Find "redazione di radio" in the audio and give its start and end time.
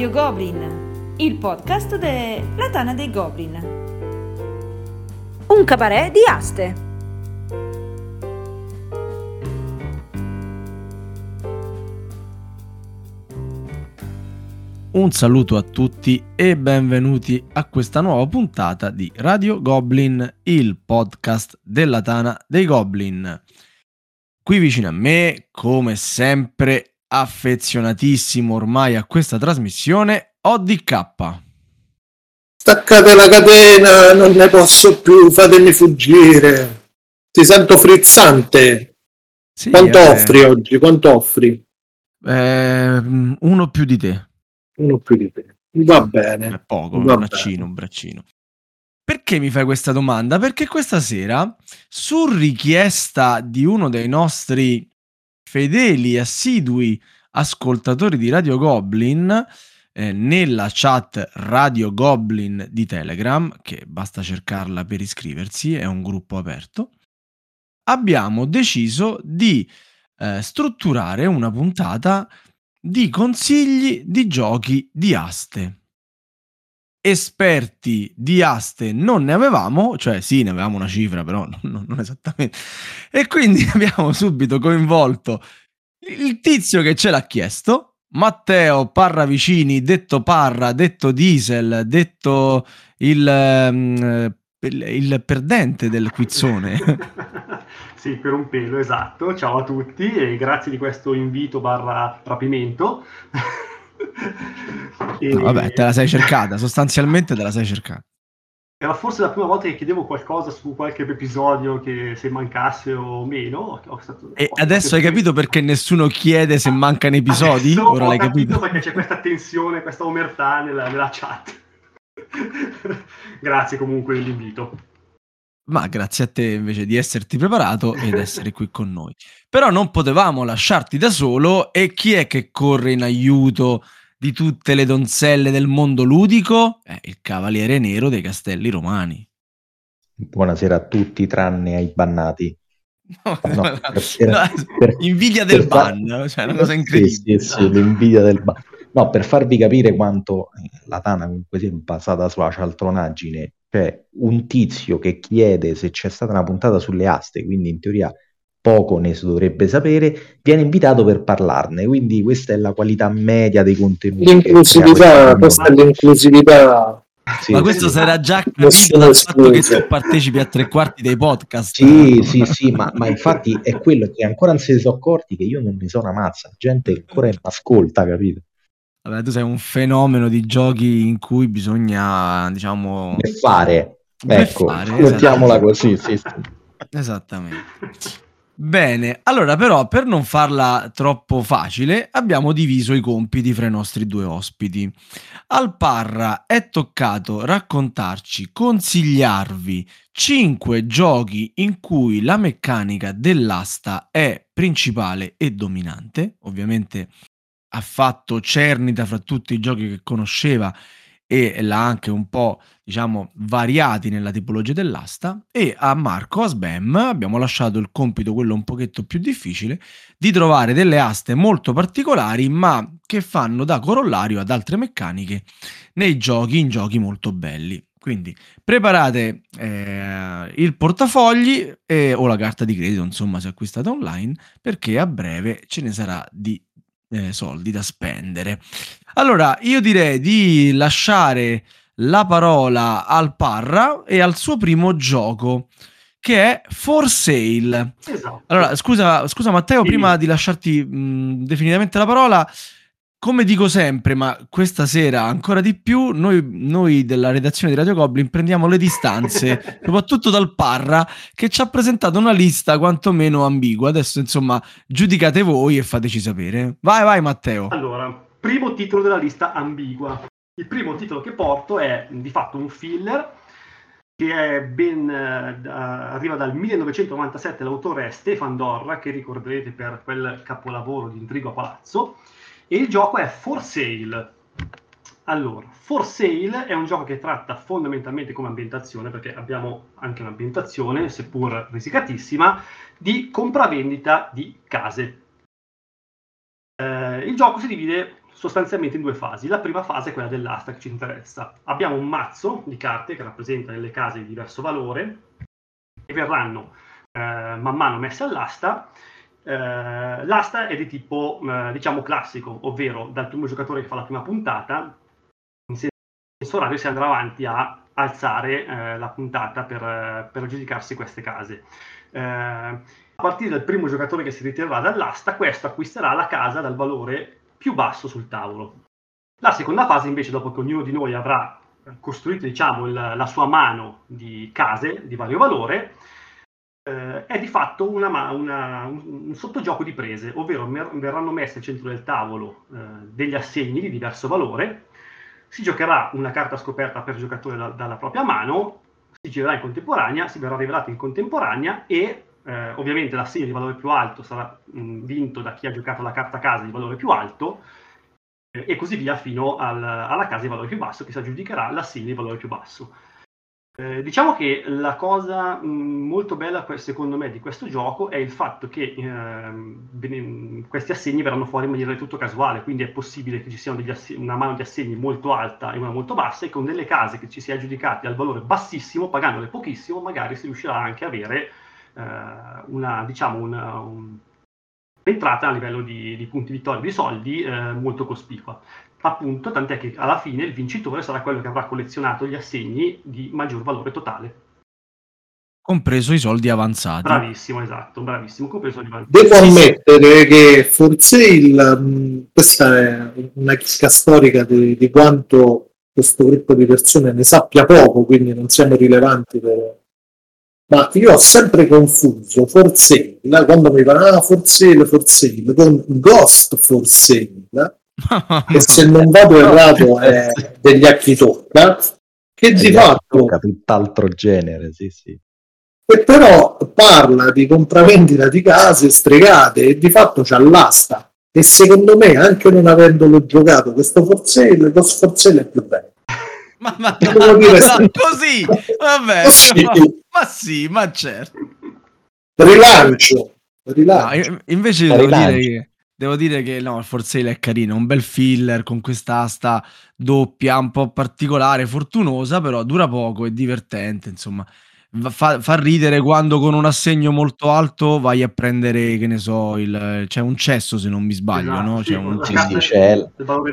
257.30-257.94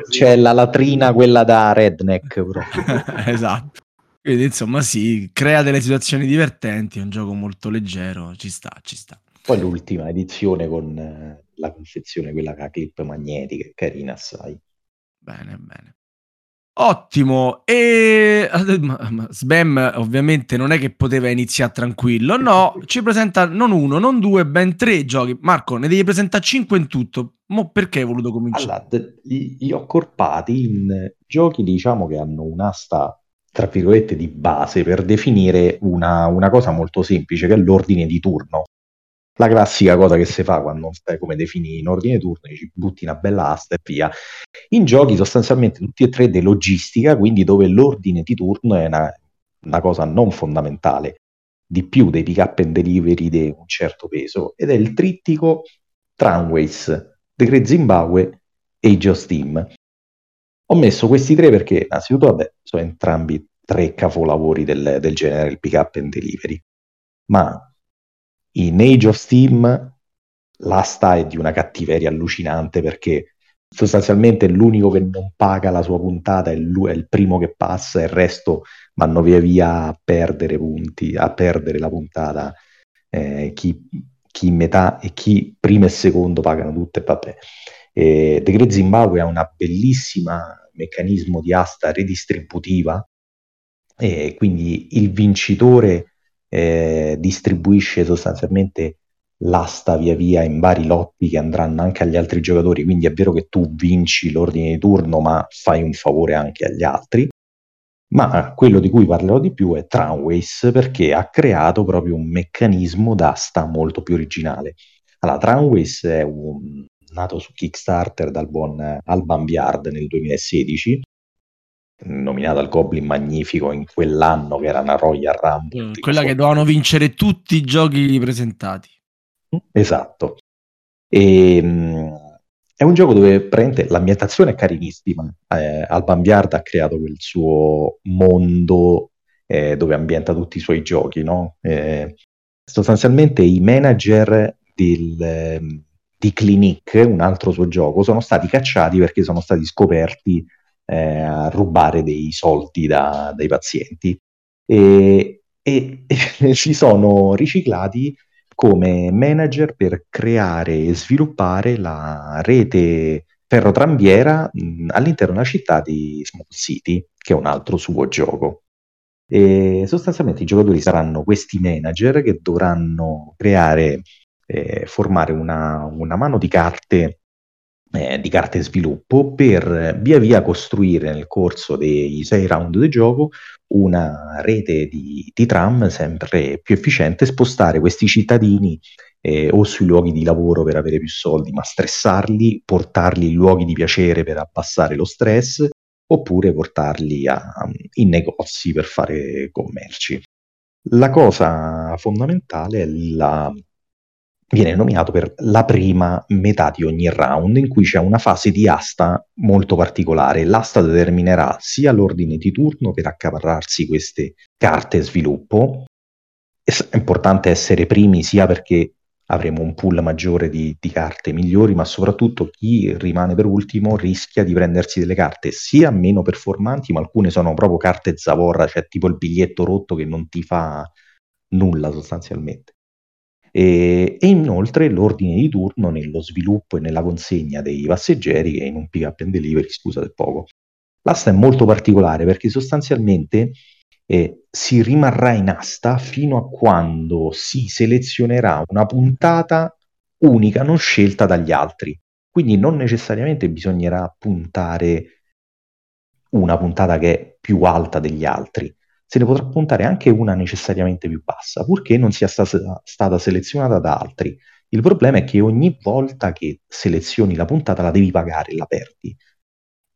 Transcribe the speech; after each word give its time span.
c'è, 0.08 0.36
la 0.36 0.52
latrina, 0.52 1.12
quella 1.12 1.44
da 1.44 1.74
redneck, 1.74 2.42
esatto. 3.28 3.80
Quindi 4.20 4.44
insomma 4.44 4.82
sì, 4.82 5.30
crea 5.32 5.62
delle 5.62 5.80
situazioni 5.80 6.26
divertenti, 6.26 6.98
è 6.98 7.02
un 7.02 7.10
gioco 7.10 7.32
molto 7.34 7.70
leggero, 7.70 8.34
ci 8.36 8.50
sta, 8.50 8.70
ci 8.82 8.96
sta. 8.96 9.20
Poi 9.42 9.58
l'ultima 9.58 10.08
edizione 10.08 10.68
con 10.68 10.98
eh, 10.98 11.44
la 11.54 11.72
confezione, 11.72 12.32
quella 12.32 12.54
che 12.54 12.62
ha 12.62 12.70
clip 12.70 13.00
magnetiche, 13.02 13.72
carina 13.74 14.12
assai. 14.12 14.58
Bene, 15.18 15.56
bene. 15.56 15.96
Ottimo, 16.80 17.62
e 17.64 18.48
Sbam 19.30 19.94
ovviamente 19.96 20.56
non 20.56 20.70
è 20.70 20.78
che 20.78 20.90
poteva 20.90 21.28
iniziare 21.28 21.72
tranquillo, 21.72 22.36
no, 22.36 22.78
ci 22.86 23.02
presenta 23.02 23.46
non 23.46 23.72
uno, 23.72 23.98
non 23.98 24.20
due, 24.20 24.46
ben 24.46 24.76
tre 24.76 25.04
giochi. 25.04 25.36
Marco, 25.40 25.76
ne 25.76 25.88
devi 25.88 26.04
presentare 26.04 26.44
cinque 26.44 26.78
in 26.78 26.86
tutto. 26.86 27.38
Mo 27.46 27.70
perché 27.70 27.98
hai 28.00 28.04
voluto 28.04 28.30
cominciare? 28.30 28.86
Allora, 28.90 29.12
li, 29.24 29.72
ho 29.72 29.82
accorpati 29.82 30.66
in 30.66 31.12
giochi, 31.26 31.64
diciamo, 31.64 32.06
che 32.06 32.16
hanno 32.16 32.44
un'asta, 32.44 33.20
tra 33.58 33.66
virgolette, 33.66 34.14
di 34.14 34.28
base 34.28 34.84
per 34.84 35.04
definire 35.04 35.78
una, 35.80 36.28
una 36.28 36.48
cosa 36.48 36.70
molto 36.70 37.02
semplice, 37.02 37.48
che 37.48 37.54
è 37.54 37.56
l'ordine 37.56 38.06
di 38.06 38.20
turno 38.20 38.66
la 39.38 39.48
classica 39.48 39.96
cosa 39.96 40.16
che 40.16 40.24
si 40.24 40.44
fa 40.44 40.60
quando 40.60 40.82
non 40.82 40.92
stai 40.92 41.18
come 41.18 41.34
definire 41.34 41.78
in 41.78 41.88
ordine 41.88 42.18
turno, 42.18 42.54
ci 42.54 42.70
butti 42.72 43.04
una 43.04 43.16
bella 43.16 43.48
asta 43.48 43.74
e 43.74 43.78
via. 43.82 44.08
In 44.70 44.84
giochi 44.84 45.16
sostanzialmente 45.16 45.80
tutti 45.80 46.04
e 46.04 46.08
tre 46.08 46.30
di 46.30 46.40
logistica, 46.40 47.16
quindi 47.16 47.42
dove 47.42 47.66
l'ordine 47.66 48.22
di 48.22 48.34
turno 48.34 48.76
è 48.76 48.86
una, 48.86 49.12
una 49.62 49.80
cosa 49.80 50.04
non 50.04 50.30
fondamentale, 50.30 51.16
di 51.66 51.84
più 51.84 52.10
dei 52.10 52.22
pick 52.22 52.38
up 52.38 52.58
and 52.60 52.72
delivery 52.72 53.28
di 53.28 53.54
un 53.56 53.66
certo 53.66 54.06
peso, 54.06 54.54
ed 54.56 54.70
è 54.70 54.74
il 54.74 54.92
trittico 54.94 55.62
Tramways, 56.14 56.86
The 57.34 57.44
Great 57.44 57.64
Zimbabwe 57.64 58.40
e 58.78 58.98
of 59.08 59.16
Steam. 59.16 59.68
Ho 60.70 60.76
messo 60.76 61.06
questi 61.08 61.34
tre 61.34 61.48
perché, 61.50 61.86
innanzitutto, 61.88 62.26
vabbè, 62.26 62.52
sono 62.68 62.82
entrambi 62.82 63.42
tre 63.64 63.94
capolavori 63.94 64.64
del, 64.64 64.98
del 65.00 65.14
genere, 65.14 65.48
il 65.48 65.58
pick 65.58 65.74
up 65.74 65.96
and 65.96 66.12
delivery, 66.12 66.62
ma 67.30 67.72
in 68.52 68.80
Age 68.80 69.08
of 69.08 69.16
Steam 69.16 69.96
l'asta 70.60 71.16
è 71.16 71.26
di 71.26 71.38
una 71.38 71.52
cattiveria 71.52 72.10
allucinante 72.10 72.82
perché 72.82 73.36
sostanzialmente 73.70 74.48
l'unico 74.48 74.90
che 74.90 75.00
non 75.00 75.32
paga 75.34 75.70
la 75.70 75.82
sua 75.82 75.98
puntata 75.98 76.50
è, 76.50 76.56
lui, 76.56 76.90
è 76.90 76.94
il 76.94 77.08
primo 77.08 77.38
che 77.38 77.54
passa 77.56 78.00
e 78.00 78.04
il 78.04 78.08
resto 78.10 78.64
vanno 78.94 79.22
via 79.22 79.40
via 79.40 79.84
a 79.84 80.00
perdere 80.02 80.58
punti, 80.58 81.16
a 81.16 81.32
perdere 81.32 81.78
la 81.78 81.88
puntata. 81.88 82.54
Eh, 83.08 83.52
chi, 83.54 83.88
chi 84.30 84.50
metà 84.50 84.98
e 84.98 85.12
chi 85.14 85.56
primo 85.58 85.86
e 85.86 85.88
secondo 85.88 86.42
pagano 86.42 86.72
tutte, 86.72 87.00
vabbè. 87.00 87.36
Eh, 87.94 88.42
The 88.44 88.52
Great 88.52 88.70
Zimbabwe 88.70 89.20
ha 89.20 89.24
una 89.24 89.50
bellissima 89.56 90.67
meccanismo 90.78 91.40
di 91.40 91.52
asta 91.52 91.92
redistributiva 91.92 93.06
e 94.00 94.34
quindi 94.36 94.96
il 94.96 95.10
vincitore 95.10 96.12
eh, 96.48 97.16
distribuisce 97.18 98.04
sostanzialmente 98.04 98.98
l'asta 99.42 99.96
via 99.96 100.14
via 100.14 100.42
in 100.42 100.60
vari 100.60 100.86
lotti 100.86 101.28
che 101.28 101.38
andranno 101.38 101.82
anche 101.82 102.02
agli 102.02 102.16
altri 102.16 102.40
giocatori, 102.40 102.84
quindi 102.84 103.06
è 103.06 103.12
vero 103.12 103.32
che 103.32 103.46
tu 103.48 103.74
vinci 103.74 104.30
l'ordine 104.30 104.72
di 104.72 104.78
turno, 104.78 105.20
ma 105.20 105.46
fai 105.48 105.82
un 105.82 105.92
favore 105.92 106.34
anche 106.34 106.64
agli 106.64 106.82
altri. 106.82 107.28
Ma 108.10 108.54
quello 108.54 108.80
di 108.80 108.88
cui 108.88 109.04
parlerò 109.04 109.38
di 109.38 109.52
più 109.52 109.74
è 109.74 109.86
Tramways 109.86 110.70
perché 110.72 111.12
ha 111.12 111.28
creato 111.28 111.84
proprio 111.84 112.14
un 112.14 112.26
meccanismo 112.30 113.14
d'asta 113.14 113.66
molto 113.66 114.02
più 114.02 114.14
originale. 114.14 114.74
Allora, 115.20 115.38
Tramways 115.38 116.04
è 116.04 116.22
un, 116.22 116.86
nato 117.12 117.38
su 117.38 117.52
Kickstarter 117.52 118.30
dal 118.30 118.48
buon 118.48 119.00
Alban 119.04 119.44
Biard 119.44 119.86
nel 119.86 120.06
2016 120.06 121.02
nominata 122.04 122.60
al 122.60 122.68
Goblin 122.68 123.04
Magnifico 123.04 123.72
in 123.72 123.84
quell'anno 123.92 124.58
che 124.58 124.66
era 124.66 124.80
una 124.80 124.96
Royal 124.96 125.34
Rumble. 125.34 125.82
Mm, 125.82 125.92
quella 126.00 126.22
che 126.22 126.34
dovevano 126.34 126.64
vincere 126.64 127.14
tutti 127.14 127.56
i 127.56 127.62
giochi 127.62 128.18
presentati. 128.20 128.88
Esatto. 129.72 130.36
E, 131.08 131.58
è 132.76 132.84
un 132.84 132.94
gioco 132.94 133.14
dove 133.14 133.40
prende 133.40 133.86
l'ambientazione 133.88 134.52
è 134.52 134.54
carinissima. 134.54 135.28
Eh, 135.48 135.84
Alban 135.88 136.20
Biard 136.20 136.52
ha 136.54 136.62
creato 136.62 136.98
quel 136.98 137.16
suo 137.18 137.98
mondo 138.02 139.10
eh, 139.46 139.76
dove 139.76 139.94
ambienta 139.94 140.34
tutti 140.34 140.58
i 140.58 140.60
suoi 140.60 140.82
giochi, 140.82 141.22
no? 141.22 141.56
Eh, 141.60 142.14
sostanzialmente 142.64 143.42
i 143.42 143.60
manager 143.60 144.56
del, 144.74 145.20
ehm, 145.20 145.84
di 146.18 146.32
Clinique, 146.32 147.02
un 147.02 147.20
altro 147.20 147.52
suo 147.52 147.68
gioco, 147.68 148.02
sono 148.02 148.20
stati 148.20 148.48
cacciati 148.48 148.98
perché 148.98 149.22
sono 149.22 149.40
stati 149.40 149.64
scoperti 149.64 150.44
eh, 150.86 151.20
a 151.20 151.48
rubare 151.50 152.02
dei 152.02 152.32
soldi 152.32 152.86
da, 152.86 153.32
dai 153.36 153.46
pazienti 153.46 154.18
e, 154.66 155.42
e, 155.62 156.04
e 156.38 156.54
si 156.54 156.74
sono 156.74 157.34
riciclati 157.34 158.16
come 158.54 159.12
manager 159.12 159.74
per 159.76 160.06
creare 160.08 160.86
e 160.86 160.94
sviluppare 160.94 161.76
la 161.76 162.40
rete 162.42 163.26
ferrotrambiera 163.46 164.50
mh, 164.52 164.88
all'interno 164.90 165.34
della 165.34 165.44
città 165.44 165.80
di 165.80 166.22
Small 166.24 166.46
City, 166.48 167.04
che 167.16 167.32
è 167.32 167.36
un 167.36 167.46
altro 167.46 167.76
suo 167.76 168.08
gioco. 168.08 168.64
E 169.30 169.84
sostanzialmente 169.86 170.42
i 170.42 170.46
giocatori 170.46 170.80
saranno 170.80 171.22
questi 171.22 171.58
manager 171.60 172.22
che 172.22 172.38
dovranno 172.42 173.34
creare, 173.36 174.02
eh, 174.48 174.84
formare 174.86 175.32
una, 175.32 175.84
una, 175.84 176.16
mano 176.16 176.38
di 176.38 176.48
carte, 176.48 177.20
eh, 177.92 178.18
di 178.18 178.28
carte 178.30 178.62
sviluppo 178.62 179.34
per 179.34 179.98
via 180.00 180.18
via 180.18 180.42
costruire 180.42 181.12
nel 181.12 181.26
corso 181.26 181.76
dei 181.76 182.24
sei 182.24 182.46
round 182.46 182.76
del 182.76 182.90
gioco 182.90 183.30
una 183.68 184.40
rete 184.40 184.86
di, 184.86 185.30
di 185.34 185.46
tram 185.46 185.88
sempre 185.88 186.58
più 186.62 186.74
efficiente, 186.74 187.26
spostare 187.26 187.80
questi 187.80 188.06
cittadini 188.06 188.80
eh, 189.20 189.50
o 189.52 189.64
sui 189.64 189.86
luoghi 189.86 190.12
di 190.12 190.24
lavoro 190.24 190.64
per 190.64 190.76
avere 190.76 190.98
più 190.98 191.08
soldi, 191.08 191.52
ma 191.52 191.62
stressarli, 191.62 192.62
portarli 192.64 193.28
in 193.28 193.34
luoghi 193.34 193.66
di 193.66 193.74
piacere 193.74 194.24
per 194.24 194.38
abbassare 194.38 194.94
lo 194.94 195.04
stress, 195.04 195.68
oppure 196.10 196.54
portarli 196.54 197.28
a, 197.28 197.52
in 197.94 198.08
negozi 198.08 198.72
per 198.72 198.84
fare 198.84 199.50
commerci. 199.52 200.22
La 200.90 201.10
cosa 201.10 201.94
fondamentale 201.98 202.82
è 202.82 202.86
la 202.86 203.52
viene 204.50 204.74
nominato 204.74 205.12
per 205.12 205.34
la 205.38 205.64
prima 205.64 206.24
metà 206.28 206.72
di 206.74 206.84
ogni 206.84 207.08
round 207.10 207.56
in 207.56 207.68
cui 207.68 207.84
c'è 207.84 207.98
una 207.98 208.18
fase 208.18 208.50
di 208.50 208.66
asta 208.66 209.24
molto 209.40 209.76
particolare. 209.76 210.44
L'asta 210.44 210.80
determinerà 210.80 211.56
sia 211.60 211.92
l'ordine 211.92 212.36
di 212.36 212.50
turno 212.50 212.92
per 212.92 213.06
accaparrarsi 213.06 213.86
queste 213.86 214.34
carte 214.56 215.02
sviluppo. 215.02 215.84
È 216.64 216.96
importante 216.96 217.50
essere 217.50 217.86
primi 217.86 218.22
sia 218.22 218.46
perché 218.46 218.92
avremo 219.30 219.62
un 219.62 219.74
pool 219.74 220.02
maggiore 220.02 220.48
di, 220.48 220.76
di, 220.78 220.90
carte 220.90 221.32
migliori, 221.32 221.74
ma 221.74 221.84
soprattutto 221.84 222.48
chi 222.50 222.94
rimane 222.96 223.34
per 223.34 223.44
ultimo 223.44 223.96
rischia 223.96 224.44
di 224.44 224.54
prendersi 224.54 225.00
delle 225.00 225.14
carte 225.14 225.50
sia 225.50 225.90
meno 225.90 226.22
performanti, 226.22 226.92
ma 226.92 227.00
alcune 227.00 227.30
sono 227.30 227.52
proprio 227.54 227.76
carte 227.78 228.16
zavorra, 228.16 228.66
cioè 228.66 228.86
tipo 228.88 229.06
il 229.06 229.16
biglietto 229.16 229.64
rotto 229.64 229.94
che 229.94 230.06
non 230.06 230.28
ti 230.28 230.42
fa 230.42 230.90
nulla 231.48 231.90
sostanzialmente. 231.90 232.72
E, 233.58 234.18
e, 234.20 234.26
inoltre 234.28 234.88
l'ordine 234.88 235.34
di 235.34 235.48
turno 235.48 235.90
nello 235.90 236.22
sviluppo 236.22 236.76
e 236.76 236.80
nella 236.80 237.02
consegna 237.02 237.60
dei 237.60 237.82
passeggeri 237.86 238.52
che 238.52 238.64
in 238.64 238.76
un 238.76 238.88
pick 238.88 239.04
up 239.04 239.20
and 239.20 239.32
delivery, 239.32 239.68
scusate 239.68 240.12
poco. 240.14 240.46
L'asta 241.02 241.30
è 241.30 241.32
molto 241.32 241.64
particolare 241.64 242.24
perché 242.24 242.50
sostanzialmente 242.50 243.50
eh, 244.06 244.44
si 244.48 244.80
rimarrà 244.80 245.32
in 245.32 245.48
asta 245.48 245.98
fino 245.98 246.36
a 246.36 246.48
quando 246.48 247.30
si 247.32 247.66
selezionerà 247.66 248.62
una 248.68 248.86
puntata 248.86 249.76
unica 250.18 250.62
non 250.62 250.78
scelta 250.78 251.26
dagli 251.26 251.50
altri. 251.50 251.98
Quindi 252.30 252.56
non 252.58 252.76
necessariamente 252.76 253.50
bisognerà 253.50 254.14
puntare 254.16 255.22
una 256.30 256.56
puntata 256.56 256.96
che 256.98 257.18
è 257.18 257.36
più 257.40 257.62
alta 257.62 257.98
degli 257.98 258.24
altri, 258.24 258.72
se 259.10 259.18
ne 259.18 259.24
potrà 259.24 259.46
puntare 259.46 259.84
anche 259.84 260.10
una 260.10 260.34
necessariamente 260.34 261.08
più 261.08 261.22
bassa, 261.24 261.64
purché 261.64 261.96
non 261.96 262.12
sia 262.12 262.28
stata, 262.28 262.78
stata 262.84 263.18
selezionata 263.18 263.78
da 263.78 263.96
altri. 263.96 264.38
Il 264.68 264.82
problema 264.82 265.16
è 265.16 265.24
che 265.24 265.40
ogni 265.40 265.78
volta 265.80 266.32
che 266.32 266.60
selezioni 266.66 267.34
la 267.34 267.46
puntata 267.46 267.82
la 267.82 267.90
devi 267.90 268.10
pagare, 268.10 268.54
la 268.54 268.66
perdi. 268.66 269.16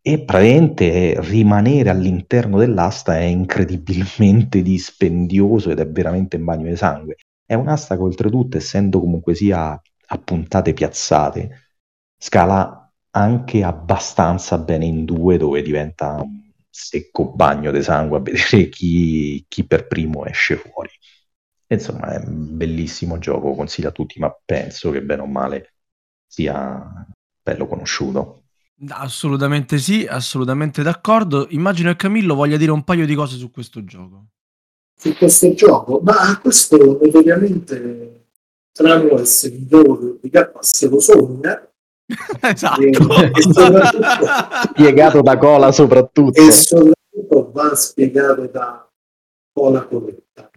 E 0.01 0.25
praticamente 0.25 1.21
rimanere 1.21 1.91
all'interno 1.91 2.59
dell'asta 2.59 3.19
è 3.19 3.25
incredibilmente 3.25 4.63
dispendioso 4.63 5.71
ed 5.71 5.81
è 5.81 5.87
veramente 5.87 6.39
un 6.39 6.45
bagno 6.45 6.69
di 6.71 6.77
sangue. 6.77 7.17
È 7.45 7.53
un'asta 7.53 7.97
che 7.97 8.03
oltretutto, 8.03 8.57
essendo 8.57 8.99
comunque 8.99 9.35
sia 9.35 9.73
a 9.73 10.19
puntate 10.19 10.73
piazzate, 10.73 11.69
scala 12.17 12.91
anche 13.11 13.63
abbastanza 13.63 14.57
bene 14.57 14.87
in 14.87 15.05
due 15.05 15.37
dove 15.37 15.61
diventa 15.61 16.25
secco 16.73 17.31
bagno 17.33 17.71
di 17.71 17.83
sangue 17.83 18.17
a 18.17 18.21
vedere 18.21 18.69
chi, 18.71 19.45
chi 19.47 19.67
per 19.67 19.87
primo 19.87 20.25
esce 20.25 20.57
fuori. 20.57 20.91
Insomma, 21.67 22.15
è 22.15 22.25
un 22.27 22.57
bellissimo 22.57 23.19
gioco, 23.19 23.55
consiglio 23.55 23.89
a 23.89 23.93
tutti, 23.93 24.19
ma 24.19 24.35
penso 24.45 24.91
che 24.91 25.03
bene 25.03 25.23
o 25.23 25.27
male 25.27 25.75
sia 26.27 27.07
bello 27.43 27.67
conosciuto. 27.67 28.45
Assolutamente 28.89 29.79
sì, 29.79 30.07
assolutamente 30.09 30.83
d'accordo. 30.83 31.47
Immagino 31.51 31.91
che 31.91 31.97
Camillo 31.97 32.35
voglia 32.35 32.57
dire 32.57 32.73
un 32.73 32.85
paio 32.85 33.07
di 33.07 33.15
cose 33.15 33.37
su 33.37 33.51
questo 33.51 33.85
gioco. 33.85 34.27
Su 34.95 35.15
questo 35.15 35.55
gioco? 35.55 36.01
Ma 36.03 36.39
questo 36.41 36.77
notoriamente 36.77 38.27
tra 38.73 38.97
noi 38.97 39.21
essere 39.21 39.57
un 39.57 39.67
gioco 39.67 40.19
di 40.21 40.31
K 40.31 40.51
se 40.61 40.89
lo 40.89 41.01
sogna 41.01 41.72
esatto. 42.41 42.83
spiegato 44.71 45.23
da 45.23 45.39
Cola 45.39 45.73
soprattutto. 45.73 46.41
E 46.41 46.51
soprattutto 46.51 47.51
va 47.53 47.75
spiegato 47.75 48.47
da 48.47 48.89
Cola 49.53 49.85
Coletta. 49.85 50.51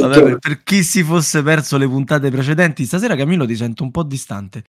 Vabbè, 0.00 0.38
per 0.38 0.62
chi 0.62 0.82
si 0.82 1.02
fosse 1.02 1.42
perso 1.42 1.76
le 1.76 1.86
puntate 1.86 2.30
precedenti, 2.30 2.84
stasera 2.84 3.16
Camillo 3.16 3.46
ti 3.46 3.56
sento 3.56 3.82
un 3.82 3.90
po' 3.90 4.02
distante. 4.02 4.64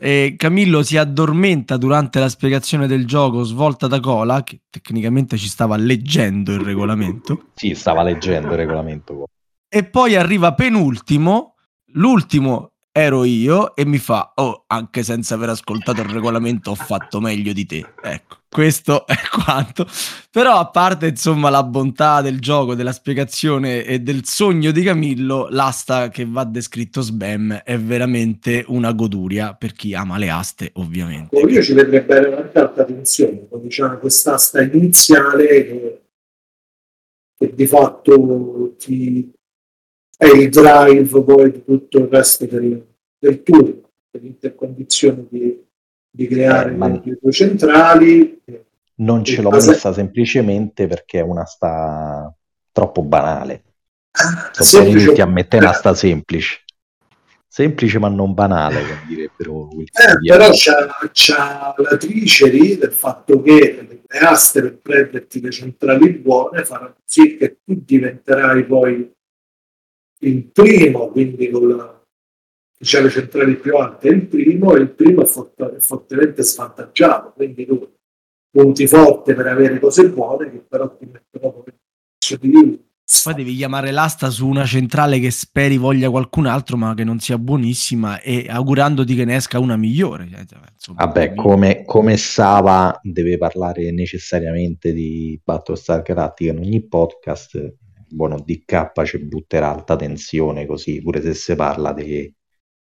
E 0.00 0.34
Camillo 0.36 0.84
si 0.84 0.96
addormenta 0.96 1.76
durante 1.76 2.20
la 2.20 2.28
spiegazione 2.28 2.86
del 2.86 3.04
gioco 3.04 3.42
svolta 3.42 3.88
da 3.88 3.98
Cola, 3.98 4.44
che 4.44 4.60
tecnicamente 4.70 5.36
ci 5.36 5.48
stava 5.48 5.76
leggendo 5.76 6.52
il 6.52 6.60
regolamento. 6.60 7.46
Sì, 7.54 7.74
stava 7.74 8.02
leggendo 8.02 8.52
il 8.52 8.56
regolamento. 8.56 9.26
E 9.68 9.84
poi 9.84 10.14
arriva 10.14 10.54
penultimo 10.54 11.56
L'ultimo 11.92 12.72
ero 12.98 13.22
io 13.24 13.76
e 13.76 13.84
mi 13.86 13.98
fa, 13.98 14.32
oh, 14.34 14.64
anche 14.66 15.04
senza 15.04 15.34
aver 15.34 15.50
ascoltato 15.50 16.00
il 16.00 16.08
regolamento 16.08 16.72
ho 16.72 16.74
fatto 16.74 17.20
meglio 17.20 17.52
di 17.52 17.64
te. 17.64 17.84
Ecco, 18.02 18.38
questo 18.48 19.06
è 19.06 19.14
quanto. 19.30 19.86
Però 20.30 20.58
a 20.58 20.68
parte, 20.68 21.06
insomma, 21.06 21.48
la 21.48 21.62
bontà 21.62 22.20
del 22.20 22.40
gioco, 22.40 22.74
della 22.74 22.92
spiegazione 22.92 23.84
e 23.84 24.00
del 24.00 24.24
sogno 24.24 24.72
di 24.72 24.82
Camillo, 24.82 25.46
l'asta 25.48 26.08
che 26.08 26.26
va 26.26 26.42
descritto 26.44 27.00
Sbam 27.00 27.62
è 27.64 27.78
veramente 27.78 28.64
una 28.66 28.92
goduria 28.92 29.54
per 29.54 29.72
chi 29.72 29.94
ama 29.94 30.18
le 30.18 30.30
aste, 30.30 30.72
ovviamente. 30.74 31.38
Io 31.38 31.62
ci 31.62 31.74
vedrei 31.74 32.00
bene 32.00 32.26
una 32.26 32.50
alta 32.52 32.84
tensione, 32.84 33.46
diciamo 33.62 33.98
quest'asta 33.98 34.60
iniziale 34.62 35.46
che, 35.46 36.02
che 37.38 37.54
di 37.54 37.66
fatto 37.66 38.74
ti 38.76 39.36
è 40.18 40.26
il 40.26 40.48
drive 40.48 41.22
poi 41.22 41.52
di 41.52 41.64
tutto 41.64 41.98
il 41.98 42.08
resto 42.08 42.44
del, 42.44 42.84
del 43.16 43.42
tour, 43.44 43.80
l'intercondizione 44.10 45.26
di, 45.30 45.64
di 46.10 46.26
creare 46.26 46.72
eh, 46.72 47.00
le 47.04 47.18
due 47.22 47.30
centrali. 47.30 48.42
Non 48.96 49.22
ce 49.24 49.40
l'ho 49.40 49.50
base... 49.50 49.70
messa 49.70 49.92
semplicemente 49.92 50.88
perché 50.88 51.20
è 51.20 51.22
una 51.22 51.44
sta 51.44 52.34
troppo 52.72 53.02
banale. 53.04 53.62
Ah, 54.10 54.50
Sono 54.52 54.90
venuti 54.90 55.20
a 55.20 55.26
mettere 55.26 55.64
una 55.64 55.72
sta 55.72 55.94
semplice. 55.94 56.64
Semplice 57.46 58.00
ma 58.00 58.08
non 58.08 58.34
banale, 58.34 58.82
come 58.82 59.04
direbbero. 59.06 59.68
Eh, 59.70 60.26
però 60.26 60.50
c'ha, 60.52 60.88
c'ha 61.12 61.74
la 61.76 61.96
tricery 61.96 62.76
del 62.76 62.92
fatto 62.92 63.40
che 63.40 64.02
le 64.04 64.18
aste 64.18 64.62
per 64.62 64.78
prenderti 64.78 65.40
le 65.40 65.50
centrali 65.52 66.10
buone 66.10 66.64
faranno 66.64 66.96
sì 67.04 67.36
che 67.36 67.58
tu 67.64 67.80
diventerai 67.84 68.64
poi 68.64 69.12
il 70.20 70.44
primo, 70.44 71.08
quindi 71.08 71.50
con 71.50 71.68
la, 71.68 72.02
diciamo, 72.78 73.04
le 73.04 73.10
centrali 73.10 73.56
più 73.56 73.76
alte, 73.76 74.08
è 74.08 74.12
il 74.12 74.26
primo 74.26 74.74
e 74.74 74.80
il 74.80 74.90
primo 74.90 75.22
è, 75.22 75.26
fort- 75.26 75.62
è 75.62 75.78
fortemente 75.80 76.42
svantaggiato, 76.42 77.32
quindi 77.34 77.66
tu 77.66 77.88
punti 78.50 78.86
forte 78.86 79.34
per 79.34 79.46
avere 79.46 79.78
cose 79.78 80.10
buone 80.10 80.50
che 80.50 80.58
però 80.58 80.96
ti 80.96 81.04
mettono 81.04 81.52
come 81.52 81.76
di 82.40 82.86
poi 83.24 83.34
devi 83.34 83.56
chiamare 83.56 83.90
l'asta 83.90 84.28
su 84.28 84.46
una 84.46 84.66
centrale 84.66 85.18
che 85.18 85.30
speri 85.30 85.78
voglia 85.78 86.10
qualcun 86.10 86.44
altro, 86.44 86.76
ma 86.76 86.92
che 86.92 87.04
non 87.04 87.18
sia 87.20 87.38
buonissima, 87.38 88.20
e 88.20 88.46
augurandoti 88.50 89.14
che 89.14 89.24
ne 89.24 89.36
esca 89.36 89.58
una 89.58 89.76
migliore. 89.76 90.28
Cioè, 90.28 90.58
insomma, 90.74 91.06
Vabbè, 91.06 91.34
come, 91.34 91.84
come, 91.84 92.18
Sava 92.18 93.00
deve 93.02 93.38
parlare 93.38 93.90
necessariamente 93.92 94.92
di 94.92 95.40
Battlestar 95.42 96.02
Galactica 96.02 96.52
in 96.52 96.58
ogni 96.58 96.86
podcast, 96.86 97.76
buono 98.08 98.40
DK 98.40 99.04
ci 99.04 99.18
butterà 99.18 99.70
alta 99.70 99.96
tensione 99.96 100.66
così, 100.66 101.02
pure 101.02 101.20
se 101.20 101.34
si 101.34 101.54
parla 101.54 101.92
di 101.92 102.32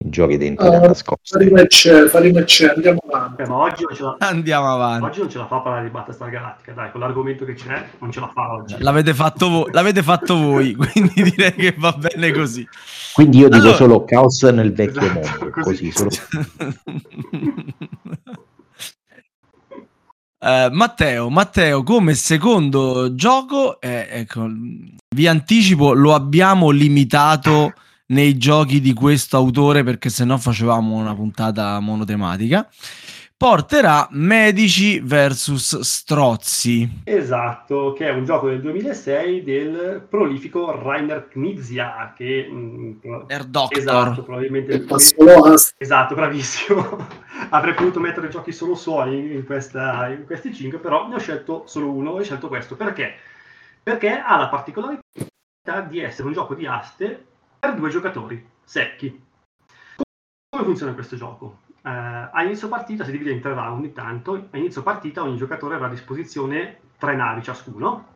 i 0.03 0.10
giochi 0.10 0.38
dentro 0.38 0.68
uh, 0.68 0.80
nascosti. 0.80 1.38
Andiamo 1.38 3.00
avanti. 3.08 3.41
Eh, 3.41 3.48
ma 3.48 3.58
oggi 3.58 3.84
non, 3.84 3.96
ce 3.96 4.03
la... 4.03 4.15
andiamo 4.20 4.74
avanti. 4.74 5.06
oggi 5.06 5.20
non 5.20 5.30
ce 5.30 5.38
la 5.38 5.48
fa 5.48 5.60
parlare 5.60 5.86
di 5.86 5.91
Battlestar 5.91 6.30
Galactica, 6.30 6.74
dai, 6.74 6.91
con 6.91 7.01
l'argomento 7.01 7.46
che 7.46 7.53
c'è 7.53 7.89
non 8.00 8.12
ce 8.12 8.20
la 8.20 8.32
fa 8.34 8.53
oggi. 8.53 8.75
L'avete 8.80 9.13
fatto, 9.13 9.50
vo- 9.50 9.68
l'avete 9.72 10.01
fatto 10.01 10.38
voi, 10.38 10.74
quindi 10.74 11.22
direi 11.22 11.53
che 11.53 11.75
va 11.77 11.91
bene 11.91 12.32
così. 12.32 12.68
Quindi 13.13 13.38
io 13.38 13.50
dico 13.50 13.62
allora... 13.62 13.75
solo 13.75 14.03
caos 14.03 14.41
nel 14.44 14.74
vecchio 14.74 15.01
esatto, 15.01 15.20
mondo, 15.20 15.50
così, 15.62 15.91
così 15.91 15.94
solo... 15.94 16.10
Uh, 20.43 20.74
Matteo, 20.74 21.29
Matteo, 21.29 21.83
come 21.83 22.15
secondo 22.15 23.13
gioco, 23.13 23.79
eh, 23.79 24.07
ecco, 24.10 24.48
vi 25.15 25.27
anticipo, 25.27 25.93
lo 25.93 26.15
abbiamo 26.15 26.71
limitato 26.71 27.74
nei 28.07 28.36
giochi 28.38 28.81
di 28.81 28.91
questo 28.93 29.38
autore 29.38 29.83
perché 29.83 30.10
sennò 30.10 30.38
facevamo 30.38 30.95
una 30.95 31.13
puntata 31.13 31.79
monotematica. 31.79 32.67
Porterà 33.41 34.07
Medici 34.12 35.00
vs 35.00 35.79
Strozzi. 35.79 37.01
Esatto, 37.03 37.91
che 37.93 38.07
è 38.07 38.12
un 38.12 38.24
gioco 38.24 38.50
del 38.50 38.62
2006 38.62 39.41
del 39.41 40.05
prolifico 40.07 40.79
Rainer 40.79 41.27
Knizia, 41.27 42.13
che... 42.15 42.48
Doctor. 43.48 43.79
Esatto, 43.79 44.21
probabilmente... 44.21 44.86
Esatto, 45.75 46.13
bravissimo. 46.13 47.07
Avrei 47.50 47.74
potuto 47.74 48.00
mettere 48.00 48.29
giochi 48.29 48.51
solo 48.51 48.75
suoi 48.75 49.33
in, 49.33 49.43
questa, 49.43 50.10
in 50.10 50.24
questi 50.27 50.53
cinque, 50.53 50.77
però 50.77 51.07
ne 51.07 51.15
ho 51.15 51.19
scelto 51.19 51.63
solo 51.65 51.89
uno 51.89 52.17
e 52.17 52.19
ho 52.19 52.24
scelto 52.24 52.48
questo. 52.48 52.75
Perché? 52.75 53.15
Perché 53.81 54.19
ha 54.19 54.38
la 54.38 54.50
particolarità 54.50 55.81
di 55.89 56.00
essere 56.00 56.27
un 56.27 56.33
gioco 56.33 56.53
di 56.53 56.67
aste 56.67 57.25
per 57.57 57.74
due 57.74 57.89
giocatori 57.89 58.48
secchi. 58.63 59.19
Come 60.48 60.63
funziona 60.63 60.93
questo 60.93 61.15
gioco? 61.15 61.69
Eh, 61.84 61.90
a 61.90 62.44
inizio 62.44 62.68
partita 62.68 63.04
si 63.04 63.12
divide 63.12 63.32
in 63.32 63.42
tre 63.42 63.54
round 63.54 63.84
intanto. 63.86 64.48
A 64.52 64.58
inizio 64.58 64.84
partita 64.84 65.24
ogni 65.24 65.38
giocatore 65.38 65.76
avrà 65.76 65.88
a 65.88 65.92
disposizione 65.92 66.80
tre 66.98 67.16
navi 67.16 67.42
ciascuno, 67.42 68.08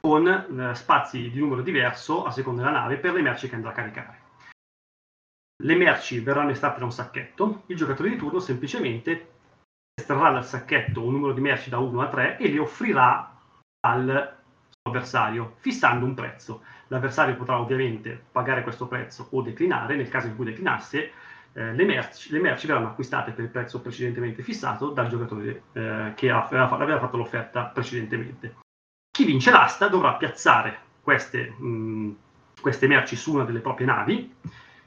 con 0.00 0.26
eh, 0.26 0.74
spazi 0.74 1.30
di 1.30 1.38
numero 1.38 1.62
diverso 1.62 2.24
a 2.24 2.30
seconda 2.30 2.62
della 2.62 2.78
nave 2.78 2.96
per 2.96 3.12
le 3.12 3.22
merci 3.22 3.48
che 3.48 3.54
andrà 3.54 3.70
a 3.70 3.74
caricare. 3.74 4.20
Le 5.62 5.76
merci 5.76 6.20
verranno 6.20 6.50
estratte 6.50 6.80
da 6.80 6.84
un 6.84 6.92
sacchetto, 6.92 7.62
il 7.66 7.76
giocatore 7.76 8.10
di 8.10 8.16
turno 8.16 8.40
semplicemente 8.40 9.30
estrarrà 9.94 10.30
dal 10.30 10.44
sacchetto 10.44 11.04
un 11.04 11.12
numero 11.12 11.32
di 11.32 11.40
merci 11.40 11.70
da 11.70 11.78
1 11.78 12.00
a 12.00 12.08
3 12.08 12.38
e 12.38 12.50
le 12.50 12.58
offrirà 12.58 13.38
al 13.86 14.36
avversario, 14.82 15.54
fissando 15.58 16.04
un 16.04 16.14
prezzo. 16.14 16.62
L'avversario 16.88 17.36
potrà 17.36 17.60
ovviamente 17.60 18.20
pagare 18.32 18.62
questo 18.62 18.86
prezzo 18.86 19.28
o 19.30 19.42
declinare, 19.42 19.94
nel 19.94 20.08
caso 20.08 20.26
in 20.26 20.34
cui 20.34 20.46
declinasse, 20.46 21.12
eh, 21.54 21.74
le, 21.74 21.84
merci, 21.84 22.32
le, 22.32 22.40
merci, 22.40 22.66
verranno 22.66 22.88
acquistate 22.88 23.32
per 23.32 23.44
il 23.44 23.50
prezzo 23.50 23.80
precedentemente 23.80 24.42
fissato 24.42 24.90
dal 24.90 25.08
giocatore 25.08 25.64
eh, 25.72 26.12
che 26.14 26.30
aveva, 26.30 26.98
fatto 26.98 27.16
l'offerta 27.16 27.64
precedentemente. 27.64 28.56
Chi 29.10 29.24
vince 29.24 29.50
l'asta 29.50 29.88
dovrà 29.88 30.14
piazzare 30.14 30.78
queste, 31.02 31.50
mh, 31.50 32.16
queste 32.60 32.86
merci 32.86 33.16
su 33.16 33.34
una 33.34 33.44
delle 33.44 33.60
proprie 33.60 33.86
navi 33.86 34.34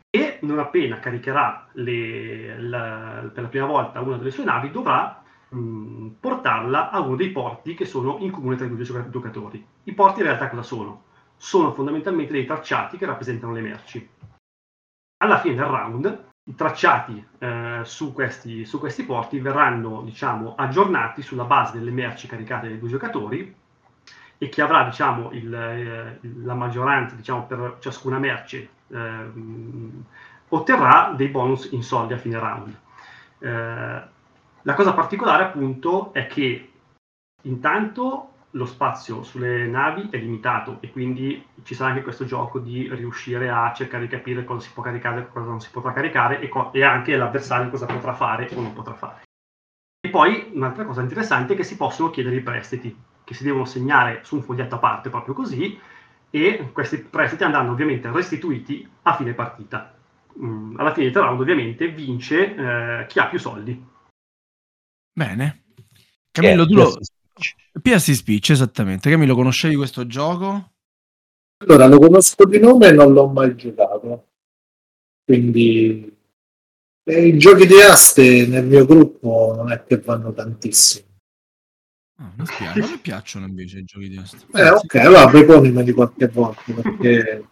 e 0.10 0.40
non 0.42 0.60
appena 0.60 1.00
caricherà 1.00 1.68
le, 1.74 2.60
la, 2.60 3.30
per 3.32 3.44
la 3.44 3.50
prima 3.50 3.66
volta 3.66 4.02
una 4.02 4.18
delle 4.18 4.32
sue 4.32 4.46
navi 4.46 4.72
dovrà 4.72 5.22
mh, 5.50 6.08
portarla 6.20 6.90
a 6.90 7.00
uno 7.02 7.16
dei 7.16 7.30
porti 7.30 7.76
che 7.76 7.86
sono 7.86 8.18
in 8.20 8.32
comune 8.32 8.56
tra 8.56 8.66
i 8.66 8.76
due 8.76 8.84
giocatori. 8.84 9.64
I 9.84 9.94
porti 9.94 10.22
in 10.22 10.26
realtà 10.26 10.50
cosa 10.50 10.64
sono? 10.64 11.04
Sono 11.38 11.74
fondamentalmente 11.74 12.32
dei 12.32 12.46
tracciati 12.46 12.98
che 12.98 13.06
rappresentano 13.06 13.54
le 13.54 13.62
merci. 13.62 14.10
Alla 15.18 15.40
fine 15.40 15.56
del 15.56 15.66
round 15.66 16.34
i 16.48 16.56
tracciati 16.56 17.26
eh, 17.40 17.82
su, 17.84 18.14
questi, 18.14 18.66
su, 18.66 18.80
questi, 18.80 19.04
porti 19.04 19.40
verranno 19.40 20.02
diciamo, 20.04 20.54
aggiornati 20.56 21.22
sulla 21.22 21.46
base 21.46 21.78
delle 21.78 21.92
merci 21.92 22.28
caricate 22.28 22.68
dai 22.68 22.80
due 22.80 22.90
giocatori 22.90 23.56
e 24.38 24.50
chi 24.50 24.62
avrà 24.62 24.84
diciamo, 24.84 25.32
il, 25.32 25.54
eh, 25.54 26.20
la 26.44 26.54
maggioranza 26.54 27.16
diciamo, 27.16 27.46
per 27.46 27.78
ciascuna 27.80 28.20
merce 28.20 28.70
eh, 28.90 29.32
otterrà 30.50 31.14
dei 31.16 31.30
bonus 31.30 31.70
in 31.72 31.82
soldi 31.82 32.14
a 32.14 32.18
fine 32.18 32.38
round. 32.38 32.80
Eh, 33.40 34.04
la 34.62 34.74
cosa 34.74 34.94
particolare 34.94 35.46
appunto 35.46 36.14
è 36.14 36.28
che 36.28 36.72
intanto 37.42 38.34
lo 38.56 38.66
spazio 38.66 39.24
sulle 39.24 39.68
navi 39.68 40.08
è 40.10 40.18
limitato 40.18 40.78
e 40.80 40.90
quindi 40.90 41.46
ci 41.64 41.76
sarà 41.76 41.90
anche 41.90 42.04
questo 42.04 42.26
gioco 42.26 42.60
di 42.60 42.90
riuscire 42.94 43.50
a 43.50 43.72
cercare 43.74 44.04
di 44.04 44.10
capire 44.10 44.46
cosa 44.46 44.66
si 44.66 44.72
può 44.74 44.82
caricare 44.82 45.22
e 45.22 45.28
cosa 45.28 45.50
non 45.50 45.60
si 45.60 45.70
potrà 45.72 45.94
caricare 45.94 46.40
e, 46.40 46.48
co- 46.48 46.72
e 46.74 46.84
anche 46.84 47.16
l'avversario 47.16 47.70
cosa 47.70 47.86
potrà 47.86 48.14
fare 48.14 48.50
o 48.54 48.62
non 48.62 48.74
potrà 48.74 48.94
fare. 48.94 49.24
E 50.00 50.10
poi 50.10 50.52
un'altra 50.54 50.86
cosa 50.86 51.02
interessante 51.02 51.54
è 51.54 51.56
che 51.56 51.64
si 51.64 51.76
possono 51.76 52.10
chiedere 52.10 52.38
i 52.38 52.42
prestiti, 52.42 52.96
che 53.24 53.34
si 53.34 53.44
devono 53.44 53.66
segnare 53.66 54.22
su 54.24 54.36
un 54.36 54.44
foglietto 54.44 54.76
a 54.76 54.80
parte 54.80 55.10
proprio 55.10 55.34
così 55.34 55.78
e 56.30 56.70
questi 56.72 57.00
prestiti 57.00 57.44
andranno 57.44 57.72
ovviamente 57.72 58.10
restituiti 58.12 58.88
a 59.04 59.16
fine 59.16 59.34
partita. 59.34 59.94
Mm, 60.40 60.80
alla 60.80 60.94
fine 60.94 61.10
del 61.10 61.24
round 61.24 61.42
ovviamente 61.42 61.88
vince 61.90 62.56
eh, 62.56 63.06
chi 63.08 63.20
ha 63.20 63.28
più 63.28 63.40
soldi. 63.40 63.86
Bene. 65.12 65.64
Camillo, 66.32 66.66
tu 66.66 66.76
lo... 66.76 66.98
PS 67.82 68.14
Speech, 68.14 68.52
esattamente. 68.52 69.10
Camillo, 69.10 69.36
conoscevi 69.36 69.76
questo 69.76 70.08
gioco? 70.08 70.72
Allora, 71.58 71.88
lo 71.88 72.00
conosco 72.00 72.46
di 72.46 72.60
nome 72.60 72.88
e 72.88 72.92
non 72.92 73.14
l'ho 73.14 73.28
mai 73.28 73.56
giocato. 73.56 74.28
Quindi 75.24 76.14
eh, 77.04 77.28
i 77.28 77.38
giochi 77.38 77.66
di 77.66 77.82
aste 77.82 78.46
nel 78.48 78.66
mio 78.66 78.86
gruppo 78.86 79.54
non 79.56 79.72
è 79.72 79.84
che 79.84 80.00
vanno 80.00 80.34
tantissimo. 80.34 81.06
Ah, 82.18 82.32
mi 82.38 82.46
spiace, 82.46 82.80
a 82.80 82.88
me 82.88 82.98
piacciono 83.00 83.46
invece 83.46 83.80
i 83.80 83.84
giochi 83.84 84.10
di 84.10 84.18
aste. 84.18 84.46
Eh, 84.54 84.70
ok, 84.70 84.96
allora 84.96 85.28
proponimeli 85.28 85.92
qualche 85.92 86.28
volta 86.28 86.74
perché... 86.74 87.46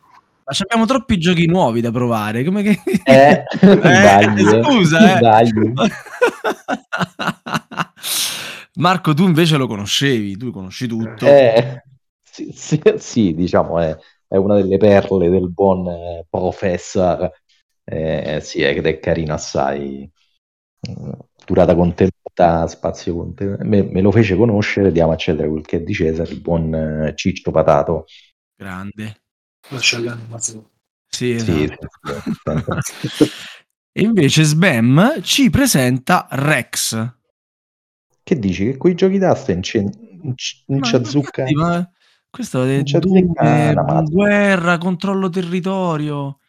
Ma 0.46 0.54
abbiamo 0.60 0.86
troppi 0.86 1.18
giochi 1.18 1.48
nuovi 1.48 1.82
da 1.82 1.92
provare. 1.92 2.44
Come 2.44 2.64
che... 2.64 2.82
Eh, 3.04 3.44
eh, 3.62 3.78
dagli, 3.78 4.64
scusa, 4.64 5.18
eh. 5.18 5.44
Marco, 8.76 9.14
tu 9.14 9.24
invece 9.24 9.58
lo 9.58 9.68
conoscevi, 9.68 10.38
tu 10.38 10.52
conosci 10.52 10.88
tutto. 10.88 11.26
Eh, 11.26 11.84
sì, 12.22 12.52
sì, 12.52 12.82
sì, 12.98 13.34
diciamo, 13.36 13.80
è, 13.80 13.96
è, 14.28 14.36
una 14.38 14.56
delle 14.56 14.78
perle 14.78 15.30
del 15.30 15.52
buon 15.52 15.88
eh, 15.88 16.26
professor. 16.30 17.32
Eh, 17.84 18.40
sì, 18.42 18.62
ed 18.62 18.86
è 18.86 19.00
carino 19.00 19.34
assai. 19.34 20.10
Mm, 20.90 21.12
durata 21.46 21.76
contenuta, 21.76 22.68
spazio 22.68 23.16
contenuto. 23.16 23.64
Me, 23.64 23.84
me, 23.84 24.02
lo 24.02 24.12
fece 24.12 24.36
conoscere, 24.36 24.92
diamo 24.92 25.12
a 25.12 25.18
cedere 25.18 25.48
quel 25.50 25.66
che 25.66 25.78
è 25.78 25.82
di 25.82 25.94
Cesare, 25.94 26.32
il 26.32 26.42
buon 26.42 26.74
eh, 26.74 27.14
Ciccio 27.16 27.52
Patato. 27.52 28.06
Grande. 28.56 29.22
Sì, 31.08 31.32
esatto. 31.34 31.88
Sì, 32.82 33.22
e 33.96 34.02
invece 34.02 34.44
Sbam 34.44 35.22
ci 35.22 35.52
presenta 35.52 36.28
Rex. 36.32 37.22
Che 38.24 38.40
dici? 38.40 38.66
Che 38.72 38.78
quei 38.78 38.96
giochi 38.96 39.18
d'asta 39.18 39.52
in, 39.52 39.62
c- 39.62 39.76
in, 39.76 40.34
c- 40.36 40.64
in 40.68 40.82
Ciazzucca... 40.82 41.46
Ma 41.54 41.92
questo 42.30 42.64
è 42.64 42.82
Dume, 42.82 43.74
guerra, 44.10 44.78
controllo 44.78 45.30
territorio. 45.30 46.40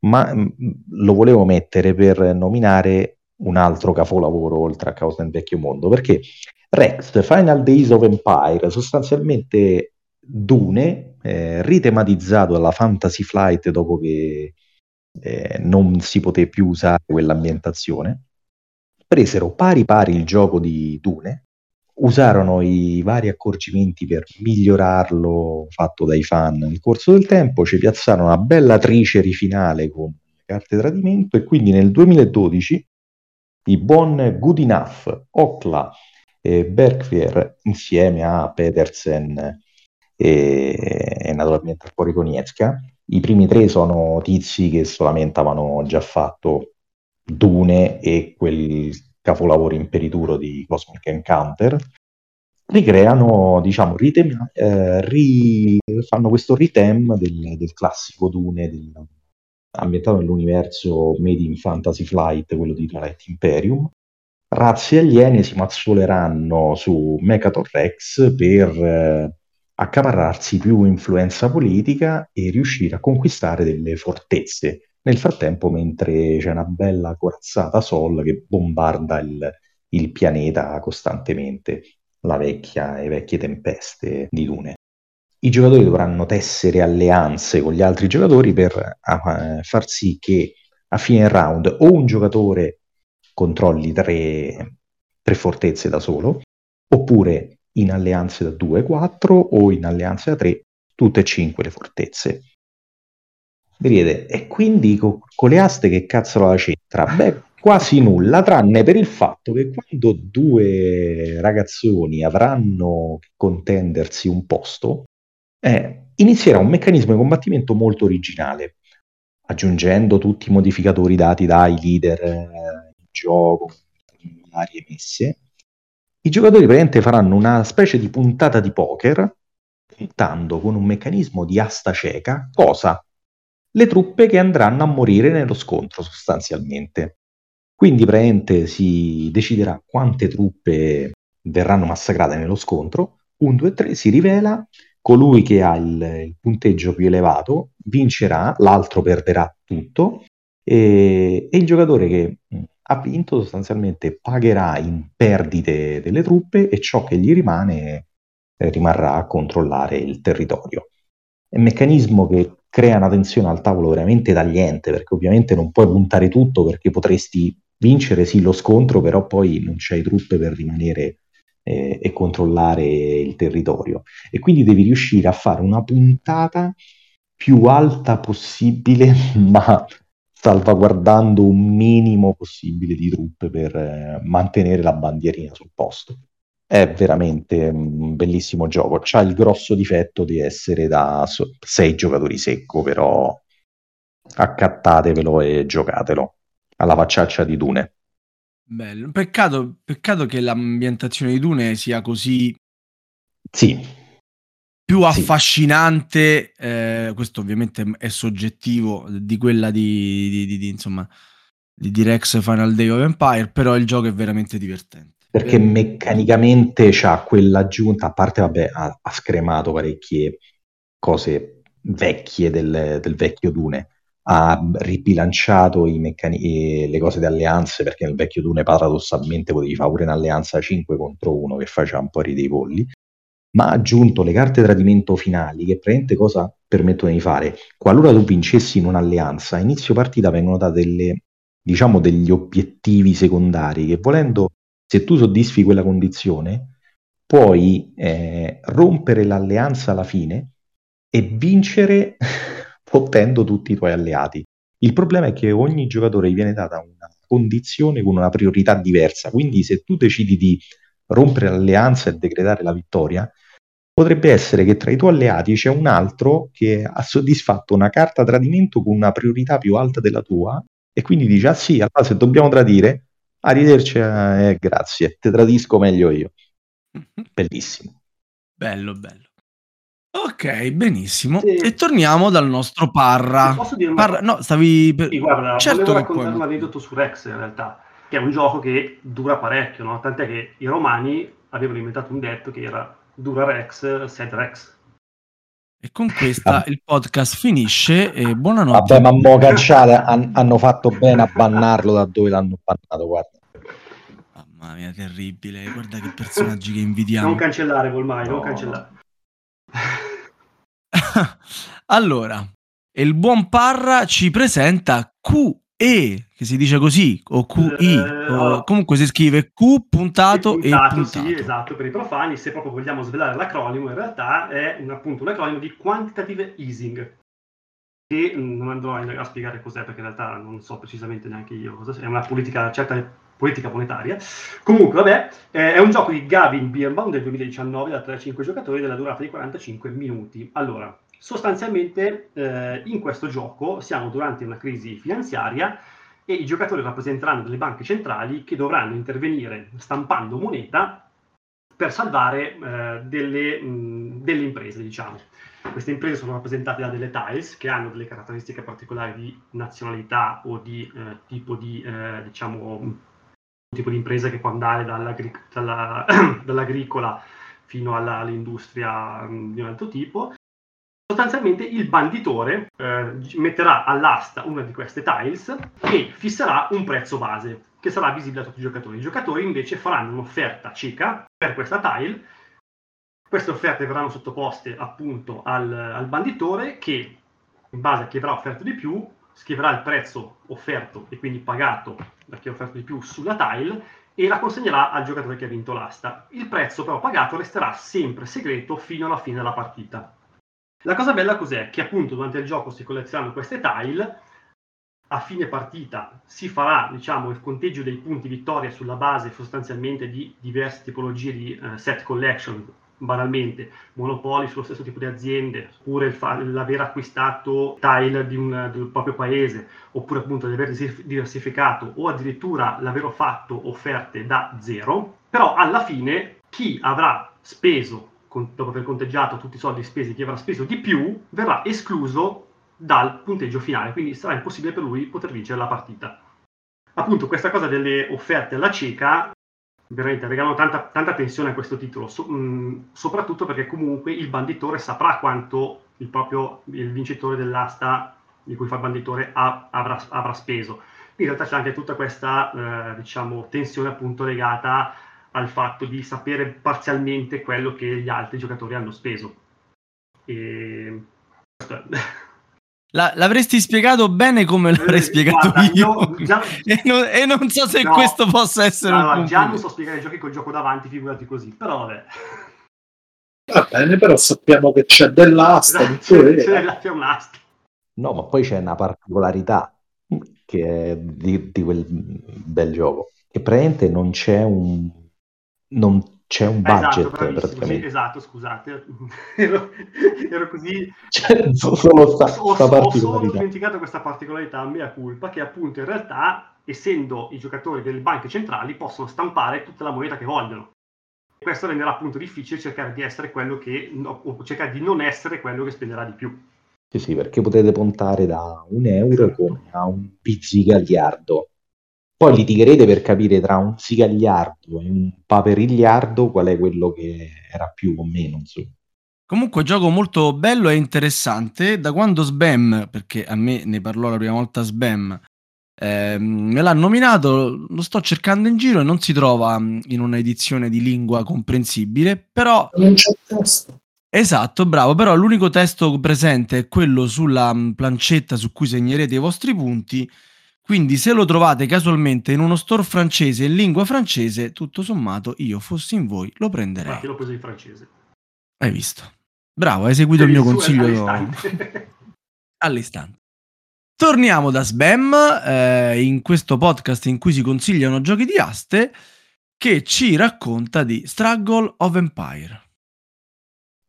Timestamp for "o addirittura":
421.96-422.78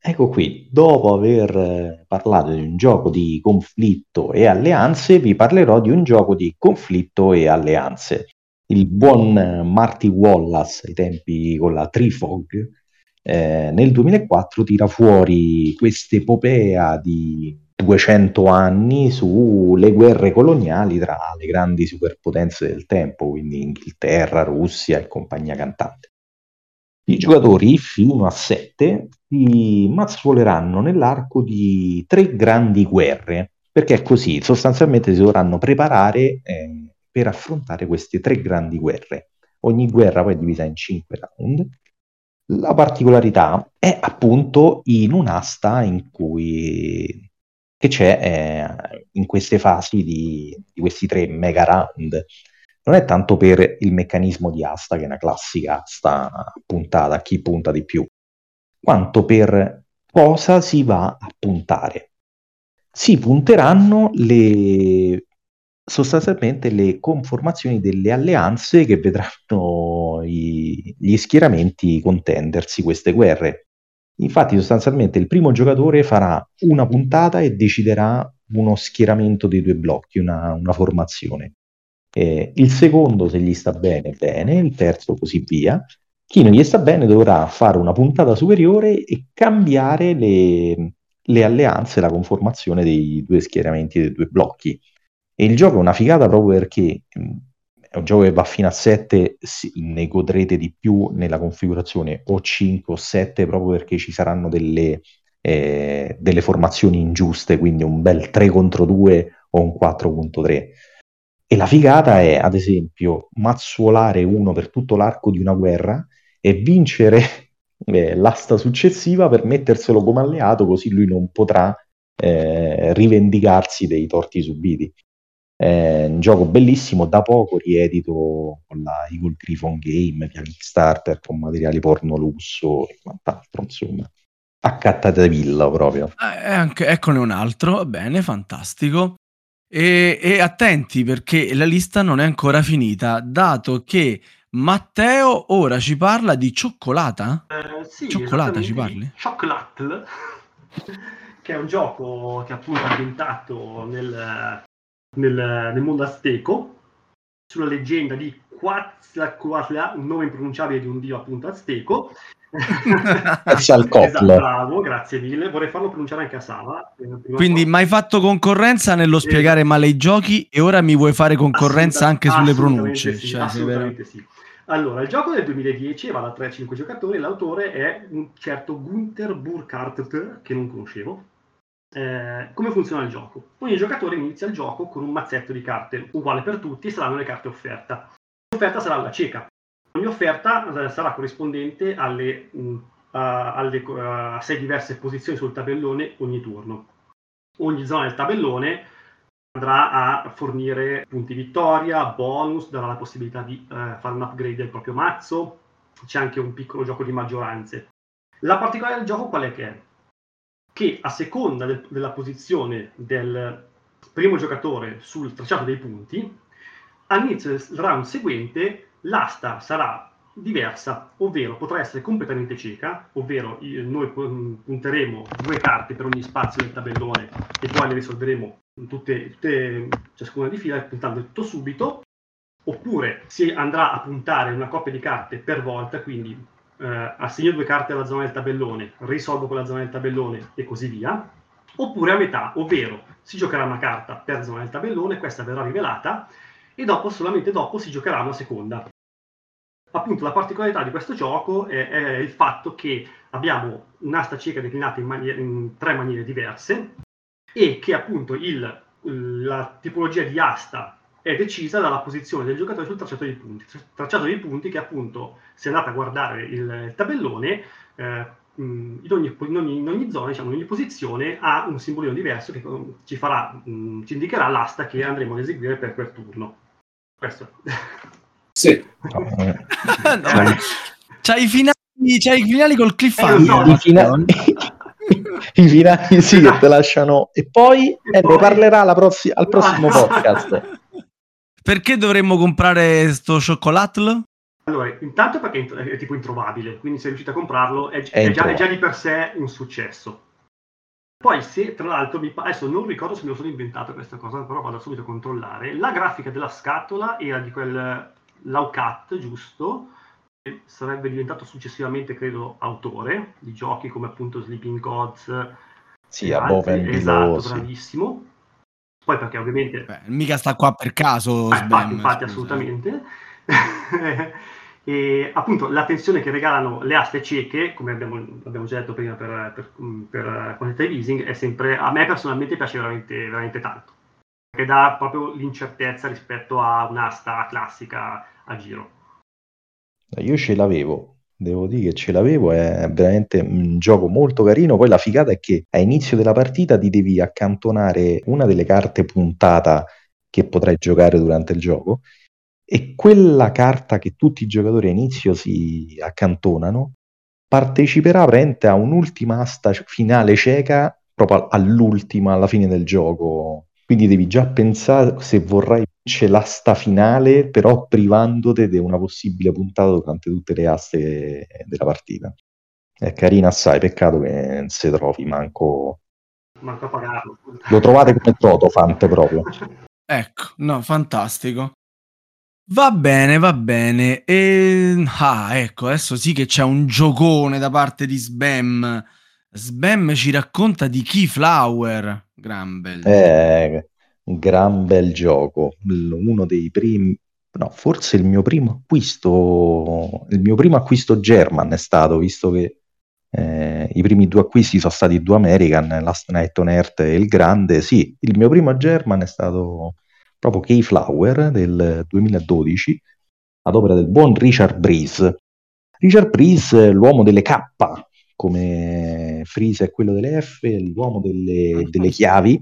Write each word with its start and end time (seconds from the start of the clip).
Ecco 0.04 0.30
qui, 0.30 0.68
dopo 0.72 1.14
aver 1.14 1.56
eh, 1.56 2.06
parlato 2.08 2.52
di 2.52 2.62
un 2.62 2.76
gioco 2.76 3.12
di 3.12 3.40
conflitto 3.40 4.34
e 4.34 4.48
alleanze, 4.48 5.20
vi 5.20 5.36
parlerò 5.36 5.80
di 5.80 5.92
un 5.92 6.04
gioco 6.04 6.34
di 6.34 6.56
conflitto 6.58 7.34
e 7.34 7.48
alleanze. 7.48 8.30
Il 8.68 8.88
buon 8.88 9.34
Marty 9.64 10.08
Wallace, 10.08 10.88
ai 10.88 10.94
tempi 10.94 11.56
con 11.58 11.76
la 11.76 11.88
Trifog, 11.88 12.70
eh, 13.22 13.70
nel 13.72 13.92
2004 13.92 14.64
tira 14.64 14.88
fuori 14.88 15.76
quest'epopea 15.76 16.98
di 16.98 17.56
200 17.76 18.46
anni 18.48 19.12
sulle 19.12 19.92
guerre 19.92 20.32
coloniali 20.32 20.98
tra 20.98 21.18
le 21.38 21.46
grandi 21.46 21.86
superpotenze 21.86 22.66
del 22.66 22.88
tempo, 22.88 23.30
quindi 23.30 23.62
Inghilterra, 23.62 24.42
Russia 24.44 24.98
e 24.98 25.08
compagnia 25.08 25.56
cantante. 25.56 26.10
I 27.06 27.18
giocatori 27.18 27.78
fino 27.78 28.26
a 28.26 28.32
7 28.32 29.10
si 29.32 29.88
mazzoleranno 29.88 30.82
nell'arco 30.82 31.42
di 31.42 32.04
tre 32.06 32.36
grandi 32.36 32.84
guerre, 32.86 33.52
perché 33.72 33.96
è 33.96 34.02
così, 34.02 34.42
sostanzialmente 34.42 35.14
si 35.14 35.22
dovranno 35.22 35.58
preparare 35.58 36.42
eh, 36.44 36.94
per 37.10 37.28
affrontare 37.28 37.86
queste 37.88 38.20
tre 38.20 38.42
grandi 38.42 38.78
guerre. 38.78 39.30
Ogni 39.62 39.88
guerra 39.90 40.24
poi 40.24 40.34
è 40.34 40.38
divisa 40.38 40.64
in 40.66 40.76
5 40.76 41.20
round. 41.38 41.70
La 42.48 42.74
particolarità 42.74 43.72
è 43.80 43.98
appunto 44.02 44.82
in 44.86 45.14
un'asta 45.14 45.84
in 45.84 46.10
cui 46.12 47.30
che 47.78 47.88
c'è 47.88 48.20
eh, 48.22 49.08
in 49.14 49.26
queste 49.26 49.58
fasi 49.58 50.04
di, 50.04 50.56
di 50.74 50.82
questi 50.82 51.08
tre 51.08 51.28
mega 51.28 51.64
round 51.64 52.26
non 52.84 52.96
è 52.96 53.06
tanto 53.06 53.38
per 53.38 53.78
il 53.80 53.94
meccanismo 53.94 54.52
di 54.52 54.64
asta, 54.66 54.98
che 54.98 55.04
è 55.04 55.06
una 55.06 55.18
classica 55.18 55.82
asta 55.82 56.54
puntata 56.66 57.22
chi 57.22 57.42
punta 57.42 57.72
di 57.72 57.86
più, 57.86 58.06
quanto 58.82 59.26
per 59.26 59.84
cosa 60.12 60.60
si 60.62 60.84
va 60.84 61.18
a 61.20 61.30
puntare. 61.38 62.12
Si 62.92 63.18
punteranno 63.18 64.10
le, 64.14 65.26
sostanzialmente 65.84 66.70
le 66.70 67.00
conformazioni 67.00 67.80
delle 67.80 68.12
alleanze 68.12 68.86
che 68.86 68.98
vedranno 68.98 70.22
i, 70.24 70.96
gli 70.98 71.16
schieramenti 71.18 72.02
contendersi 72.02 72.82
queste 72.82 73.14
guerre. 73.14 73.68
Infatti, 74.22 74.56
sostanzialmente 74.58 75.20
il 75.20 75.28
primo 75.28 75.52
giocatore 75.52 76.04
farà 76.04 76.46
una 76.62 76.86
puntata 76.86 77.42
e 77.42 77.52
deciderà 77.56 78.30
uno 78.54 78.76
schieramento 78.76 79.48
dei 79.48 79.62
due 79.62 79.76
blocchi, 79.76 80.20
una, 80.20 80.54
una 80.54 80.74
formazione. 80.74 81.54
Eh, 82.14 82.52
il 82.56 82.70
secondo, 82.70 83.30
se 83.30 83.40
gli 83.40 83.54
sta 83.54 83.72
bene, 83.72 84.12
bene, 84.18 84.56
il 84.56 84.76
terzo 84.76 85.16
così 85.16 85.44
via. 85.46 85.84
Chi 86.32 86.44
non 86.44 86.54
gli 86.54 86.64
sta 86.64 86.78
bene 86.78 87.08
dovrà 87.08 87.46
fare 87.48 87.78
una 87.78 87.92
puntata 87.92 88.36
superiore 88.36 89.04
e 89.04 89.26
cambiare 89.34 90.14
le, 90.14 90.94
le 91.22 91.44
alleanze, 91.44 92.00
la 92.00 92.08
conformazione 92.08 92.86
dei 92.86 93.22
due 93.28 93.42
schieramenti, 93.42 94.00
dei 94.00 94.14
due 94.14 94.28
blocchi. 94.28 94.80
E 95.36 95.44
il 95.44 95.58
gioco 95.58 95.76
è 95.76 95.80
una 95.80 95.92
figata 95.92 96.30
proprio 96.30 96.58
perché 96.58 97.02
mh, 97.14 97.32
è 97.82 97.98
un 97.98 98.06
gioco 98.06 98.24
che 98.24 98.32
va 98.32 98.46
fino 98.46 98.70
a 98.70 98.72
7, 98.72 99.36
sì, 99.42 99.74
ne 99.76 100.08
godrete 100.08 100.56
di 100.56 100.74
più 100.80 101.10
nella 101.12 101.38
configurazione 101.38 102.22
o 102.28 102.40
5 102.40 102.94
o 102.94 102.98
7 102.98 103.46
proprio 103.46 103.72
perché 103.72 103.98
ci 103.98 104.14
saranno 104.14 104.48
delle, 104.48 105.02
eh, 105.42 106.16
delle 106.18 106.42
formazioni 106.42 106.98
ingiuste, 107.02 107.58
quindi 107.58 107.84
un 107.84 108.02
bel 108.02 108.30
3 108.30 108.48
contro 108.48 108.86
2 108.86 109.32
o 109.50 109.62
un 109.62 109.74
4.3. 109.74 110.70
E 111.46 111.58
la 111.58 111.66
figata 111.66 112.22
è, 112.22 112.38
ad 112.38 112.54
esempio, 112.54 113.28
mazzuolare 113.34 114.24
uno 114.24 114.54
per 114.54 114.70
tutto 114.70 114.96
l'arco 114.96 115.30
di 115.30 115.40
una 115.40 115.54
guerra 115.54 116.08
e 116.42 116.54
vincere 116.54 117.22
eh, 117.86 118.16
l'asta 118.16 118.58
successiva 118.58 119.30
per 119.30 119.46
metterselo 119.46 120.04
come 120.04 120.22
alleato, 120.22 120.66
così 120.66 120.90
lui 120.90 121.06
non 121.06 121.32
potrà 121.32 121.76
eh, 122.22 122.94
rivendicarsi 122.94 123.88
dei 123.88 124.08
torti 124.08 124.42
subiti. 124.42 124.92
È 125.56 126.06
un 126.06 126.20
gioco 126.20 126.46
bellissimo, 126.46 127.06
da 127.06 127.22
poco 127.22 127.60
riedito 127.60 128.62
con 128.68 128.82
la 128.82 129.08
Eagle 129.12 129.36
Griffon 129.38 129.78
Game 129.78 130.26
via 130.26 130.42
Kickstarter 130.42 131.20
con 131.20 131.38
materiali 131.38 131.80
porno 131.80 132.18
lusso 132.18 132.88
e 132.90 132.98
quant'altro, 133.02 133.62
insomma. 133.62 134.10
Accattate 134.64 135.30
villa 135.30 135.70
proprio. 135.70 136.08
Eh, 136.20 136.50
anche, 136.50 136.88
eccone 136.88 137.20
un 137.20 137.30
altro, 137.30 137.76
va 137.76 137.86
bene, 137.86 138.24
fantastico. 138.24 139.16
E, 139.68 140.20
e 140.22 140.40
attenti 140.40 141.04
perché 141.04 141.54
la 141.54 141.66
lista 141.66 142.02
non 142.02 142.20
è 142.20 142.26
ancora 142.26 142.62
finita, 142.62 143.22
dato 143.22 143.84
che 143.84 144.20
Matteo 144.54 145.54
ora 145.54 145.80
ci 145.80 145.96
parla 145.96 146.36
di 146.36 146.54
cioccolata? 146.54 147.46
Eh, 147.48 147.86
sì, 147.86 148.10
Cioccolata 148.10 148.62
ci 148.62 148.74
parli? 148.74 149.00
di 149.00 149.12
Chocolatl, 149.22 150.04
che 151.42 151.54
è 151.54 151.58
un 151.58 151.68
gioco 151.68 152.44
che 152.46 152.52
è 152.52 152.56
appunto 152.56 152.82
ambientato 152.84 153.86
nel, 153.86 154.64
nel, 155.16 155.34
nel 155.74 155.82
mondo 155.82 156.04
azteco, 156.04 156.76
sulla 157.48 157.66
leggenda 157.66 158.16
di 158.16 158.38
Quetzalcoatl, 158.50 159.94
un 159.96 160.08
nome 160.08 160.26
impronunciabile 160.26 160.82
di 160.82 160.88
un 160.88 161.00
dio 161.00 161.16
appunto 161.16 161.48
azteco. 161.48 162.12
Quetzalcoatl. 162.52 164.06
esatto, 164.06 164.26
bravo, 164.26 164.82
grazie 164.82 165.22
mille. 165.22 165.50
Vorrei 165.50 165.70
farlo 165.70 165.88
pronunciare 165.88 166.24
anche 166.24 166.36
a 166.36 166.42
Sava. 166.42 166.94
eh, 167.00 167.32
Quindi 167.32 167.66
mai 167.66 167.86
fatto 167.86 168.20
concorrenza 168.20 168.96
nello 168.96 169.20
spiegare 169.20 169.64
male 169.64 169.88
i 169.88 169.96
giochi 169.96 170.50
e 170.52 170.60
ora 170.60 170.82
mi 170.82 170.98
vuoi 170.98 171.14
fare 171.14 171.38
concorrenza 171.38 172.06
anche 172.06 172.30
sulle 172.30 172.54
pronunce? 172.54 173.16
Sì, 173.16 173.28
Cioè, 173.28 173.42
assolutamente 173.44 174.04
sì. 174.04 174.22
Allora, 174.72 175.02
il 175.02 175.10
gioco 175.10 175.34
del 175.34 175.44
2010 175.44 176.12
va 176.12 176.22
da 176.22 176.32
3 176.32 176.46
a 176.46 176.50
5 176.50 176.78
giocatori, 176.78 177.18
l'autore 177.18 177.74
è 177.74 178.08
un 178.10 178.30
certo 178.36 178.82
Gunther 178.82 179.36
Burkhardt, 179.36 180.42
che 180.42 180.54
non 180.54 180.70
conoscevo. 180.70 181.26
Eh, 181.94 182.52
come 182.54 182.72
funziona 182.72 183.04
il 183.04 183.10
gioco? 183.10 183.50
Ogni 183.58 183.76
giocatore 183.76 184.16
inizia 184.16 184.48
il 184.48 184.54
gioco 184.54 184.88
con 184.88 185.04
un 185.04 185.12
mazzetto 185.12 185.52
di 185.52 185.62
carte, 185.62 186.08
uguale 186.12 186.42
per 186.42 186.60
tutti, 186.60 186.90
saranno 186.90 187.18
le 187.18 187.26
carte 187.26 187.50
offerta. 187.50 188.14
L'offerta 188.50 188.80
sarà 188.80 188.96
la 188.96 189.12
cieca. 189.12 189.46
Ogni 189.92 190.06
offerta 190.06 190.86
eh, 190.86 190.90
sarà 190.90 191.12
corrispondente 191.12 191.94
alle, 191.94 192.50
a, 193.12 193.54
alle 193.54 193.84
a 194.00 194.40
sei 194.40 194.58
diverse 194.58 194.98
posizioni 195.00 195.38
sul 195.38 195.52
tabellone 195.52 196.14
ogni 196.20 196.40
turno. 196.40 196.88
Ogni 197.58 197.86
zona 197.86 198.04
del 198.04 198.16
tabellone 198.16 198.86
andrà 199.54 200.24
a 200.24 200.30
fornire 200.30 201.06
punti 201.08 201.34
vittoria, 201.34 202.06
bonus, 202.06 202.70
darà 202.70 202.88
la 202.88 202.96
possibilità 202.96 203.42
di 203.42 203.68
eh, 203.70 203.98
fare 204.00 204.16
un 204.16 204.22
upgrade 204.22 204.56
del 204.56 204.70
proprio 204.70 204.94
mazzo, 204.94 205.60
c'è 206.06 206.20
anche 206.20 206.40
un 206.40 206.54
piccolo 206.54 206.84
gioco 206.84 207.04
di 207.04 207.12
maggioranze. 207.12 207.90
La 208.40 208.58
particolarità 208.58 209.00
del 209.04 209.08
gioco 209.08 209.28
qual 209.30 209.44
è 209.44 209.54
che 209.54 209.68
è? 209.68 209.82
Che 210.74 211.00
a 211.02 211.10
seconda 211.10 211.66
del- 211.66 211.86
della 211.90 212.12
posizione 212.12 212.92
del 212.96 213.68
primo 214.14 214.38
giocatore 214.38 214.98
sul 215.02 215.34
tracciato 215.34 215.66
dei 215.66 215.78
punti, 215.78 216.38
all'inizio 217.08 217.50
del 217.52 217.60
round 217.78 218.06
seguente 218.06 218.88
l'asta 219.02 219.60
sarà 219.60 220.10
diversa, 220.34 221.12
ovvero 221.18 221.58
potrà 221.58 221.82
essere 221.82 222.02
completamente 222.02 222.56
cieca, 222.56 223.10
ovvero 223.14 223.58
i- 223.60 223.84
noi 223.86 224.08
pu- 224.08 224.62
punteremo 224.64 225.26
due 225.44 225.58
carte 225.58 225.94
per 225.94 226.06
ogni 226.06 226.24
spazio 226.24 226.64
del 226.64 226.72
tabellone 226.72 227.30
e 227.60 227.68
poi 227.68 227.90
le 227.90 227.94
risolveremo 227.96 228.61
tutte, 228.88 229.32
tutte 229.32 229.88
ciascuna 230.16 230.48
di 230.48 230.58
fila 230.58 230.82
puntando 230.82 231.22
tutto 231.22 231.44
subito, 231.44 232.02
oppure 232.64 233.24
si 233.28 233.52
andrà 233.52 233.92
a 233.92 234.00
puntare 234.00 234.54
una 234.54 234.68
coppia 234.68 234.92
di 234.92 235.00
carte 235.00 235.38
per 235.38 235.62
volta, 235.62 236.02
quindi 236.02 236.38
eh, 236.78 237.16
assegno 237.18 237.52
due 237.52 237.64
carte 237.64 237.94
alla 237.94 238.06
zona 238.06 238.24
del 238.24 238.32
tabellone, 238.32 238.94
risolvo 239.00 239.48
quella 239.48 239.66
zona 239.66 239.80
del 239.80 239.90
tabellone 239.90 240.52
e 240.56 240.64
così 240.64 240.88
via, 240.88 241.30
oppure 241.76 242.12
a 242.12 242.18
metà, 242.18 242.54
ovvero 242.56 243.04
si 243.22 243.38
giocherà 243.38 243.64
una 243.64 243.80
carta 243.80 244.16
per 244.16 244.44
zona 244.44 244.60
del 244.60 244.70
tabellone, 244.70 245.18
questa 245.18 245.44
verrà 245.44 245.64
rivelata 245.64 246.28
e 246.74 246.86
dopo, 246.86 247.10
solamente 247.10 247.52
dopo, 247.52 247.78
si 247.78 247.92
giocherà 247.92 248.22
una 248.22 248.34
seconda. 248.34 248.88
Appunto, 249.94 250.24
la 250.24 250.32
particolarità 250.32 250.84
di 250.84 250.90
questo 250.90 251.14
gioco 251.14 251.68
è, 251.68 251.90
è 251.90 252.18
il 252.18 252.30
fatto 252.30 252.76
che 252.76 253.06
abbiamo 253.32 253.88
un'asta 254.00 254.38
cieca 254.38 254.62
declinata 254.62 255.02
in, 255.02 255.06
manie- 255.06 255.36
in 255.36 255.78
tre 255.78 255.94
maniere 255.94 256.24
diverse 256.24 256.96
e 257.54 257.80
che 257.80 257.94
appunto 257.94 258.34
il- 258.36 258.82
la 259.04 259.78
tipologia 259.82 260.24
di 260.24 260.40
asta 260.40 260.98
è 261.24 261.36
decisa 261.36 261.80
dalla 261.80 262.00
posizione 262.00 262.46
del 262.46 262.56
giocatore 262.58 262.86
sul 262.86 262.98
tracciato 262.98 263.24
dei 263.26 263.34
punti. 263.34 263.66
Tracciato 263.96 264.24
dei 264.26 264.38
punti 264.40 264.70
che 264.70 264.78
appunto, 264.78 265.38
se 265.54 265.70
andate 265.70 265.90
a 265.90 265.94
guardare 265.94 266.44
il, 266.46 266.94
tabellone, 266.96 267.64
eh, 267.96 268.26
in, 268.56 269.00
ogni, 269.10 269.36
in 269.40 269.58
ogni- 269.58 269.78
in 269.78 269.88
ogni 269.88 270.12
zona, 270.12 270.28
diciamo, 270.30 270.50
in 270.50 270.56
ogni 270.58 270.66
posizione 270.66 271.38
ha 271.40 271.66
un 271.68 271.80
simbolino 271.80 272.14
diverso 272.14 272.52
che 272.52 272.60
eh, 272.60 272.94
ci, 273.06 273.16
farà, 273.16 273.60
mh, 273.64 274.04
ci 274.06 274.14
indicherà 274.14 274.48
l'asta 274.50 274.86
che 274.88 275.04
andremo 275.04 275.34
ad 275.34 275.40
eseguire 275.40 275.78
per 275.78 275.94
quel 275.96 276.12
turno. 276.12 276.58
Questo. 277.18 277.50
Sì, 278.52 278.84
No, 279.04 279.38
eh, 279.38 279.66
No, 280.18 280.56
c'hai 281.22 281.44
i 281.44 281.48
finali, 281.48 281.76
c'hai 282.20 282.42
i 282.42 282.44
finali 282.44 282.76
col 282.76 282.90
Eh, 282.90 282.96
cliffhanger. 282.96 283.66
lo 283.66 283.66
so. 283.66 283.72
I, 283.72 283.78
fina- 283.78 284.10
i 285.56 285.68
finali 285.68 286.22
sì 286.22 286.42
che 286.42 286.58
te 286.60 286.68
lasciano 286.68 287.30
e 287.34 287.48
poi 287.50 287.90
eh, 287.90 288.22
ne 288.22 288.38
parlerà 288.38 288.84
la 288.84 288.94
prossi- 288.94 289.32
al 289.34 289.48
prossimo 289.48 289.90
podcast 289.90 290.80
Perché 291.64 291.98
dovremmo 291.98 292.38
comprare 292.38 293.14
sto 293.14 293.40
cioccolatl? 293.40 294.24
Allora, 294.64 294.96
intanto 295.00 295.40
perché 295.40 295.58
è, 295.58 295.62
int- 295.62 295.76
è 295.76 295.98
tipo 295.98 296.16
introvabile, 296.16 296.78
quindi 296.78 297.00
se 297.00 297.08
riuscite 297.08 297.32
a 297.32 297.34
comprarlo 297.34 297.90
è, 297.90 298.02
È 298.02 298.28
è 298.28 298.32
già, 298.32 298.46
è 298.46 298.54
già 298.54 298.68
di 298.68 298.78
per 298.78 298.96
sé 298.96 299.32
un 299.36 299.48
successo. 299.48 300.30
Poi 301.22 301.42
se 301.44 301.76
tra 301.76 301.88
l'altro 301.88 302.20
mi 302.20 302.32
pa- 302.32 302.44
adesso 302.44 302.68
non 302.68 302.86
ricordo 302.88 303.14
se 303.14 303.24
me 303.24 303.30
lo 303.30 303.36
sono 303.36 303.48
inventato 303.48 303.94
questa 303.94 304.18
cosa, 304.18 304.40
però 304.40 304.62
vado 304.62 304.80
subito 304.80 305.02
a 305.02 305.06
controllare. 305.06 305.76
La 305.76 305.92
grafica 305.92 306.32
della 306.32 306.50
scatola 306.50 307.20
era 307.20 307.40
di 307.40 307.52
quel 307.52 308.12
Laucat, 308.44 309.18
giusto? 309.20 309.90
Sarebbe 310.66 311.08
diventato 311.10 311.46
successivamente, 311.46 312.16
credo, 312.16 312.56
autore 312.58 313.34
di 313.38 313.54
giochi 313.54 313.90
come 313.90 314.08
appunto 314.08 314.42
Sleeping 314.42 314.80
Gods. 314.80 315.32
sì 316.08 316.30
e 316.30 316.34
altri. 316.34 316.80
and 316.80 316.88
Esatto, 316.88 317.40
sì. 317.40 317.54
bravissimo. 317.54 318.26
Poi 319.06 319.18
perché 319.20 319.38
ovviamente 319.38 319.82
Beh, 319.82 320.02
mica 320.06 320.38
sta 320.38 320.56
qua 320.56 320.74
per 320.74 320.94
caso. 320.94 321.46
Sbam, 321.54 321.62
infatti, 321.62 321.94
infatti, 321.94 322.24
scusa. 322.24 322.26
assolutamente. 322.26 323.04
e 324.84 325.32
appunto 325.32 325.68
l'attenzione 325.70 326.22
che 326.22 326.32
regalano 326.32 326.82
le 326.82 326.96
aste 326.96 327.22
cieche, 327.22 327.76
come 327.76 327.92
abbiamo, 327.92 328.16
abbiamo 328.46 328.66
già 328.66 328.80
detto 328.80 328.96
prima 328.96 329.14
per, 329.14 329.52
per, 329.54 329.72
per 330.10 330.56
quantitative 330.58 330.96
easing, 330.98 331.24
è 331.24 331.34
sempre 331.34 331.78
a 331.78 331.92
me 331.92 332.08
personalmente 332.08 332.58
piace 332.58 332.80
veramente, 332.80 333.16
veramente 333.16 333.60
tanto. 333.60 333.94
Perché 334.50 334.66
dà 334.66 334.96
proprio 334.98 335.36
l'incertezza 335.36 336.08
rispetto 336.08 336.60
a 336.60 336.88
un'asta 336.88 337.46
classica 337.48 338.26
a 338.46 338.56
giro. 338.56 339.01
Io 340.18 340.38
ce 340.38 340.56
l'avevo 340.56 341.18
devo 341.36 341.68
dire 341.68 341.90
che 341.90 341.94
ce 341.94 342.12
l'avevo 342.12 342.52
è 342.52 342.90
veramente 342.92 343.40
un 343.40 343.80
gioco 343.80 344.08
molto 344.08 344.44
carino 344.44 344.78
poi 344.78 344.90
la 344.90 344.98
figata 344.98 345.32
è 345.32 345.40
che 345.40 345.66
a 345.70 345.80
inizio 345.80 346.16
della 346.18 346.34
partita 346.34 346.78
ti 346.78 346.90
devi 346.90 347.20
accantonare 347.20 348.22
una 348.26 348.46
delle 348.46 348.64
carte 348.64 349.06
puntata 349.06 349.86
che 350.30 350.46
potrai 350.46 350.76
giocare 350.78 351.18
durante 351.18 351.54
il 351.54 351.60
gioco 351.60 352.02
e 352.64 352.94
quella 352.96 353.52
carta 353.52 353.98
che 353.98 354.16
tutti 354.16 354.44
i 354.44 354.48
giocatori 354.48 354.88
a 354.88 354.92
inizio 354.92 355.34
si 355.34 355.98
accantonano 356.00 356.94
parteciperà 357.48 358.22
a 358.24 358.74
un'ultima 358.76 359.40
asta 359.40 359.74
finale 359.74 360.36
cieca 360.38 360.96
proprio 361.14 361.48
all'ultima, 361.50 362.34
alla 362.34 362.48
fine 362.48 362.68
del 362.68 362.86
gioco. 362.86 363.68
Quindi 363.86 364.08
devi 364.08 364.28
già 364.28 364.48
pensare 364.48 365.20
se 365.20 365.40
vorrai 365.40 365.84
vincere 366.04 366.32
l'asta 366.32 366.74
finale, 366.74 367.50
però 367.50 367.88
privandoti 367.88 368.68
di 368.68 368.78
una 368.78 368.98
possibile 368.98 369.52
puntata 369.52 369.90
durante 369.90 370.30
tutte 370.30 370.54
le 370.54 370.68
aste 370.68 371.48
della 371.66 371.86
partita. 371.86 372.34
È 372.94 373.14
carina 373.14 373.48
assai, 373.48 373.80
peccato 373.80 374.20
che 374.20 374.60
non 374.60 374.70
si 374.70 374.90
trovi 374.90 375.26
manco... 375.26 376.00
Manco 376.60 376.86
a 376.86 376.90
pagarlo. 376.90 377.40
Lo 377.70 377.80
trovate 377.80 378.16
come 378.16 378.36
Totofant 378.38 379.08
proprio. 379.08 379.44
Ecco, 380.06 380.44
no, 380.58 380.82
fantastico. 380.82 381.72
Va 382.74 382.92
bene, 382.92 383.40
va 383.40 383.54
bene. 383.54 384.24
E... 384.24 385.04
Ah, 385.20 385.58
ecco, 385.58 385.88
adesso 385.88 386.16
sì 386.16 386.34
che 386.34 386.46
c'è 386.46 386.64
un 386.64 386.86
giocone 386.86 387.58
da 387.58 387.70
parte 387.70 388.06
di 388.06 388.18
Sbam. 388.18 389.04
Sbam 389.50 390.14
ci 390.14 390.32
racconta 390.32 390.88
di 390.88 391.02
Keyflower. 391.02 392.30
Gran 392.34 392.82
bel. 392.82 393.06
Eh, 393.06 393.90
gran 394.40 394.86
bel 394.86 395.14
gioco. 395.14 395.74
Uno 395.86 396.46
dei 396.46 396.70
primi, 396.72 397.18
no, 397.54 397.70
forse 397.70 398.18
il 398.18 398.24
mio 398.24 398.42
primo 398.42 398.82
acquisto, 398.82 400.26
il 400.30 400.42
mio 400.42 400.56
primo 400.56 400.76
acquisto 400.78 401.20
German 401.20 401.72
è 401.74 401.78
stato, 401.78 402.18
visto 402.18 402.52
che 402.52 402.78
eh, 403.30 403.90
i 403.94 404.02
primi 404.02 404.28
due 404.28 404.42
acquisti 404.42 404.80
sono 404.80 404.92
stati 404.92 405.22
due 405.22 405.36
American, 405.36 405.88
Last 406.04 406.30
Night 406.32 406.58
on 406.60 406.70
Earth 406.70 407.00
e 407.02 407.16
il 407.16 407.28
grande. 407.28 407.82
Sì, 407.82 408.16
il 408.20 408.38
mio 408.38 408.50
primo 408.50 408.76
German 408.78 409.22
è 409.22 409.28
stato 409.28 409.96
proprio 410.38 410.62
Keyflower 410.62 411.52
del 411.52 412.06
2012 412.08 413.02
ad 413.64 413.76
opera 413.76 413.94
del 413.94 414.08
buon 414.08 414.34
Richard 414.36 414.78
Breeze. 414.78 415.38
Richard 416.00 416.30
Breeze, 416.30 416.90
l'uomo 416.90 417.24
delle 417.24 417.44
K, 417.44 417.58
come 418.36 419.44
Freeze 419.46 419.86
è 419.86 419.92
quello 419.92 420.14
delle 420.14 420.42
F, 420.42 420.64
l'uomo 420.64 421.20
delle, 421.20 421.86
delle 421.90 422.10
chiavi, 422.10 422.60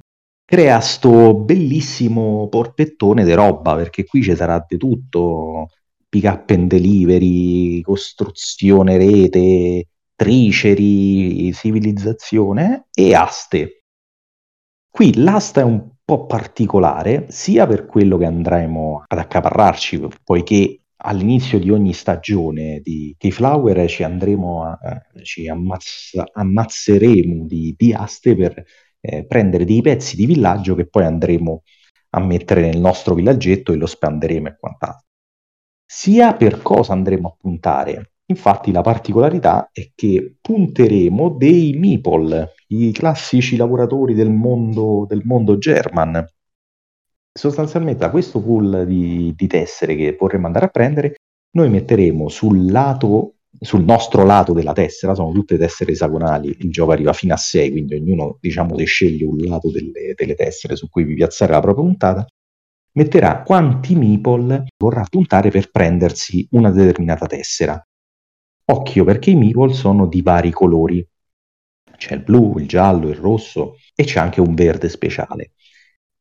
crea 0.50 0.80
sto 0.80 1.36
bellissimo 1.36 2.48
porpettone 2.50 3.24
di 3.24 3.34
roba, 3.34 3.76
perché 3.76 4.04
qui 4.04 4.24
ci 4.24 4.36
sarà 4.36 4.66
di 4.68 4.78
tutto, 4.78 5.68
pick 6.10 6.26
up 6.26 6.50
and 6.50 6.68
delivery, 6.68 7.82
costruzione 7.82 8.98
rete, 8.98 9.90
triceri, 10.16 11.54
civilizzazione 11.54 12.88
e 12.92 13.14
aste. 13.14 13.84
Qui 14.90 15.18
l'asta 15.18 15.62
è 15.62 15.64
un 15.64 15.88
po' 16.04 16.26
particolare, 16.26 17.28
sia 17.30 17.68
per 17.68 17.86
quello 17.86 18.18
che 18.18 18.26
andremo 18.26 19.04
ad 19.06 19.20
accaparrarci, 19.20 20.02
poiché 20.24 20.82
all'inizio 21.02 21.60
di 21.60 21.70
ogni 21.70 21.94
stagione 21.94 22.80
di 22.82 23.14
Keyflower 23.20 23.88
ci 23.88 24.02
andremo 24.02 24.64
a, 24.64 24.80
eh, 24.82 25.24
ci 25.24 25.48
ammazza- 25.48 26.28
ammazzeremo 26.34 27.46
di, 27.46 27.76
di 27.78 27.94
aste 27.94 28.36
per 28.36 28.66
eh, 29.02 29.26
prendere 29.26 29.66
dei 29.66 29.82
pezzi 29.82 30.16
di 30.16 30.26
villaggio 30.26 30.76
che 30.76 30.88
poi 30.88 31.06
andremo 31.06 31.64
a 32.12 32.20
mettere 32.20 32.62
nel 32.62 32.80
nostro 32.80 33.16
villaggetto 33.16 33.72
e 33.72 33.76
lo 33.76 33.86
spanderemo 33.86 34.48
e 34.48 34.58
quant'altro. 34.60 35.06
Sia 35.86 36.34
per 36.36 36.62
cosa 36.62 36.94
andremo 36.94 37.28
a 37.30 37.36
puntare. 37.38 38.12
Infatti 38.26 38.72
la 38.72 38.82
particolarità 38.82 39.70
è 39.72 39.90
che 39.96 40.36
punteremo 40.40 41.30
dei 41.30 41.74
meeple, 41.74 42.54
i 42.68 42.92
classici 42.92 43.56
lavoratori 43.56 44.14
del 44.14 44.30
mondo, 44.30 45.06
del 45.08 45.22
mondo 45.24 45.58
German. 45.58 46.24
Sostanzialmente 47.32 48.02
da 48.02 48.12
questo 48.12 48.42
pool 48.42 48.86
di, 48.86 49.34
di 49.36 49.48
tessere 49.48 49.96
che 49.96 50.16
vorremmo 50.20 50.46
andare 50.46 50.66
a 50.66 50.70
prendere, 50.70 51.16
noi 51.52 51.70
metteremo 51.70 52.30
sul 52.30 52.72
lato 52.72 53.38
sul 53.60 53.84
nostro 53.84 54.24
lato 54.24 54.54
della 54.54 54.74
tessera, 54.74 55.16
sono 55.16 55.32
tutte 55.32 55.58
tessere 55.58 55.92
esagonali, 55.92 56.56
il 56.60 56.72
gioco 56.72 56.92
arriva 56.92 57.14
fino 57.14 57.34
a 57.34 57.38
6, 57.38 57.72
quindi 57.72 57.96
ognuno 57.96 58.38
diciamo 58.40 58.76
che 58.76 58.86
sceglie 58.86 59.26
un 59.26 59.38
lato 59.38 59.70
delle, 59.72 60.14
delle 60.16 60.36
tessere 60.36 60.76
su 60.76 60.90
cui 60.90 61.04
vi 61.04 61.16
piazzare 61.16 61.52
la 61.52 61.60
propria 61.60 61.84
puntata, 61.84 62.28
metterà 62.94 63.42
quanti 63.44 63.96
meeple 63.96 64.68
vorrà 64.78 65.06
puntare 65.10 65.50
per 65.50 65.72
prendersi 65.72 66.48
una 66.52 66.72
determinata 66.72 67.26
tessera. 67.26 67.82
Occhio 68.66 69.04
perché 69.04 69.32
i 69.32 69.36
meeple 69.36 69.74
sono 69.74 70.08
di 70.08 70.22
vari 70.22 70.52
colori, 70.52 71.06
c'è 71.98 72.16
il 72.16 72.24
blu, 72.24 72.58
il 72.60 72.68
giallo, 72.68 73.10
il 73.10 73.16
rosso 73.16 73.76
e 73.96 74.04
c'è 74.04 74.20
anche 74.20 74.42
un 74.42 74.54
verde 74.54 74.90
speciale. 74.90 75.54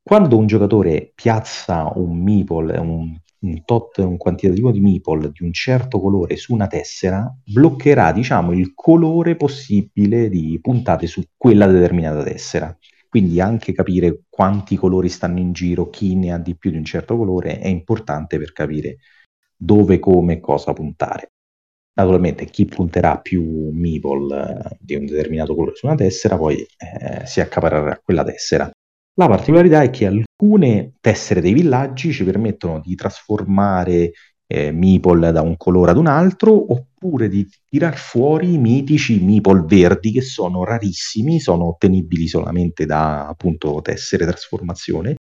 Quando 0.03 0.37
un 0.39 0.47
giocatore 0.47 1.13
piazza 1.15 1.93
un 1.95 2.17
meeple, 2.19 2.79
un 2.79 3.17
un 3.41 3.65
tot, 3.65 3.99
un 3.99 4.17
quantitativo 4.17 4.71
di 4.73 4.81
meeple 4.81 5.31
di 5.31 5.45
un 5.45 5.53
certo 5.53 6.01
colore 6.01 6.37
su 6.37 6.53
una 6.53 6.67
tessera 6.67 7.33
bloccherà, 7.45 8.13
diciamo, 8.13 8.53
il 8.53 8.73
colore 8.75 9.37
possibile 9.37 10.29
di 10.29 10.59
puntate 10.61 11.07
su 11.07 11.23
quella 11.37 11.67
determinata 11.67 12.23
tessera. 12.23 12.77
Quindi 13.09 13.41
anche 13.41 13.73
capire 13.73 14.23
quanti 14.29 14.77
colori 14.77 15.09
stanno 15.09 15.39
in 15.39 15.53
giro, 15.53 15.89
chi 15.89 16.15
ne 16.15 16.33
ha 16.33 16.39
di 16.39 16.57
più 16.57 16.71
di 16.71 16.77
un 16.77 16.85
certo 16.85 17.17
colore, 17.17 17.59
è 17.59 17.69
importante 17.69 18.39
per 18.39 18.53
capire 18.53 18.99
dove, 19.57 19.99
come 19.99 20.35
e 20.35 20.41
cosa 20.41 20.73
puntare. 20.73 21.33
Naturalmente 21.95 22.45
chi 22.45 22.65
punterà 22.67 23.19
più 23.19 23.71
meeple 23.73 24.71
eh, 24.71 24.77
di 24.79 24.95
un 24.95 25.07
determinato 25.07 25.55
colore 25.55 25.75
su 25.75 25.87
una 25.87 25.97
tessera 25.97 26.37
poi 26.37 26.57
eh, 26.61 27.27
si 27.27 27.41
accaparrà 27.41 27.99
quella 28.03 28.23
tessera. 28.23 28.71
La 29.19 29.27
particolarità 29.27 29.83
è 29.83 29.91
che 29.91 30.07
alcune 30.07 30.93
tessere 31.01 31.41
dei 31.41 31.53
villaggi 31.53 32.13
ci 32.13 32.23
permettono 32.23 32.79
di 32.79 32.95
trasformare 32.95 34.13
eh, 34.47 34.71
meeple 34.71 35.33
da 35.33 35.43
un 35.43 35.57
colore 35.57 35.91
ad 35.91 35.97
un 35.97 36.07
altro 36.07 36.73
oppure 36.73 37.29
di 37.29 37.45
tirar 37.69 37.97
fuori 37.97 38.53
i 38.53 38.59
mitici 38.59 39.21
meeple 39.21 39.65
verdi 39.67 40.13
che 40.13 40.21
sono 40.21 40.63
rarissimi, 40.63 41.41
sono 41.41 41.67
ottenibili 41.67 42.29
solamente 42.29 42.87
da 42.87 43.27
appunto 43.27 43.81
tessere 43.83 44.25
trasformazione 44.25 45.17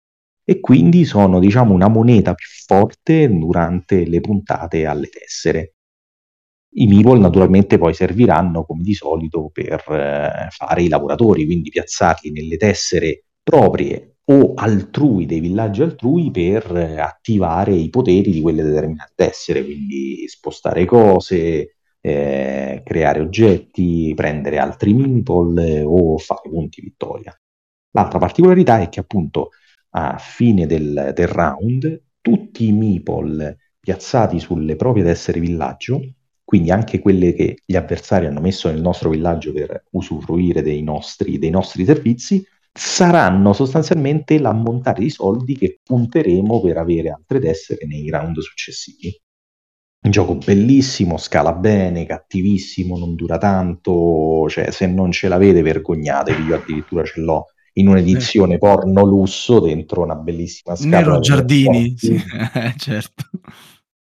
e 0.42 0.58
quindi 0.60 1.04
sono 1.04 1.38
diciamo 1.38 1.74
una 1.74 1.88
moneta 1.88 2.32
più 2.32 2.46
forte 2.66 3.28
durante 3.28 4.06
le 4.06 4.20
puntate 4.20 4.86
alle 4.86 5.08
tessere. 5.08 5.74
I 6.76 6.86
meeple 6.86 7.18
naturalmente 7.18 7.76
poi 7.76 7.92
serviranno 7.92 8.64
come 8.64 8.82
di 8.82 8.94
solito 8.94 9.50
per 9.52 9.84
eh, 9.90 10.48
fare 10.48 10.82
i 10.82 10.88
lavoratori, 10.88 11.44
quindi 11.44 11.68
piazzarli 11.68 12.30
nelle 12.30 12.56
tessere 12.56 13.24
proprie 13.42 14.16
o 14.24 14.54
altrui, 14.54 15.26
dei 15.26 15.40
villaggi 15.40 15.82
altrui, 15.82 16.30
per 16.30 16.74
eh, 16.76 17.00
attivare 17.00 17.74
i 17.74 17.90
poteri 17.90 18.30
di 18.30 18.40
quelle 18.40 18.62
determinate 18.62 19.12
tessere, 19.14 19.64
quindi 19.64 20.26
spostare 20.28 20.84
cose, 20.84 21.76
eh, 22.00 22.82
creare 22.84 23.20
oggetti, 23.20 24.12
prendere 24.14 24.58
altri 24.58 24.94
meeple 24.94 25.78
eh, 25.78 25.82
o 25.82 26.18
fare 26.18 26.48
punti 26.48 26.80
vittoria. 26.80 27.36
L'altra 27.92 28.18
particolarità 28.18 28.80
è 28.80 28.88
che 28.88 29.00
appunto 29.00 29.50
a 29.90 30.16
fine 30.18 30.66
del, 30.66 31.12
del 31.14 31.26
round 31.28 32.02
tutti 32.20 32.66
i 32.68 32.72
meeple 32.72 33.58
piazzati 33.78 34.38
sulle 34.38 34.76
proprie 34.76 35.04
tessere 35.04 35.40
villaggio, 35.40 36.00
quindi 36.44 36.70
anche 36.70 37.00
quelle 37.00 37.34
che 37.34 37.58
gli 37.64 37.76
avversari 37.76 38.26
hanno 38.26 38.40
messo 38.40 38.70
nel 38.70 38.80
nostro 38.80 39.10
villaggio 39.10 39.52
per 39.52 39.84
usufruire 39.90 40.62
dei 40.62 40.82
nostri, 40.82 41.38
dei 41.38 41.50
nostri 41.50 41.84
servizi, 41.84 42.44
saranno 42.72 43.52
sostanzialmente 43.52 44.38
l'ammontare 44.38 45.02
di 45.02 45.10
soldi 45.10 45.56
che 45.56 45.80
punteremo 45.82 46.60
per 46.60 46.78
avere 46.78 47.10
altre 47.10 47.38
tessere 47.38 47.86
nei 47.86 48.08
round 48.08 48.38
successivi. 48.38 49.14
Un 50.04 50.10
gioco 50.10 50.34
bellissimo, 50.34 51.16
scala 51.16 51.52
bene, 51.52 52.06
cattivissimo, 52.06 52.98
non 52.98 53.14
dura 53.14 53.38
tanto, 53.38 54.48
cioè 54.48 54.70
se 54.72 54.86
non 54.86 55.12
ce 55.12 55.28
l'avete 55.28 55.62
vergognatevi, 55.62 56.42
io 56.42 56.56
addirittura 56.56 57.04
ce 57.04 57.20
l'ho 57.20 57.46
in 57.74 57.88
un'edizione 57.88 58.58
porno 58.58 59.04
lusso 59.04 59.60
dentro 59.60 60.02
una 60.02 60.16
bellissima 60.16 60.74
scatola. 60.74 60.98
Nero 60.98 61.20
Giardini, 61.20 61.94
sì, 61.96 62.18
certo. 62.76 63.30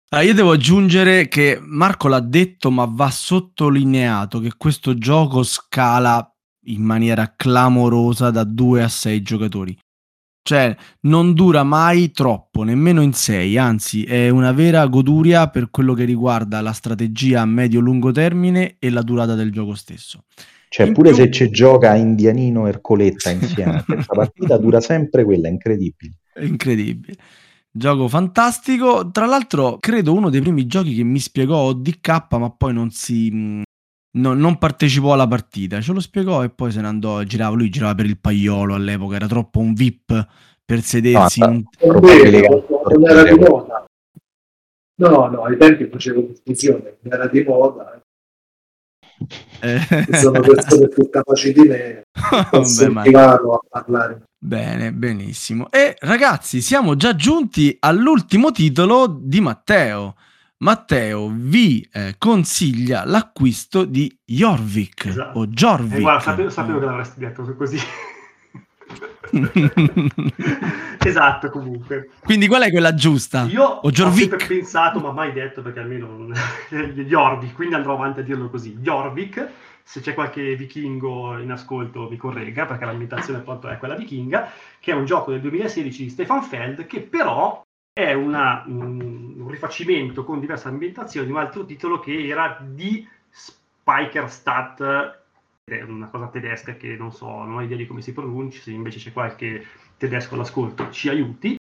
Allora, 0.08 0.26
io 0.26 0.34
devo 0.34 0.52
aggiungere 0.52 1.28
che 1.28 1.58
Marco 1.60 2.08
l'ha 2.08 2.20
detto, 2.20 2.70
ma 2.70 2.86
va 2.90 3.10
sottolineato 3.10 4.40
che 4.40 4.52
questo 4.56 4.96
gioco 4.96 5.42
scala 5.42 6.31
in 6.66 6.82
maniera 6.82 7.34
clamorosa 7.36 8.30
da 8.30 8.44
2 8.44 8.82
a 8.82 8.88
6 8.88 9.22
giocatori. 9.22 9.76
Cioè, 10.44 10.76
non 11.02 11.34
dura 11.34 11.62
mai 11.62 12.10
troppo, 12.10 12.64
nemmeno 12.64 13.00
in 13.00 13.12
6, 13.12 13.56
anzi 13.58 14.02
è 14.02 14.28
una 14.28 14.50
vera 14.50 14.84
goduria 14.86 15.48
per 15.48 15.70
quello 15.70 15.94
che 15.94 16.04
riguarda 16.04 16.60
la 16.60 16.72
strategia 16.72 17.42
a 17.42 17.46
medio-lungo 17.46 18.10
termine 18.10 18.74
e 18.80 18.90
la 18.90 19.02
durata 19.02 19.34
del 19.34 19.52
gioco 19.52 19.74
stesso. 19.74 20.24
Cioè, 20.68 20.86
in 20.86 20.94
pure 20.94 21.10
più... 21.10 21.18
se 21.18 21.30
ci 21.30 21.50
gioca 21.50 21.94
Indianino 21.94 22.66
e 22.66 22.70
Ercoletta 22.70 23.30
insieme, 23.30 23.84
questa 23.86 24.14
partita 24.14 24.56
dura 24.56 24.80
sempre 24.80 25.22
quella, 25.22 25.46
incredibile. 25.46 26.14
Incredibile. 26.40 27.14
Gioco 27.70 28.08
fantastico, 28.08 29.10
tra 29.12 29.26
l'altro 29.26 29.78
credo 29.78 30.12
uno 30.12 30.28
dei 30.28 30.40
primi 30.40 30.66
giochi 30.66 30.94
che 30.94 31.04
mi 31.04 31.20
spiegò 31.20 31.72
DK, 31.72 32.26
ma 32.32 32.50
poi 32.50 32.74
non 32.74 32.90
si, 32.90 33.62
no, 34.12 34.34
non 34.34 34.58
partecipò 34.58 35.12
alla 35.12 35.26
partita, 35.26 35.80
ce 35.80 35.92
lo 35.92 36.00
spiegò 36.00 36.42
e 36.42 36.50
poi 36.50 36.70
se 36.72 36.80
ne 36.80 36.88
andò, 36.88 37.22
girava, 37.22 37.56
lui 37.56 37.68
girava 37.68 37.94
per 37.94 38.06
il 38.06 38.18
paiolo 38.18 38.74
all'epoca, 38.74 39.16
era 39.16 39.26
troppo 39.26 39.60
un 39.60 39.74
VIP 39.74 40.26
per 40.64 40.80
sedersi. 40.80 41.40
No, 41.40 41.46
in... 41.50 41.64
non 41.80 43.08
era 43.08 43.22
di 43.22 43.38
moda. 43.38 43.84
No, 44.94 45.26
no, 45.28 45.44
ai 45.44 45.56
tempi 45.56 45.88
facevo 45.90 46.26
confusione, 46.26 46.98
non 47.00 47.12
era 47.12 47.26
di 47.26 47.42
moda. 47.42 48.02
Eh. 49.60 50.06
Sono 50.12 50.40
persone 50.40 50.88
più 50.88 51.08
capaci 51.08 51.52
di 51.52 51.62
me, 51.62 52.02
ma... 52.90 53.02
a 53.02 53.60
parlare. 53.68 54.22
Bene, 54.38 54.92
benissimo. 54.92 55.70
E 55.70 55.96
ragazzi, 56.00 56.60
siamo 56.60 56.96
già 56.96 57.14
giunti 57.14 57.76
all'ultimo 57.78 58.50
titolo 58.50 59.06
di 59.06 59.40
Matteo. 59.40 60.16
Matteo 60.62 61.28
vi 61.34 61.86
eh, 61.92 62.14
consiglia 62.18 63.04
l'acquisto 63.04 63.84
di 63.84 64.16
Jorvik 64.24 65.06
esatto. 65.06 65.40
o 65.40 65.46
Jorvik. 65.48 65.98
Eh, 65.98 66.00
guarda, 66.00 66.20
sapevo, 66.20 66.50
sapevo 66.50 66.78
che 66.78 66.84
l'avresti 66.84 67.18
detto 67.18 67.54
così. 67.56 67.78
esatto, 71.04 71.50
comunque. 71.50 72.10
Quindi 72.22 72.46
qual 72.46 72.62
è 72.62 72.70
quella 72.70 72.94
giusta? 72.94 73.42
Io 73.50 73.64
o 73.64 73.80
ho 73.80 73.90
Jorvik? 73.90 74.28
sempre 74.28 74.46
pensato, 74.46 75.00
ma 75.00 75.10
mai 75.10 75.32
detto 75.32 75.62
perché 75.62 75.80
almeno 75.80 76.06
non... 76.06 76.32
Jorvik, 77.06 77.54
quindi 77.54 77.74
andrò 77.74 77.94
avanti 77.94 78.20
a 78.20 78.22
dirlo 78.22 78.48
così. 78.48 78.76
Jorvik, 78.76 79.48
se 79.82 80.00
c'è 80.00 80.14
qualche 80.14 80.54
vichingo 80.54 81.38
in 81.38 81.50
ascolto 81.50 82.08
mi 82.08 82.16
corregga 82.16 82.66
perché 82.66 82.84
l'ambientazione 82.84 83.40
appunto 83.40 83.68
è 83.68 83.78
quella 83.78 83.96
vichinga, 83.96 84.48
che 84.78 84.92
è 84.92 84.94
un 84.94 85.06
gioco 85.06 85.32
del 85.32 85.40
2016 85.40 86.04
di 86.04 86.10
Stefan 86.10 86.44
Feld 86.44 86.86
che 86.86 87.00
però 87.00 87.64
è 87.92 88.12
una, 88.14 88.64
un, 88.66 89.34
un 89.38 89.48
rifacimento 89.48 90.24
con 90.24 90.40
diverse 90.40 90.68
ambientazioni 90.68 91.26
di 91.26 91.32
un 91.32 91.38
altro 91.38 91.64
titolo 91.64 92.00
che 92.00 92.26
era 92.26 92.58
di 92.60 93.06
Spikerstadt 93.28 95.20
è 95.64 95.82
una 95.82 96.08
cosa 96.08 96.28
tedesca 96.28 96.74
che 96.74 96.96
non 96.96 97.12
so, 97.12 97.26
non 97.26 97.54
ho 97.54 97.62
idea 97.62 97.76
di 97.76 97.86
come 97.86 98.00
si 98.00 98.12
pronunci, 98.12 98.60
se 98.60 98.72
invece 98.72 98.98
c'è 98.98 99.12
qualche 99.12 99.64
tedesco 99.96 100.34
all'ascolto 100.34 100.90
ci 100.90 101.08
aiuti. 101.08 101.56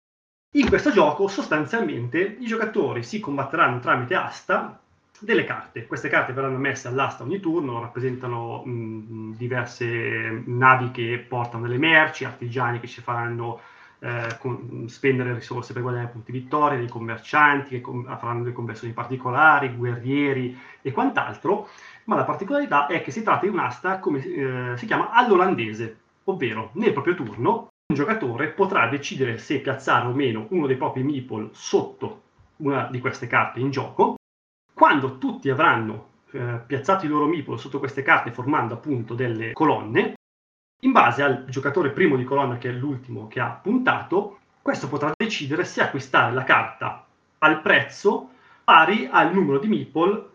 In 0.56 0.68
questo 0.68 0.92
gioco 0.92 1.28
sostanzialmente 1.28 2.38
i 2.40 2.46
giocatori 2.46 3.04
si 3.04 3.20
combatteranno 3.20 3.80
tramite 3.80 4.16
asta 4.16 4.80
delle 5.20 5.46
carte. 5.46 5.88
Queste 5.88 6.10
carte 6.10 6.34
verranno 6.34 6.58
messe 6.58 6.88
all'asta 6.88 7.24
ogni 7.24 7.40
turno, 7.40 7.82
rappresentano 7.82 8.64
mh, 8.64 9.36
diverse 9.36 10.44
navi 10.46 10.92
che 10.92 11.26
portano 11.28 11.64
delle 11.64 11.80
merci, 11.80 12.24
artigiani 12.24 12.80
che 12.80 12.88
ci 12.88 13.02
faranno 13.02 13.60
eh, 14.00 14.38
con, 14.40 14.86
spendere 14.88 15.34
risorse 15.34 15.74
per 15.74 15.82
guadagnare 15.82 16.12
punti 16.12 16.32
vittoria, 16.32 16.78
dei 16.78 16.88
commercianti 16.88 17.70
che 17.70 17.82
com- 17.82 18.06
faranno 18.18 18.44
delle 18.44 18.54
conversioni 18.54 18.94
particolari, 18.94 19.76
guerrieri 19.76 20.58
e 20.82 20.92
quant'altro 20.92 21.68
ma 22.08 22.16
la 22.16 22.24
particolarità 22.24 22.88
è 22.88 23.02
che 23.02 23.12
si 23.12 23.24
tratta 23.24 23.46
di 23.46 23.52
un'asta 23.52 24.00
come 24.00 24.24
eh, 24.24 24.78
si 24.78 24.86
chiama 24.86 25.12
all'olandese, 25.12 25.98
ovvero 26.26 26.72
nel 26.74 26.94
proprio 26.94 27.16
turno 27.16 27.68
un 27.90 27.96
giocatore 27.96 28.50
potrà 28.50 28.88
decidere 28.88 29.38
se 29.38 29.60
piazzare 29.60 30.08
o 30.08 30.14
meno 30.14 30.48
uno 30.50 30.68
dei 30.68 30.76
propri 30.78 31.04
meeple 31.04 31.50
sotto 31.52 32.24
una 32.58 32.88
di 32.90 33.00
queste 33.00 33.28
carte 33.28 33.60
in 33.60 33.72
gioco. 33.72 34.16
Quando 34.74 35.18
tutti 35.18 35.50
avranno 35.50 36.10
eh, 36.32 36.62
piazzato 36.66 37.06
i 37.06 37.10
loro 37.10 37.28
meeple 37.28 37.58
sotto 37.58 37.80
queste 37.80 38.04
carte 38.04 38.32
formando 38.32 38.74
appunto 38.74 39.14
delle 39.14 39.52
colonne, 39.54 40.16
in 40.82 40.92
base 40.92 41.24
al 41.24 41.46
giocatore 41.46 41.90
primo 41.90 42.16
di 42.16 42.24
colonna 42.24 42.58
che 42.58 42.70
è 42.70 42.74
l'ultimo 42.74 43.28
che 43.28 43.40
ha 43.40 43.50
puntato, 43.50 44.40
questo 44.62 44.88
potrà 44.88 45.12
decidere 45.16 45.66
se 45.66 45.82
acquistare 45.82 46.34
la 46.34 46.44
carta 46.44 47.06
al 47.40 47.62
prezzo 47.62 48.32
pari 48.64 49.08
al 49.10 49.34
numero 49.34 49.60
di 49.60 49.68
meeple 49.68 50.30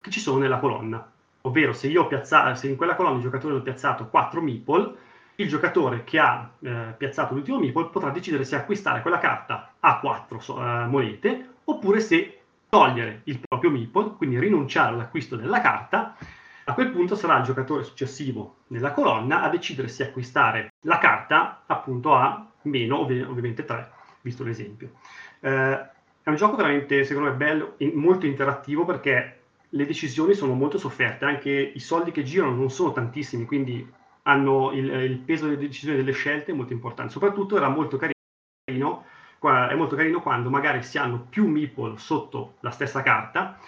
che 0.00 0.10
ci 0.10 0.20
sono 0.20 0.38
nella 0.38 0.58
colonna. 0.58 1.10
Ovvero, 1.42 1.72
se, 1.72 1.90
piazza- 2.06 2.54
se 2.54 2.68
in 2.68 2.76
quella 2.76 2.94
colonna 2.94 3.16
il 3.16 3.22
giocatore 3.22 3.56
ha 3.56 3.60
piazzato 3.60 4.08
4 4.08 4.40
meeple, 4.40 4.94
il 5.36 5.48
giocatore 5.48 6.04
che 6.04 6.18
ha 6.18 6.50
eh, 6.60 6.94
piazzato 6.96 7.34
l'ultimo 7.34 7.58
meeple 7.58 7.86
potrà 7.86 8.10
decidere 8.10 8.44
se 8.44 8.56
acquistare 8.56 9.02
quella 9.02 9.18
carta 9.18 9.74
a 9.80 9.98
4 10.00 10.38
so- 10.40 10.58
eh, 10.60 10.86
monete 10.86 11.48
oppure 11.64 12.00
se 12.00 12.40
togliere 12.68 13.22
il 13.24 13.38
proprio 13.38 13.70
meeple, 13.70 14.14
quindi 14.16 14.38
rinunciare 14.38 14.92
all'acquisto 14.94 15.36
della 15.36 15.60
carta. 15.60 16.16
A 16.64 16.74
quel 16.74 16.90
punto 16.90 17.14
sarà 17.16 17.38
il 17.38 17.44
giocatore 17.44 17.84
successivo 17.84 18.56
nella 18.68 18.92
colonna 18.92 19.42
a 19.42 19.48
decidere 19.48 19.88
se 19.88 20.04
acquistare 20.04 20.72
la 20.82 20.98
carta 20.98 21.62
appunto 21.66 22.14
a 22.14 22.46
meno, 22.62 22.98
ov- 23.00 23.26
ovviamente 23.28 23.64
3, 23.64 23.90
visto 24.22 24.44
l'esempio. 24.44 24.92
Eh, 25.40 25.88
è 26.22 26.28
un 26.28 26.36
gioco 26.36 26.56
veramente, 26.56 27.04
secondo 27.04 27.30
me, 27.30 27.36
bello, 27.36 27.74
in- 27.78 27.92
molto 27.94 28.26
interattivo 28.26 28.84
perché 28.84 29.38
le 29.70 29.86
decisioni 29.86 30.34
sono 30.34 30.54
molto 30.54 30.78
sofferte, 30.78 31.24
anche 31.24 31.50
i 31.50 31.80
soldi 31.80 32.10
che 32.10 32.22
girano 32.24 32.54
non 32.54 32.70
sono 32.70 32.92
tantissimi, 32.92 33.44
quindi 33.46 33.88
hanno 34.22 34.72
il, 34.72 34.90
il 34.90 35.18
peso 35.18 35.46
delle 35.46 35.58
decisioni 35.58 35.96
delle 35.96 36.12
scelte 36.12 36.52
molto 36.52 36.72
importante. 36.72 37.12
Soprattutto 37.12 37.56
era 37.56 37.68
molto 37.68 37.96
carino, 37.96 39.04
è 39.34 39.74
molto 39.74 39.96
carino 39.96 40.20
quando 40.20 40.50
magari 40.50 40.82
si 40.82 40.98
hanno 40.98 41.26
più 41.28 41.48
meeple 41.48 41.96
sotto 41.96 42.56
la 42.60 42.70
stessa 42.70 43.02
carta 43.02 43.58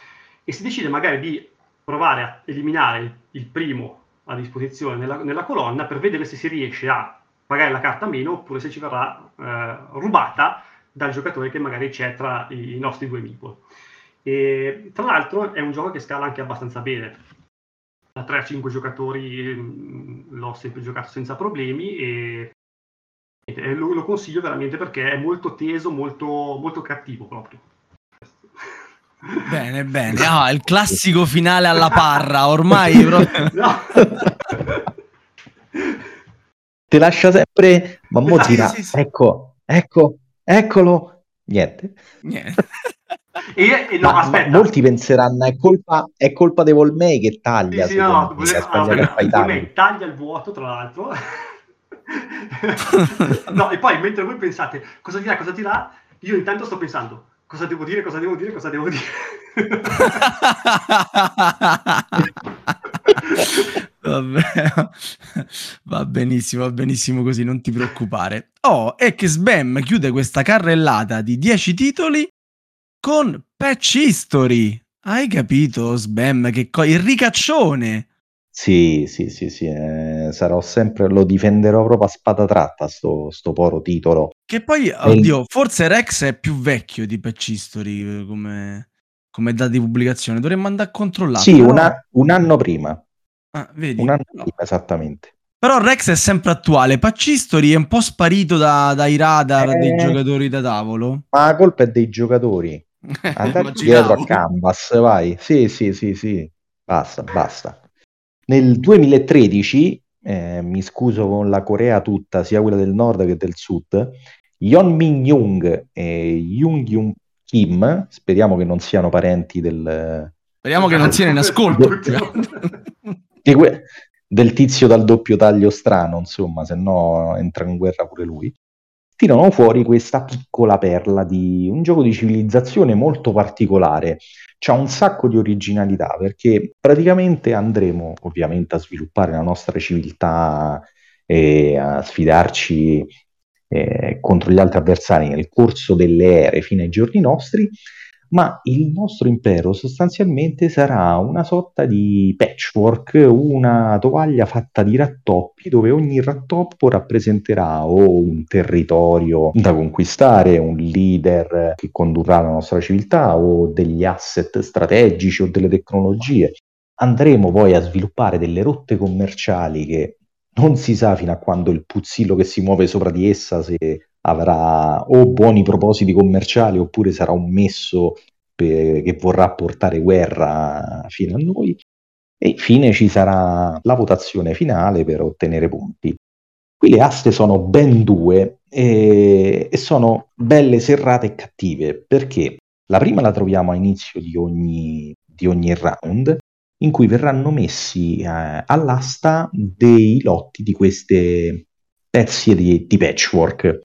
e 0.44 0.52
si 0.52 0.62
decide 0.62 0.88
magari 0.88 1.20
di 1.20 1.48
provare 1.84 2.22
a 2.22 2.40
eliminare 2.44 3.20
il 3.32 3.46
primo 3.46 4.00
a 4.24 4.36
disposizione 4.36 4.96
nella, 4.96 5.16
nella 5.22 5.44
colonna 5.44 5.84
per 5.84 5.98
vedere 5.98 6.24
se 6.24 6.36
si 6.36 6.48
riesce 6.48 6.88
a 6.88 7.20
pagare 7.44 7.70
la 7.70 7.80
carta 7.80 8.06
meno 8.06 8.32
oppure 8.32 8.60
se 8.60 8.70
ci 8.70 8.80
verrà 8.80 9.30
eh, 9.36 9.76
rubata 9.98 10.62
dal 10.92 11.10
giocatore 11.10 11.50
che 11.50 11.58
magari 11.58 11.88
c'è 11.88 12.14
tra 12.14 12.46
i, 12.50 12.76
i 12.76 12.78
nostri 12.78 13.08
due 13.08 13.20
meeple. 13.20 13.56
E, 14.22 14.90
tra 14.94 15.04
l'altro 15.04 15.52
è 15.52 15.60
un 15.60 15.72
gioco 15.72 15.90
che 15.90 15.98
scala 15.98 16.26
anche 16.26 16.40
abbastanza 16.40 16.80
bene. 16.80 17.30
Da 18.12 18.24
3 18.24 18.38
a 18.38 18.44
5 18.44 18.70
giocatori 18.70 19.54
mh, 19.54 20.36
l'ho 20.36 20.52
sempre 20.54 20.82
giocato 20.82 21.08
senza 21.08 21.34
problemi 21.34 21.96
e, 21.96 22.52
e 23.44 23.74
lo, 23.74 23.94
lo, 23.94 24.04
consiglio 24.04 24.42
veramente 24.42 24.76
perché 24.76 25.10
è 25.10 25.16
molto 25.16 25.54
teso, 25.54 25.90
molto, 25.90 26.26
molto 26.26 26.82
cattivo 26.82 27.24
proprio. 27.24 27.58
Bene, 29.48 29.84
bene. 29.84 30.20
Ah, 30.26 30.50
il 30.50 30.62
classico 30.62 31.24
finale 31.24 31.68
alla 31.68 31.90
parra, 31.90 32.48
ormai 32.48 32.98
proprio... 33.04 33.50
no. 33.52 33.78
Ti 36.88 36.98
lascia 36.98 37.30
sempre... 37.30 38.00
Ma 38.08 38.18
mo 38.20 38.40
esatto, 38.40 38.74
sì, 38.74 38.82
sì. 38.82 38.98
ecco, 38.98 39.54
ecco, 39.64 40.16
eccolo. 40.42 41.22
Niente. 41.44 41.92
Niente. 42.22 42.66
E, 43.54 43.88
e 43.90 43.98
no, 43.98 44.12
ma, 44.12 44.20
aspetta. 44.20 44.50
Ma 44.50 44.58
molti 44.58 44.82
penseranno 44.82 45.46
è 45.46 45.56
colpa, 45.56 46.06
è 46.16 46.32
colpa 46.32 46.62
di 46.62 46.72
Volmei 46.72 47.18
che 47.18 47.40
taglia. 47.40 47.86
Sì, 47.86 47.92
sì, 47.92 47.98
no, 47.98 48.06
no, 48.06 48.34
Volmei 48.34 49.72
taglia 49.72 50.04
il 50.04 50.14
vuoto, 50.14 50.50
tra 50.52 50.66
l'altro. 50.66 51.10
no, 53.52 53.70
e 53.70 53.78
poi 53.78 53.98
mentre 54.00 54.22
voi 54.22 54.36
pensate 54.36 54.84
cosa 55.00 55.18
dirà, 55.18 55.38
cosa 55.38 55.50
dirà, 55.50 55.90
io 56.20 56.36
intanto 56.36 56.66
sto 56.66 56.76
pensando 56.76 57.30
cosa 57.52 57.66
devo 57.66 57.84
dire, 57.84 58.02
cosa 58.02 58.18
devo 58.18 58.34
dire, 58.34 58.50
cosa 58.50 58.70
devo 58.70 58.88
dire. 58.88 59.02
Vabbè, 64.00 64.72
va 65.84 66.04
benissimo, 66.06 66.64
va 66.64 66.72
benissimo 66.72 67.22
così, 67.22 67.44
non 67.44 67.60
ti 67.60 67.70
preoccupare. 67.70 68.52
Oh, 68.62 68.94
e 68.96 69.14
che 69.14 69.26
Sbam 69.26 69.82
chiude 69.82 70.10
questa 70.10 70.40
carrellata 70.40 71.20
di 71.20 71.36
10 71.36 71.74
titoli 71.74 72.26
con 72.98 73.38
Patch 73.54 73.96
History. 73.96 74.80
Hai 75.04 75.28
capito, 75.28 75.94
Sbam? 75.94 76.50
Che 76.50 76.70
co- 76.70 76.84
il 76.84 77.00
ricaccione. 77.00 78.11
Sì, 78.54 79.06
sì, 79.08 79.30
sì, 79.30 79.48
sì, 79.48 79.64
eh, 79.66 80.28
sarò 80.30 80.60
sempre, 80.60 81.08
lo 81.08 81.24
difenderò 81.24 81.86
proprio 81.86 82.06
a 82.06 82.10
spada 82.10 82.44
tratta 82.44 82.86
sto, 82.86 83.30
sto 83.30 83.54
poro 83.54 83.80
titolo. 83.80 84.32
Che 84.44 84.62
poi, 84.62 84.90
oddio, 84.94 85.46
forse 85.48 85.88
Rex 85.88 86.24
è 86.24 86.38
più 86.38 86.60
vecchio 86.60 87.06
di 87.06 87.18
Patch 87.18 87.48
History 87.48 88.20
eh, 88.20 88.26
come, 88.26 88.90
come 89.30 89.54
data 89.54 89.70
di 89.70 89.80
pubblicazione, 89.80 90.38
dovremmo 90.38 90.66
andare 90.66 90.90
a 90.90 90.92
controllare. 90.92 91.42
Sì, 91.42 91.56
però... 91.56 91.70
una, 91.70 92.06
un 92.10 92.28
anno 92.28 92.56
prima. 92.58 93.02
Ah, 93.52 93.70
vedi? 93.72 94.02
Un 94.02 94.10
anno 94.10 94.24
no. 94.32 94.42
prima, 94.42 94.58
esattamente. 94.58 95.34
Però 95.58 95.78
Rex 95.78 96.10
è 96.10 96.16
sempre 96.16 96.50
attuale. 96.50 96.98
Patch 96.98 97.28
History 97.28 97.70
è 97.70 97.76
un 97.76 97.88
po' 97.88 98.02
sparito 98.02 98.58
da, 98.58 98.92
dai 98.94 99.16
radar 99.16 99.70
eh... 99.70 99.78
dei 99.78 99.96
giocatori 99.96 100.50
da 100.50 100.60
tavolo. 100.60 101.22
Ma 101.30 101.46
la 101.46 101.56
colpa 101.56 101.84
è 101.84 101.86
dei 101.86 102.10
giocatori. 102.10 102.84
Andate 103.34 103.72
dietro 103.82 104.12
a 104.12 104.24
Canvas, 104.26 104.98
vai. 104.98 105.38
Sì, 105.40 105.68
sì, 105.68 105.94
sì, 105.94 106.14
sì. 106.14 106.50
Basta, 106.84 107.22
basta. 107.22 107.81
Nel 108.46 108.78
2013, 108.78 110.02
eh, 110.24 110.60
mi 110.62 110.82
scuso 110.82 111.28
con 111.28 111.50
la 111.50 111.62
Corea 111.62 112.00
tutta, 112.00 112.44
sia 112.44 112.60
quella 112.60 112.76
del 112.76 112.92
nord 112.92 113.24
che 113.26 113.36
del 113.36 113.54
sud, 113.54 114.10
Yeon 114.58 114.94
Min 114.94 115.24
Young 115.24 115.88
e 115.92 116.34
Young 116.34 116.88
Yoon 116.88 117.12
Kim, 117.44 118.06
speriamo 118.08 118.56
che 118.56 118.64
non 118.64 118.78
siano 118.78 119.08
parenti 119.08 119.60
del... 119.60 120.32
Speriamo 120.58 120.86
che 120.86 120.96
non 120.96 121.12
siano 121.12 121.32
in 121.32 121.38
ascolto. 121.38 121.88
De, 123.42 123.82
del 124.26 124.52
tizio 124.52 124.86
dal 124.86 125.04
doppio 125.04 125.36
taglio 125.36 125.68
strano, 125.68 126.18
insomma, 126.18 126.64
se 126.64 126.76
no 126.76 127.36
entra 127.36 127.68
in 127.68 127.76
guerra 127.76 128.06
pure 128.06 128.24
lui 128.24 128.54
tirano 129.22 129.52
fuori 129.52 129.84
questa 129.84 130.24
piccola 130.24 130.78
perla 130.78 131.22
di 131.22 131.68
un 131.70 131.84
gioco 131.84 132.02
di 132.02 132.12
civilizzazione 132.12 132.94
molto 132.94 133.32
particolare. 133.32 134.18
C'ha 134.64 134.74
un 134.74 134.86
sacco 134.86 135.26
di 135.26 135.36
originalità 135.36 136.16
perché 136.16 136.76
praticamente 136.78 137.52
andremo 137.52 138.12
ovviamente 138.20 138.76
a 138.76 138.78
sviluppare 138.78 139.32
la 139.32 139.40
nostra 139.40 139.76
civiltà 139.80 140.80
e 141.26 141.76
a 141.76 142.00
sfidarci 142.00 143.04
eh, 143.66 144.18
contro 144.20 144.52
gli 144.52 144.60
altri 144.60 144.78
avversari 144.78 145.28
nel 145.30 145.48
corso 145.48 145.96
delle 145.96 146.44
ere 146.44 146.60
fino 146.60 146.82
ai 146.82 146.90
giorni 146.90 147.18
nostri 147.18 147.68
ma 148.32 148.60
il 148.64 148.90
nostro 148.92 149.28
impero 149.28 149.72
sostanzialmente 149.72 150.68
sarà 150.68 151.16
una 151.18 151.44
sorta 151.44 151.84
di 151.84 152.34
patchwork, 152.36 153.26
una 153.28 153.98
tovaglia 154.00 154.46
fatta 154.46 154.82
di 154.82 154.96
rattoppi 154.96 155.68
dove 155.68 155.90
ogni 155.90 156.20
rattoppo 156.20 156.88
rappresenterà 156.88 157.84
o 157.86 158.08
un 158.08 158.44
territorio 158.44 159.50
da 159.54 159.74
conquistare, 159.74 160.58
un 160.58 160.76
leader 160.76 161.74
che 161.76 161.90
condurrà 161.90 162.40
la 162.40 162.50
nostra 162.50 162.80
civiltà 162.80 163.36
o 163.36 163.66
degli 163.66 164.04
asset 164.04 164.58
strategici 164.60 165.42
o 165.42 165.50
delle 165.50 165.68
tecnologie. 165.68 166.52
Andremo 167.00 167.50
poi 167.50 167.74
a 167.74 167.80
sviluppare 167.80 168.38
delle 168.38 168.62
rotte 168.62 168.96
commerciali 168.96 169.84
che 169.86 170.16
non 170.54 170.76
si 170.76 170.94
sa 170.94 171.16
fino 171.16 171.32
a 171.32 171.38
quando 171.38 171.70
il 171.70 171.84
puzzillo 171.84 172.34
che 172.34 172.44
si 172.44 172.60
muove 172.60 172.86
sopra 172.86 173.10
di 173.10 173.28
essa 173.28 173.62
se 173.62 173.76
avrà 174.22 175.02
o 175.02 175.26
buoni 175.26 175.62
propositi 175.62 176.12
commerciali 176.12 176.78
oppure 176.78 177.12
sarà 177.12 177.32
un 177.32 177.50
messo 177.50 178.14
per, 178.54 179.02
che 179.02 179.16
vorrà 179.20 179.50
portare 179.50 180.00
guerra 180.00 181.04
fino 181.08 181.36
a 181.36 181.40
noi. 181.40 181.76
E 182.38 182.48
infine 182.48 182.92
ci 182.92 183.08
sarà 183.08 183.78
la 183.82 183.94
votazione 183.94 184.54
finale 184.54 185.04
per 185.04 185.20
ottenere 185.22 185.68
punti. 185.68 186.14
Qui 186.76 186.90
le 186.90 187.00
aste 187.00 187.30
sono 187.30 187.60
ben 187.60 188.02
due 188.02 188.58
e, 188.68 189.68
e 189.70 189.76
sono 189.76 190.30
belle 190.34 190.80
serrate 190.80 191.26
e 191.26 191.34
cattive 191.36 192.04
perché 192.04 192.56
la 192.86 192.98
prima 192.98 193.20
la 193.20 193.30
troviamo 193.30 193.70
a 193.70 193.76
inizio 193.76 194.20
di 194.20 194.36
ogni, 194.36 195.14
di 195.24 195.46
ogni 195.46 195.74
round 195.74 196.36
in 196.82 196.90
cui 196.90 197.06
verranno 197.06 197.50
messi 197.50 198.18
eh, 198.18 198.64
all'asta 198.66 199.48
dei 199.52 200.20
lotti 200.22 200.62
di 200.62 200.72
queste 200.72 201.66
pezzi 202.10 202.54
di, 202.54 202.86
di 202.86 202.96
patchwork. 202.96 203.80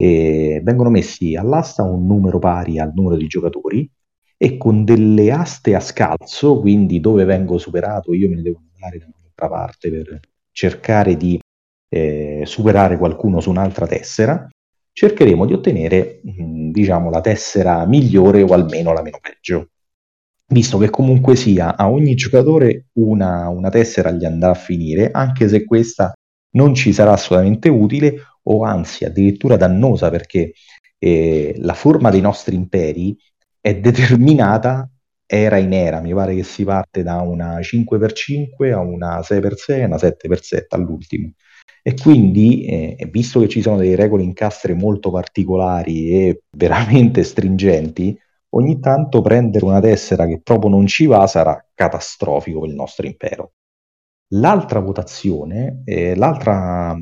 E 0.00 0.62
vengono 0.64 0.88
messi 0.88 1.36
all'asta 1.36 1.82
un 1.82 2.06
numero 2.06 2.38
pari 2.38 2.78
al 2.78 2.92
numero 2.94 3.16
di 3.16 3.26
giocatori 3.26 3.86
e 4.38 4.56
con 4.56 4.86
delle 4.86 5.30
aste 5.30 5.74
a 5.74 5.80
scalzo, 5.80 6.58
quindi 6.58 7.00
dove 7.00 7.26
vengo 7.26 7.58
superato 7.58 8.14
io 8.14 8.26
me 8.30 8.36
ne 8.36 8.42
devo 8.42 8.62
andare 8.72 8.98
da 8.98 9.04
un'altra 9.04 9.48
parte 9.48 9.90
per 9.90 10.20
cercare 10.52 11.18
di 11.18 11.38
eh, 11.90 12.44
superare 12.46 12.96
qualcuno 12.96 13.40
su 13.40 13.50
un'altra 13.50 13.86
tessera, 13.86 14.48
cercheremo 14.90 15.44
di 15.44 15.52
ottenere, 15.52 16.20
mh, 16.22 16.42
mm, 16.42 16.70
diciamo, 16.70 17.10
la 17.10 17.20
tessera 17.20 17.84
migliore 17.84 18.40
o 18.40 18.54
almeno 18.54 18.94
la 18.94 19.02
meno 19.02 19.18
peggio. 19.20 19.68
Visto 20.46 20.78
che 20.78 20.88
comunque 20.88 21.36
sia 21.36 21.76
a 21.76 21.90
ogni 21.90 22.14
giocatore 22.14 22.86
una, 22.94 23.48
una 23.48 23.68
tessera 23.68 24.10
gli 24.10 24.24
andrà 24.24 24.50
a 24.50 24.54
finire, 24.54 25.10
anche 25.10 25.48
se 25.48 25.66
questa 25.66 26.14
non 26.52 26.74
ci 26.74 26.94
sarà 26.94 27.12
assolutamente 27.12 27.68
utile 27.68 28.14
o 28.44 28.64
anzi 28.64 29.04
addirittura 29.04 29.56
dannosa 29.56 30.10
perché 30.10 30.52
eh, 30.98 31.54
la 31.58 31.74
forma 31.74 32.10
dei 32.10 32.20
nostri 32.20 32.54
imperi 32.54 33.16
è 33.60 33.76
determinata 33.78 34.88
era 35.32 35.58
in 35.58 35.72
era, 35.72 36.00
mi 36.00 36.12
pare 36.12 36.34
che 36.34 36.42
si 36.42 36.64
parte 36.64 37.04
da 37.04 37.20
una 37.20 37.60
5x5 37.60 38.72
a 38.72 38.80
una 38.80 39.20
6x6 39.20 39.82
a 39.82 39.86
una 39.86 39.96
7x7 39.96 40.64
all'ultimo. 40.70 41.32
E 41.82 41.94
quindi, 41.94 42.64
eh, 42.66 43.08
visto 43.10 43.38
che 43.40 43.48
ci 43.48 43.62
sono 43.62 43.76
delle 43.76 43.94
regole 43.94 44.24
incastre 44.24 44.74
molto 44.74 45.10
particolari 45.12 46.10
e 46.10 46.42
veramente 46.50 47.22
stringenti, 47.22 48.18
ogni 48.50 48.80
tanto 48.80 49.20
prendere 49.22 49.64
una 49.64 49.80
tessera 49.80 50.26
che 50.26 50.40
proprio 50.42 50.70
non 50.70 50.86
ci 50.86 51.06
va 51.06 51.26
sarà 51.28 51.64
catastrofico 51.74 52.60
per 52.60 52.68
il 52.70 52.74
nostro 52.74 53.06
impero. 53.06 53.52
L'altra 54.34 54.80
votazione, 54.80 55.82
eh, 55.84 56.16
l'altra 56.16 56.96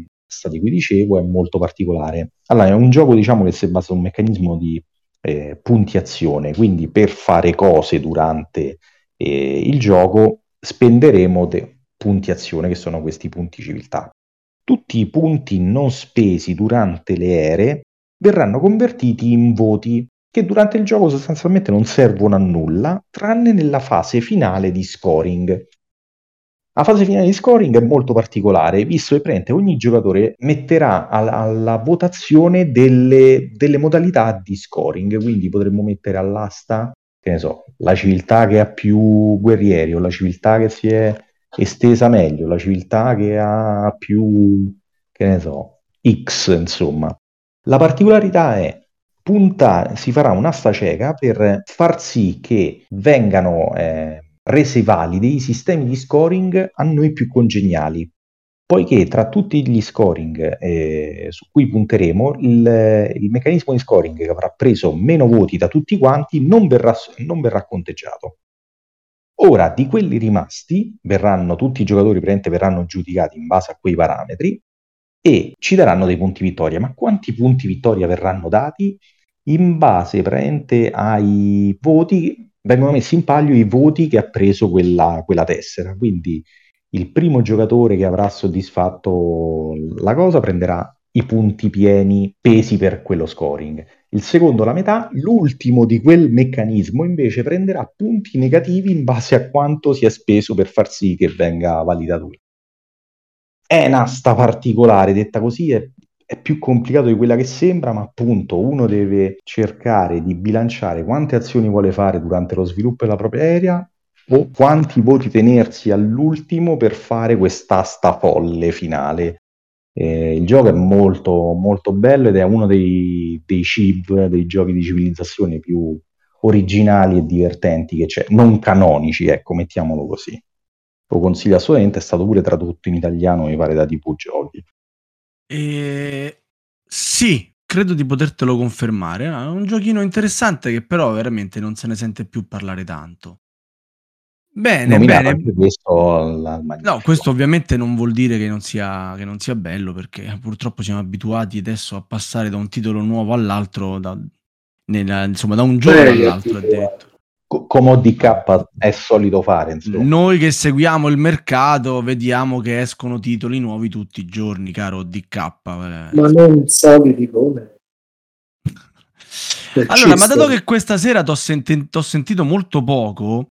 di 0.48 0.60
cui 0.60 0.70
dicevo, 0.70 1.18
è 1.18 1.22
molto 1.22 1.58
particolare. 1.58 2.32
Allora, 2.46 2.68
è 2.68 2.72
un 2.72 2.90
gioco 2.90 3.14
diciamo 3.14 3.44
che 3.44 3.52
si 3.52 3.68
basa 3.68 3.86
su 3.86 3.94
un 3.94 4.02
meccanismo 4.02 4.56
di 4.56 4.82
eh, 5.20 5.58
puntiazione, 5.62 6.54
quindi 6.54 6.88
per 6.88 7.10
fare 7.10 7.54
cose 7.54 8.00
durante 8.00 8.78
eh, 9.16 9.60
il 9.60 9.78
gioco 9.78 10.42
spenderemo 10.60 11.46
de- 11.46 11.78
puntiazione, 11.96 12.68
che 12.68 12.74
sono 12.74 13.00
questi 13.02 13.28
punti 13.28 13.62
civiltà 13.62 14.10
tutti 14.68 14.98
i 14.98 15.06
punti 15.06 15.58
non 15.60 15.90
spesi 15.90 16.54
durante 16.54 17.16
le 17.16 17.40
ere 17.40 17.80
verranno 18.22 18.60
convertiti 18.60 19.32
in 19.32 19.54
voti 19.54 20.06
che 20.30 20.44
durante 20.44 20.76
il 20.76 20.84
gioco 20.84 21.08
sostanzialmente 21.08 21.70
non 21.70 21.86
servono 21.86 22.34
a 22.34 22.38
nulla, 22.38 23.02
tranne 23.08 23.52
nella 23.52 23.78
fase 23.78 24.20
finale 24.20 24.70
di 24.70 24.82
scoring. 24.82 25.66
La 26.78 26.84
fase 26.84 27.04
finale 27.04 27.24
di 27.24 27.32
scoring 27.32 27.76
è 27.76 27.84
molto 27.84 28.12
particolare, 28.12 28.84
visto 28.84 29.20
che 29.20 29.42
ogni 29.50 29.76
giocatore 29.76 30.36
metterà 30.38 31.08
alla, 31.08 31.32
alla 31.32 31.76
votazione 31.78 32.70
delle, 32.70 33.50
delle, 33.52 33.78
modalità 33.78 34.40
di 34.40 34.54
scoring, 34.54 35.20
quindi 35.20 35.48
potremmo 35.48 35.82
mettere 35.82 36.18
all'asta, 36.18 36.92
che 37.20 37.30
ne 37.32 37.38
so, 37.38 37.64
la 37.78 37.96
civiltà 37.96 38.46
che 38.46 38.60
ha 38.60 38.66
più 38.66 39.40
guerrieri 39.40 39.92
o 39.92 39.98
la 39.98 40.08
civiltà 40.08 40.58
che 40.58 40.68
si 40.68 40.86
è 40.86 41.12
estesa 41.56 42.08
meglio, 42.08 42.46
la 42.46 42.58
civiltà 42.58 43.16
che 43.16 43.36
ha 43.36 43.92
più, 43.98 44.72
che 45.10 45.26
ne 45.26 45.40
so, 45.40 45.80
X, 46.08 46.56
insomma. 46.56 47.12
La 47.66 47.76
particolarità 47.76 48.56
è 48.56 48.80
punta, 49.20 49.96
si 49.96 50.12
farà 50.12 50.30
un'asta 50.30 50.70
cieca 50.70 51.12
per 51.14 51.62
far 51.64 52.00
sì 52.00 52.38
che 52.40 52.84
vengano 52.90 53.74
eh, 53.74 54.27
resi 54.48 54.82
validi 54.82 55.34
i 55.34 55.40
sistemi 55.40 55.84
di 55.84 55.94
scoring 55.94 56.70
a 56.74 56.82
noi 56.82 57.12
più 57.12 57.28
congeniali, 57.28 58.10
poiché 58.64 59.06
tra 59.06 59.28
tutti 59.28 59.66
gli 59.66 59.80
scoring 59.80 60.56
eh, 60.58 61.26
su 61.30 61.46
cui 61.50 61.68
punteremo, 61.68 62.36
il, 62.40 63.12
il, 63.14 63.30
meccanismo 63.30 63.74
di 63.74 63.78
scoring 63.78 64.16
che 64.16 64.28
avrà 64.28 64.48
preso 64.48 64.94
meno 64.94 65.26
voti 65.26 65.58
da 65.58 65.68
tutti 65.68 65.98
quanti 65.98 66.46
non 66.46 66.66
verrà, 66.66 66.94
non 67.18 67.40
verrà 67.40 67.64
conteggiato. 67.66 68.38
Ora, 69.40 69.68
di 69.70 69.86
quelli 69.86 70.18
rimasti, 70.18 70.96
verranno, 71.02 71.54
tutti 71.54 71.82
i 71.82 71.84
giocatori 71.84 72.18
verranno 72.18 72.86
giudicati 72.86 73.38
in 73.38 73.46
base 73.46 73.70
a 73.70 73.78
quei 73.80 73.94
parametri 73.94 74.60
e 75.20 75.52
ci 75.58 75.76
daranno 75.76 76.06
dei 76.06 76.16
punti 76.16 76.42
vittoria. 76.42 76.80
Ma 76.80 76.94
quanti 76.94 77.34
punti 77.34 77.66
vittoria 77.66 78.06
verranno 78.06 78.48
dati? 78.48 78.98
In 79.44 79.78
base 79.78 80.22
ai 80.92 81.76
voti, 81.80 82.47
vengono 82.62 82.92
messi 82.92 83.14
in 83.14 83.24
palio 83.24 83.54
i 83.54 83.64
voti 83.64 84.08
che 84.08 84.18
ha 84.18 84.28
preso 84.28 84.70
quella, 84.70 85.22
quella 85.24 85.44
tessera. 85.44 85.96
Quindi 85.96 86.42
il 86.90 87.12
primo 87.12 87.42
giocatore 87.42 87.96
che 87.96 88.04
avrà 88.04 88.28
soddisfatto 88.28 89.74
la 89.98 90.14
cosa 90.14 90.40
prenderà 90.40 90.92
i 91.12 91.24
punti 91.24 91.70
pieni 91.70 92.34
pesi 92.40 92.76
per 92.76 93.02
quello 93.02 93.26
scoring 93.26 93.84
il 94.10 94.22
secondo 94.22 94.64
la 94.64 94.72
metà, 94.72 95.10
l'ultimo 95.12 95.84
di 95.84 96.00
quel 96.00 96.30
meccanismo 96.30 97.04
invece 97.04 97.42
prenderà 97.42 97.84
punti 97.94 98.38
negativi 98.38 98.90
in 98.90 99.04
base 99.04 99.34
a 99.34 99.50
quanto 99.50 99.92
si 99.92 100.06
è 100.06 100.08
speso 100.08 100.54
per 100.54 100.66
far 100.66 100.88
sì 100.90 101.14
che 101.14 101.28
venga 101.28 101.82
validato. 101.82 102.30
È 103.66 103.86
una 103.86 104.06
sta 104.06 104.34
particolare, 104.34 105.12
detta 105.12 105.40
così 105.40 105.72
è, 105.72 105.86
è 106.28 106.38
più 106.38 106.58
complicato 106.58 107.06
di 107.06 107.16
quella 107.16 107.36
che 107.36 107.44
sembra, 107.44 107.94
ma 107.94 108.02
appunto 108.02 108.58
uno 108.60 108.86
deve 108.86 109.38
cercare 109.44 110.22
di 110.22 110.34
bilanciare 110.34 111.02
quante 111.02 111.36
azioni 111.36 111.68
vuole 111.68 111.90
fare 111.90 112.20
durante 112.20 112.54
lo 112.54 112.64
sviluppo 112.64 113.06
della 113.06 113.16
propria 113.16 113.42
aerea 113.42 113.90
o 114.30 114.50
quanti 114.54 115.00
voti 115.00 115.30
tenersi 115.30 115.90
all'ultimo 115.90 116.76
per 116.76 116.92
fare 116.92 117.36
quest'asta 117.38 118.18
folle 118.18 118.72
finale 118.72 119.40
eh, 120.00 120.36
il 120.36 120.46
gioco 120.46 120.68
è 120.68 120.72
molto, 120.72 121.32
molto 121.54 121.92
bello 121.92 122.28
ed 122.28 122.36
è 122.36 122.42
uno 122.44 122.66
dei, 122.66 123.42
dei 123.44 123.62
CIV, 123.64 124.26
dei 124.26 124.46
giochi 124.46 124.72
di 124.72 124.82
civilizzazione 124.82 125.58
più 125.58 125.98
originali 126.42 127.18
e 127.18 127.26
divertenti 127.26 127.96
che 127.96 128.06
c'è, 128.06 128.26
non 128.28 128.60
canonici, 128.60 129.26
ecco, 129.26 129.54
mettiamolo 129.54 130.06
così. 130.06 130.40
Lo 131.08 131.18
consiglio 131.20 131.56
assolutamente, 131.56 131.98
è 131.98 132.02
stato 132.02 132.24
pure 132.24 132.42
tradotto 132.42 132.88
in 132.88 132.94
italiano, 132.94 133.46
mi 133.46 133.56
pare, 133.56 133.74
da 133.74 133.86
tipo 133.86 134.14
giochi. 134.14 134.62
E... 135.50 136.42
Sì, 136.84 137.52
credo 137.64 137.94
di 137.94 138.04
potertelo 138.04 138.56
confermare. 138.56 139.26
È 139.26 139.46
un 139.46 139.64
giochino 139.64 140.02
interessante 140.02 140.70
che 140.70 140.82
però 140.82 141.10
veramente 141.12 141.58
non 141.60 141.74
se 141.74 141.86
ne 141.86 141.94
sente 141.94 142.24
più 142.24 142.46
parlare 142.46 142.84
tanto. 142.84 143.40
Bene, 144.50 144.98
bene. 144.98 145.40
Questo 145.54 146.64
no, 146.80 147.00
questo 147.02 147.30
ovviamente 147.30 147.76
non 147.76 147.94
vuol 147.94 148.10
dire 148.10 148.38
che 148.38 148.48
non, 148.48 148.60
sia, 148.60 149.14
che 149.16 149.24
non 149.24 149.38
sia 149.38 149.54
bello, 149.54 149.92
perché 149.92 150.36
purtroppo 150.40 150.82
siamo 150.82 150.98
abituati 150.98 151.58
adesso 151.58 151.94
a 151.94 152.02
passare 152.02 152.48
da 152.50 152.56
un 152.56 152.68
titolo 152.68 153.00
nuovo 153.02 153.34
all'altro, 153.34 153.98
da, 153.98 154.18
nella, 154.86 155.24
insomma, 155.24 155.54
da 155.54 155.62
un 155.62 155.78
gioco 155.78 156.00
all'altro 156.00 156.58
addirittura. 156.58 157.07
Come 157.48 157.90
ODK 157.90 158.66
è 158.76 158.90
solito 158.90 159.40
fare. 159.40 159.72
Insomma. 159.72 160.02
Noi 160.02 160.38
che 160.38 160.50
seguiamo 160.50 161.08
il 161.08 161.16
mercato 161.16 162.02
vediamo 162.02 162.60
che 162.60 162.80
escono 162.80 163.18
titoli 163.18 163.58
nuovi 163.58 163.88
tutti 163.88 164.20
i 164.20 164.26
giorni, 164.26 164.70
caro 164.70 164.98
ODK. 164.98 165.52
Ma 165.62 166.10
non 166.10 166.68
soliti 166.68 167.30
come. 167.30 167.76
allora, 169.86 170.16
ma 170.16 170.26
dato 170.26 170.46
che 170.46 170.62
questa 170.62 170.98
sera 170.98 171.22
ti 171.22 171.30
ho 171.30 171.34
senti- 171.34 171.88
sentito 172.02 172.44
molto 172.44 172.84
poco, 172.84 173.46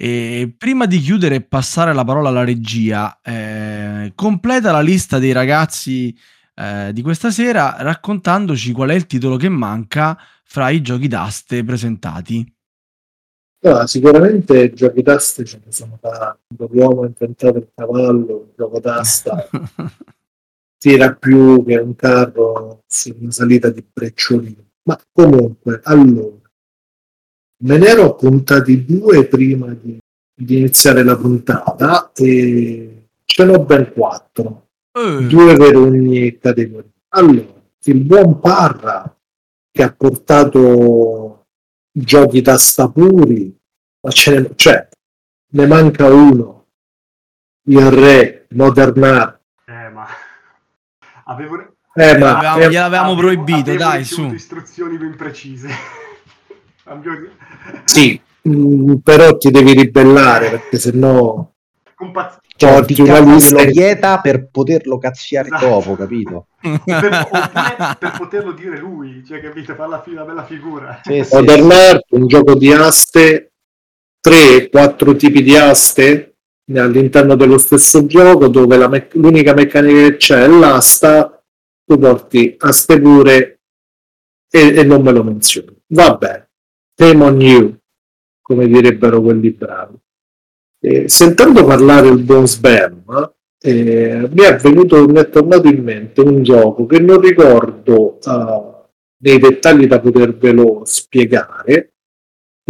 e 0.00 0.54
prima 0.56 0.86
di 0.86 1.00
chiudere 1.00 1.34
e 1.34 1.40
passare 1.42 1.92
la 1.92 2.04
parola 2.04 2.28
alla 2.28 2.44
regia, 2.44 3.18
eh, 3.20 4.12
completa 4.14 4.70
la 4.70 4.80
lista 4.80 5.18
dei 5.18 5.32
ragazzi 5.32 6.16
eh, 6.54 6.92
di 6.92 7.02
questa 7.02 7.32
sera 7.32 7.74
raccontandoci 7.78 8.70
qual 8.70 8.90
è 8.90 8.94
il 8.94 9.06
titolo 9.06 9.36
che 9.36 9.48
manca 9.48 10.16
fra 10.44 10.70
i 10.70 10.82
giochi 10.82 11.08
d'aste 11.08 11.64
presentati. 11.64 12.46
Allora, 13.60 13.86
sicuramente 13.86 14.72
giochi 14.72 15.02
d'aste 15.02 15.44
ce 15.44 15.60
ne 15.64 15.72
sono 15.72 15.98
tanti. 16.00 16.66
L'uomo 16.70 17.02
ha 17.02 17.06
inventato 17.06 17.58
il 17.58 17.68
cavallo, 17.74 18.46
il 18.48 18.52
gioco 18.56 18.78
d'asta 18.78 19.48
tira 20.78 21.12
più 21.14 21.64
che 21.64 21.76
un 21.76 21.96
carro 21.96 22.82
su 22.86 23.16
una 23.18 23.30
salita 23.30 23.70
di 23.70 23.84
brecciolini. 23.92 24.66
Ma 24.84 24.98
comunque, 25.12 25.80
allora, 25.82 26.38
Me 27.60 27.76
ne 27.76 27.86
ero 27.86 28.10
appuntati 28.10 28.84
due 28.84 29.26
prima 29.26 29.74
di, 29.74 29.98
di 30.32 30.58
iniziare 30.58 31.02
la 31.02 31.16
puntata 31.16 32.12
e 32.14 33.06
ce 33.24 33.44
n'ho 33.44 33.64
ben 33.64 33.92
quattro. 33.92 34.68
Eh, 34.92 35.26
due 35.26 35.56
per 35.56 35.76
ogni 35.76 36.38
categoria. 36.38 36.90
Allora, 37.14 37.60
il 37.82 38.00
buon 38.00 38.38
Parra 38.38 39.12
che 39.72 39.82
ha 39.82 39.92
portato 39.92 41.37
giochi 42.04 42.42
tasta 42.42 42.88
puri, 42.90 43.54
ma 44.00 44.10
ce 44.10 44.38
ne, 44.40 44.50
cioè, 44.56 44.88
ne 45.52 45.66
manca 45.66 46.06
uno. 46.06 46.66
Il 47.68 47.90
re, 47.90 48.46
Modern 48.50 49.02
Art. 49.04 49.40
Eh, 49.66 49.88
ma 49.90 50.06
avevo, 51.26 51.56
Eh, 51.94 52.16
ma 52.18 52.38
Gliel'avevamo- 52.40 52.58
eh, 52.62 52.68
gliel'avevamo 52.70 53.12
avevo- 53.12 53.20
proibito, 53.20 53.70
avevo 53.70 53.78
dai, 53.78 54.04
su. 54.04 54.24
istruzioni 54.32 54.96
ben 54.98 55.16
precise. 55.16 55.68
Sì, 57.84 58.18
mm, 58.48 58.94
però 59.02 59.36
ti 59.36 59.50
devi 59.50 59.74
ribellare 59.74 60.48
perché 60.48 60.78
sennò 60.78 61.46
con 61.94 62.12
paz- 62.12 62.38
Cioè, 62.58 62.72
porti 62.72 62.94
di 62.94 63.00
una 63.02 63.20
lo 63.20 63.64
vieta 63.66 64.18
per 64.20 64.48
poterlo 64.50 64.98
cazziare 64.98 65.46
Esatto. 65.46 65.68
dopo, 65.68 65.94
capito? 65.94 66.46
per, 66.60 67.96
per 67.98 68.14
poterlo 68.18 68.50
dire 68.50 68.78
lui, 68.78 69.24
cioè 69.24 69.40
capite, 69.40 69.76
fare 69.76 69.90
la, 69.90 70.02
la 70.06 70.24
bella 70.24 70.44
figura. 70.44 71.00
Sì, 71.04 71.22
sì. 71.22 71.34
Modern 71.36 71.70
Art, 71.70 72.06
un 72.10 72.26
gioco 72.26 72.56
di 72.56 72.72
aste, 72.72 73.52
3-4 74.28 75.16
tipi 75.16 75.42
di 75.44 75.56
aste 75.56 76.34
all'interno 76.74 77.36
dello 77.36 77.58
stesso 77.58 78.06
gioco 78.06 78.48
dove 78.48 78.76
la 78.76 78.88
me- 78.88 79.08
l'unica 79.12 79.54
meccanica 79.54 80.08
che 80.08 80.16
c'è 80.16 80.42
è 80.42 80.48
l'asta, 80.48 81.40
tu 81.84 81.96
porti 81.96 82.56
aste 82.58 83.00
pure 83.00 83.60
e, 84.50 84.78
e 84.78 84.82
non 84.82 85.02
me 85.02 85.12
lo 85.12 85.22
menzioni. 85.22 85.80
Vabbè, 85.86 86.48
shame 86.96 87.24
on 87.24 87.40
you, 87.40 87.78
come 88.42 88.66
direbbero 88.66 89.22
quelli 89.22 89.50
bravi. 89.50 89.96
Eh, 90.80 91.08
sentendo 91.08 91.64
parlare 91.64 92.08
il 92.08 92.18
buon 92.18 92.46
Sperm, 92.46 93.32
eh, 93.60 94.28
mi 94.30 94.42
è 94.42 94.56
venuto, 94.56 95.08
mi 95.08 95.18
è 95.18 95.28
tornato 95.28 95.66
in 95.66 95.82
mente 95.82 96.20
un 96.20 96.42
gioco 96.44 96.86
che 96.86 97.00
non 97.00 97.20
ricordo 97.20 98.18
eh, 98.24 98.86
nei 99.24 99.38
dettagli 99.38 99.86
da 99.88 99.98
potervelo 99.98 100.82
spiegare, 100.84 101.94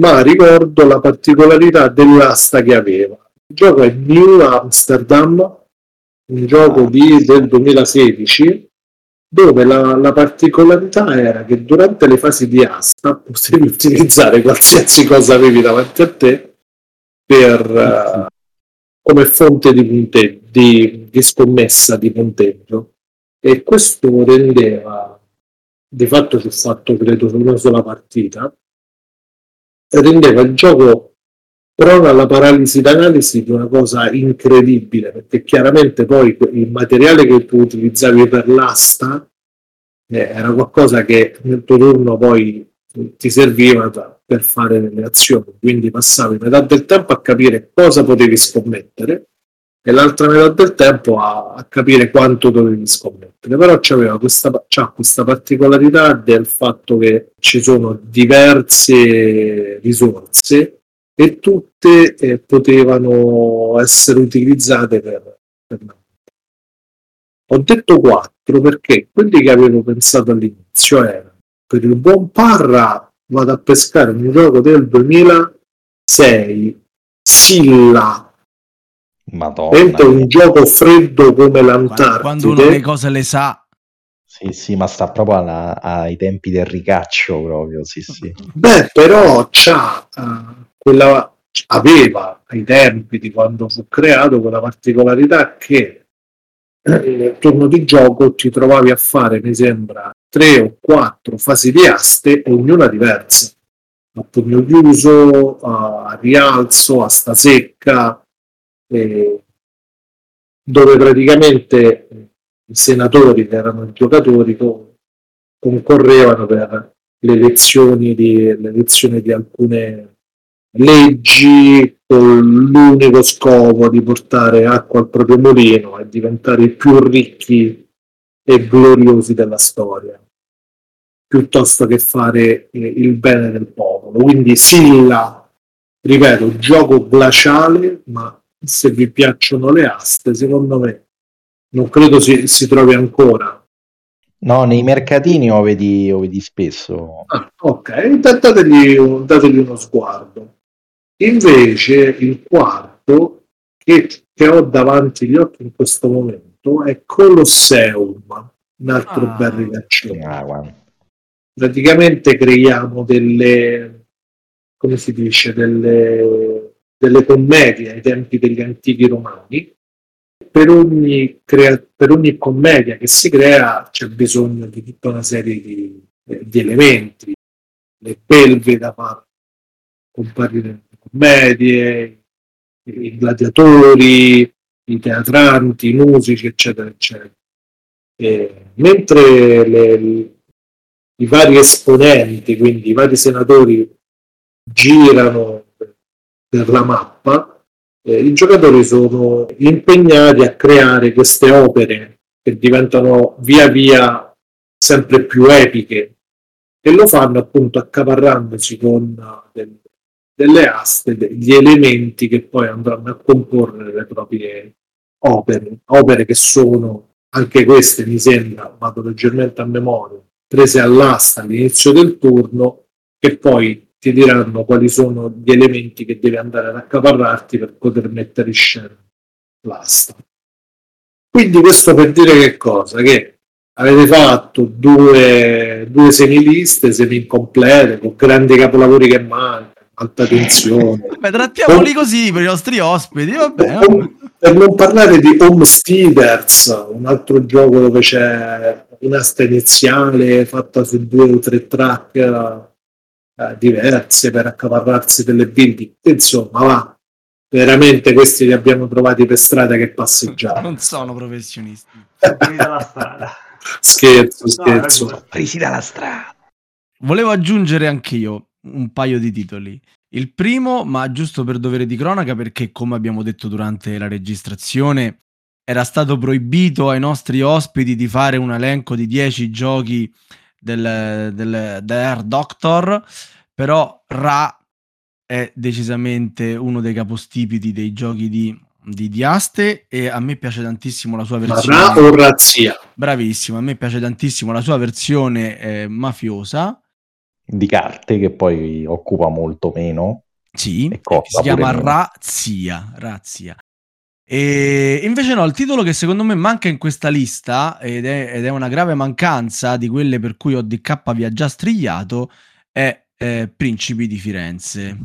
ma 0.01 0.23
ricordo 0.23 0.87
la 0.87 1.01
particolarità 1.01 1.89
dell'asta 1.89 2.63
che 2.63 2.75
aveva. 2.75 3.19
Il 3.47 3.57
gioco 3.57 3.83
è 3.83 3.91
New 3.91 4.41
Amsterdam, 4.41 5.57
un 6.33 6.47
gioco 6.47 6.87
di- 6.87 7.25
del 7.25 7.47
2016, 7.47 8.67
dove 9.31 9.65
la, 9.65 9.95
la 9.97 10.13
particolarità 10.13 11.21
era 11.21 11.45
che 11.45 11.63
durante 11.63 12.07
le 12.07 12.17
fasi 12.17 12.49
di 12.49 12.65
asta 12.65 13.15
potevi 13.15 13.67
utilizzare 13.69 14.41
qualsiasi 14.41 15.07
cosa 15.07 15.35
avevi 15.35 15.61
davanti 15.61 16.01
a 16.01 16.11
te 16.11 16.48
per, 17.29 17.77
eh, 17.77 18.27
come 19.03 19.25
fonte 19.27 19.75
di, 19.75 19.85
punte- 19.85 20.41
di, 20.51 21.09
di 21.11 21.23
scommessa 21.23 21.97
di 21.97 22.11
punteggio. 22.11 22.95
E 23.39 23.63
questo 23.63 24.25
rendeva 24.25 25.21
di 25.91 26.07
fatto 26.07 26.41
ci 26.41 26.47
ho 26.47 26.51
fatto 26.51 26.97
credo 26.97 27.35
una 27.37 27.57
sola 27.57 27.83
partita. 27.83 28.55
Rendeva 29.91 30.41
il 30.41 30.55
gioco 30.55 31.17
prona 31.75 32.09
alla 32.09 32.27
paralisi 32.27 32.81
d'analisi 32.81 33.45
di 33.45 33.53
una 33.53 33.69
cosa 33.69 34.11
incredibile 34.11 35.13
perché 35.13 35.45
chiaramente 35.45 36.07
poi 36.07 36.37
il 36.53 36.71
materiale 36.71 37.25
che 37.25 37.45
tu 37.45 37.61
utilizzavi 37.61 38.27
per 38.27 38.49
l'asta 38.49 39.31
eh, 40.11 40.19
era 40.19 40.53
qualcosa 40.53 41.05
che 41.05 41.39
nel 41.43 41.63
tuo 41.65 41.79
turno 41.79 42.19
poi 42.19 42.68
ti 43.17 43.31
serviva 43.31 43.91
per 44.25 44.43
fare 44.43 44.81
delle 44.81 45.03
azioni 45.03 45.59
quindi 45.61 45.91
passavi 45.91 46.39
metà 46.41 46.61
del 46.63 46.85
tempo 46.87 47.13
a 47.13 47.21
capire 47.21 47.71
cosa 47.73 48.03
potevi 48.03 48.37
scommettere 48.37 49.29
e 49.89 49.93
l'altra 49.93 50.29
metà 50.29 50.49
del 50.51 50.75
tempo 50.75 51.19
a, 51.19 51.55
a 51.55 51.65
capire 51.65 52.11
quanto 52.11 52.51
dovevi 52.51 52.87
scommettere. 52.87 53.57
Però 53.57 53.79
c'aveva 53.81 54.19
questa, 54.19 54.65
c'ha 54.69 54.89
questa 54.89 55.25
particolarità 55.25 56.13
del 56.13 56.45
fatto 56.45 56.99
che 56.99 57.33
ci 57.39 57.63
sono 57.63 57.99
diverse 57.99 59.79
risorse 59.79 60.81
e 61.15 61.39
tutte 61.39 62.15
eh, 62.15 62.39
potevano 62.39 63.81
essere 63.81 64.21
utilizzate 64.21 65.01
per, 65.01 65.39
per 65.67 65.79
la- 65.87 65.97
Ho 67.51 67.59
detto 67.59 67.99
4 67.99 68.61
perché 68.61 69.09
quelli 69.11 69.41
che 69.41 69.51
avevo 69.51 69.83
pensato 69.83 70.33
all'inizio 70.33 71.03
erano 71.03 71.28
per 71.69 71.85
il 71.85 71.95
buon 71.97 72.31
Parra 72.31 73.07
vado 73.31 73.53
a 73.53 73.59
pescare 73.59 74.11
un 74.11 74.33
gioco 74.33 74.61
del 74.61 74.89
2006 74.89 76.83
Silla 77.23 78.33
Madonna. 79.33 80.05
Un 80.07 80.27
gioco 80.27 80.65
freddo 80.65 81.35
come 81.35 81.61
l'Antartide. 81.61 82.21
quando 82.21 82.49
uno 82.49 82.65
le 82.65 82.81
cose 82.81 83.11
le 83.11 83.23
sa, 83.23 83.63
Sì, 84.25 84.53
sì, 84.53 84.75
ma 84.77 84.87
sta 84.87 85.11
proprio 85.11 85.37
alla- 85.39 85.79
ai 85.83 86.17
tempi 86.17 86.51
del 86.51 86.65
ricaccio 86.65 87.43
proprio, 87.43 87.85
sì, 87.85 88.01
sì. 88.01 88.33
Beh, 88.55 88.89
però 88.93 89.49
c'ha, 89.51 90.09
eh, 90.17 90.67
quella, 90.79 91.31
aveva 91.67 92.43
ai 92.47 92.65
tempi 92.65 93.19
di 93.19 93.31
quando 93.31 93.69
fu 93.69 93.87
creato 93.89 94.41
quella 94.41 94.61
particolarità 94.61 95.57
che 95.57 96.07
eh, 96.83 96.99
nel 97.17 97.37
turno 97.39 97.67
di 97.67 97.85
gioco 97.85 98.35
ti 98.35 98.49
trovavi 98.49 98.91
a 98.91 98.97
fare, 98.97 99.41
mi 99.43 99.55
sembra, 99.55 100.11
tre 100.29 100.61
o 100.61 100.77
quattro 100.81 101.39
fasi 101.39 101.73
di 101.73 101.87
aste, 101.87 102.43
ognuna 102.47 102.89
diversa. 102.89 103.53
A 104.19 104.23
pugno 104.23 104.65
chiuso, 104.65 105.59
a 105.61 106.19
rialzo, 106.21 107.05
a 107.05 107.09
sta 107.09 107.35
secca, 107.35 108.23
eh, 108.93 109.45
dove 110.63 110.97
praticamente 110.97 112.09
i 112.67 112.75
senatori, 112.75 113.47
che 113.47 113.57
erano 113.57 113.85
i 113.85 113.93
giocatori, 113.93 114.57
co- 114.57 114.95
concorrevano 115.59 116.47
per 116.47 116.93
le 117.21 117.33
elezioni 117.33 118.15
di, 118.15 118.37
le 118.59 118.69
elezioni 118.69 119.21
di 119.21 119.33
alcune 119.33 120.17
leggi 120.77 121.99
con 122.07 122.41
l'unico 122.41 123.23
scopo 123.23 123.89
di 123.89 124.03
portare 124.03 124.67
acqua 124.67 125.01
al 125.01 125.09
proprio 125.09 125.39
mulino 125.39 125.99
e 125.99 126.09
diventare 126.09 126.69
più 126.69 126.99
ricchi 127.01 127.88
e 128.51 128.67
gloriosi 128.67 129.35
della 129.35 129.59
storia 129.59 130.19
piuttosto 131.27 131.87
che 131.87 131.99
fare 131.99 132.71
eh, 132.71 132.79
il 132.79 133.13
bene 133.13 133.51
del 133.51 133.67
popolo 133.67 134.23
quindi 134.23 134.57
Silla 134.57 135.47
ripeto 136.01 136.57
gioco 136.57 137.07
glaciale 137.07 138.01
ma 138.07 138.43
se 138.59 138.91
vi 138.91 139.11
piacciono 139.11 139.71
le 139.71 139.87
aste 139.87 140.33
secondo 140.33 140.79
me 140.79 141.09
non 141.75 141.91
credo 141.91 142.21
si, 142.21 142.47
si 142.47 142.67
trovi 142.67 142.95
ancora 142.95 143.63
No, 144.41 144.65
nei 144.65 144.85
mercatini 144.85 145.51
o 145.51 145.61
vedi, 145.63 146.13
o 146.13 146.21
vedi 146.21 146.41
spesso. 146.41 147.25
Ah, 147.27 147.51
ok, 147.59 148.19
da- 148.21 148.39
dategli, 148.39 148.97
dategli 149.25 149.59
uno 149.59 149.75
sguardo. 149.75 150.59
Invece 151.25 152.15
il 152.21 152.45
quarto 152.45 153.47
che, 153.77 154.07
che 154.33 154.49
ho 154.49 154.61
davanti 154.61 155.25
agli 155.25 155.37
occhi 155.37 155.65
in 155.65 155.75
questo 155.75 156.09
momento 156.09 156.48
è 156.85 157.03
Colosseum, 157.05 158.23
un 158.81 158.91
altro 158.91 159.27
Ah. 159.27 159.37
bel 159.37 159.51
ricaccione. 159.53 160.25
Ah, 160.25 160.43
guarda. 160.45 160.75
Praticamente 161.53 162.37
creiamo 162.37 163.03
delle, 163.03 164.07
come 164.77 164.97
si 164.97 165.13
dice, 165.13 165.53
delle, 165.53 166.75
delle 166.97 167.25
commedie 167.25 167.93
ai 167.93 168.01
tempi 168.01 168.39
degli 168.39 168.61
antichi 168.61 169.07
romani. 169.09 169.75
Per 170.51 170.69
ogni, 170.71 171.41
crea- 171.45 171.85
per 171.95 172.11
ogni 172.13 172.39
commedia 172.39 172.97
che 172.97 173.09
si 173.09 173.29
crea 173.29 173.89
c'è 173.91 174.07
bisogno 174.09 174.67
di 174.67 174.83
tutta 174.85 175.09
una 175.09 175.23
serie 175.23 175.61
di, 175.61 176.01
di 176.23 176.59
elementi, 176.61 177.33
le 178.05 178.19
belve 178.25 178.79
da 178.79 178.93
far 178.93 179.25
comparire 180.13 180.69
nelle 180.69 180.99
commedie, 180.99 182.23
i 182.85 183.17
gladiatori, 183.19 184.53
i 184.89 184.99
teatranti, 184.99 185.89
i 185.89 185.95
musici, 185.95 186.47
eccetera, 186.47 186.89
eccetera. 186.89 187.31
E 188.21 188.65
mentre 188.75 189.67
le- 189.67 190.33
i 191.21 191.27
vari 191.27 191.57
esponenti, 191.57 192.57
quindi 192.57 192.91
i 192.91 192.93
vari 192.93 193.17
senatori, 193.17 193.89
girano 194.63 195.65
per 196.49 196.69
la 196.69 196.85
mappa, 196.85 197.65
eh, 198.07 198.23
i 198.25 198.33
giocatori 198.33 198.85
sono 198.85 199.47
impegnati 199.59 200.43
a 200.43 200.55
creare 200.55 201.13
queste 201.13 201.51
opere 201.51 202.21
che 202.43 202.57
diventano 202.59 203.37
via 203.41 203.69
via 203.69 204.33
sempre 204.77 205.25
più 205.25 205.47
epiche 205.47 206.15
e 206.81 206.93
lo 206.93 207.07
fanno 207.07 207.39
appunto 207.41 207.79
accaparrandosi 207.79 208.79
con 208.79 209.15
del- 209.53 209.81
delle 210.35 210.69
aste, 210.69 211.17
degli 211.17 211.53
elementi 211.53 212.29
che 212.29 212.43
poi 212.43 212.69
andranno 212.69 213.11
a 213.11 213.17
comporre 213.17 213.93
le 213.93 214.05
proprie 214.07 214.77
opere, 215.21 215.81
opere 215.87 216.25
che 216.25 216.35
sono 216.35 217.09
anche 217.31 217.65
queste 217.65 218.07
mi 218.07 218.19
sembra, 218.19 218.75
vado 218.79 219.03
leggermente 219.03 219.61
a 219.61 219.67
memoria, 219.67 220.19
prese 220.47 220.81
all'asta 220.81 221.43
all'inizio 221.43 221.93
del 221.93 222.19
turno 222.19 222.85
che 223.19 223.37
poi 223.37 223.89
ti 223.99 224.13
diranno 224.13 224.65
quali 224.65 224.89
sono 224.89 225.35
gli 225.43 225.51
elementi 225.51 226.05
che 226.05 226.19
devi 226.19 226.37
andare 226.37 226.69
ad 226.69 226.77
accaparrarti 226.77 227.59
per 227.59 227.75
poter 227.75 228.09
mettere 228.09 228.49
in 228.49 228.55
scena 228.55 228.97
l'asta. 229.67 230.15
Quindi 231.31 231.61
questo 231.61 231.95
per 231.95 232.13
dire 232.13 232.39
che 232.39 232.57
cosa? 232.57 233.03
Che 233.03 233.39
avete 233.75 234.07
fatto 234.07 234.63
due, 234.63 235.87
due 235.91 236.11
semiliste, 236.11 236.93
semi 236.93 237.17
incomplete, 237.17 237.99
con 237.99 238.15
grandi 238.17 238.57
capolavori 238.57 239.09
che 239.09 239.21
mancano, 239.21 239.73
alta 239.95 240.27
tensione. 240.27 241.07
Beh, 241.19 241.31
trattiamoli 241.31 241.93
così 241.93 242.33
per 242.33 242.43
i 242.43 242.47
nostri 242.47 242.79
ospiti, 242.79 243.33
vabbè. 243.33 243.79
Per 244.41 244.55
non 244.55 244.75
parlare 244.77 245.19
di 245.19 245.37
Homesteaders, 245.39 246.87
un 246.93 247.07
altro 247.07 247.45
gioco 247.45 247.81
dove 247.81 247.99
c'è 248.01 248.87
un'asta 249.01 249.43
iniziale 249.43 250.45
fatta 250.47 250.85
su 250.85 251.05
due 251.07 251.33
o 251.33 251.39
tre 251.41 251.67
track 251.67 252.15
eh, 252.17 253.57
diverse 253.59 254.31
per 254.31 254.47
accaparrarsi 254.47 255.25
delle 255.25 255.47
vendite, 255.47 256.11
insomma, 256.11 256.61
va. 256.65 256.93
Veramente 257.51 258.13
questi 258.13 258.45
li 258.45 258.53
abbiamo 258.53 258.87
trovati 258.87 259.25
per 259.27 259.39
strada 259.39 259.77
che 259.77 259.89
passeggiavano. 259.89 260.69
Non 260.69 260.79
sono 260.79 261.15
professionisti. 261.15 261.89
dalla 262.57 262.81
strada. 262.81 263.33
Scherzo, 263.81 264.45
No, 264.45 264.51
scherzo. 264.51 265.05
ragione. 265.09 265.27
Presi 265.29 265.59
dalla 265.59 265.81
strada. 265.81 266.37
Volevo 267.01 267.31
aggiungere 267.31 267.87
anch'io 267.89 268.51
un 268.69 268.93
paio 268.93 269.19
di 269.19 269.33
titoli. 269.33 269.81
Il 270.11 270.33
primo, 270.33 270.85
ma 270.85 271.11
giusto 271.13 271.45
per 271.45 271.59
dovere 271.59 271.85
di 271.85 271.97
cronaca, 271.97 272.35
perché 272.35 272.73
come 272.73 272.97
abbiamo 272.97 273.23
detto 273.23 273.49
durante 273.49 273.99
la 273.99 274.09
registrazione, 274.09 275.19
era 275.65 275.85
stato 275.85 276.17
proibito 276.17 276.89
ai 276.89 276.99
nostri 276.99 277.43
ospiti 277.43 277.95
di 277.95 278.09
fare 278.09 278.39
un 278.39 278.53
elenco 278.53 278.97
di 278.97 279.07
10 279.07 279.51
giochi 279.51 280.11
del, 280.59 281.31
del, 281.35 281.85
Air 281.87 282.23
Doctor, 282.23 283.05
però 283.53 284.03
Ra 284.07 284.59
è 285.27 285.53
decisamente 285.55 286.57
uno 286.57 286.81
dei 286.81 286.95
capostipiti 286.95 287.73
dei 287.73 287.93
giochi 287.93 288.31
di, 288.31 288.59
di 288.83 289.11
Diaste 289.11 289.85
e 289.89 290.09
a 290.09 290.19
me 290.21 290.37
piace 290.37 290.63
tantissimo 290.63 291.19
la 291.19 291.25
sua 291.25 291.37
versione. 291.37 291.77
ra 291.77 291.99
o 291.99 292.15
razzia? 292.15 292.75
Bravissimo, 292.95 293.59
a 293.59 293.61
me 293.61 293.77
piace 293.77 294.01
tantissimo 294.01 294.53
la 294.53 294.63
sua 294.63 294.79
versione 294.79 295.59
eh, 295.59 295.87
mafiosa. 295.87 296.81
Di 297.51 297.67
carte 297.67 298.19
che 298.19 298.31
poi 298.31 298.85
occupa 298.85 299.29
molto 299.29 299.73
meno. 299.75 300.25
Sì, 300.53 300.89
E 300.89 301.01
si 301.25 301.41
chiama 301.41 301.73
meno. 301.73 301.83
Razzia. 301.83 302.93
Razzia. 302.97 303.57
E 304.31 305.01
invece 305.03 305.33
no, 305.33 305.43
il 305.45 305.53
titolo 305.53 305.83
che 305.83 305.95
secondo 305.95 306.23
me 306.25 306.35
manca 306.35 306.69
in 306.69 306.77
questa 306.77 307.09
lista, 307.09 307.79
ed 307.81 308.05
è, 308.05 308.33
ed 308.35 308.45
è 308.45 308.51
una 308.51 308.69
grave 308.69 308.93
mancanza 308.93 309.79
di 309.79 309.89
quelle 309.89 310.19
per 310.19 310.37
cui 310.37 310.55
ODK 310.55 311.13
vi 311.15 311.25
ha 311.25 311.33
già 311.33 311.49
strigliato, 311.49 312.31
è 312.71 313.05
eh, 313.17 313.51
Principi 313.57 314.07
di 314.07 314.19
Firenze. 314.19 314.99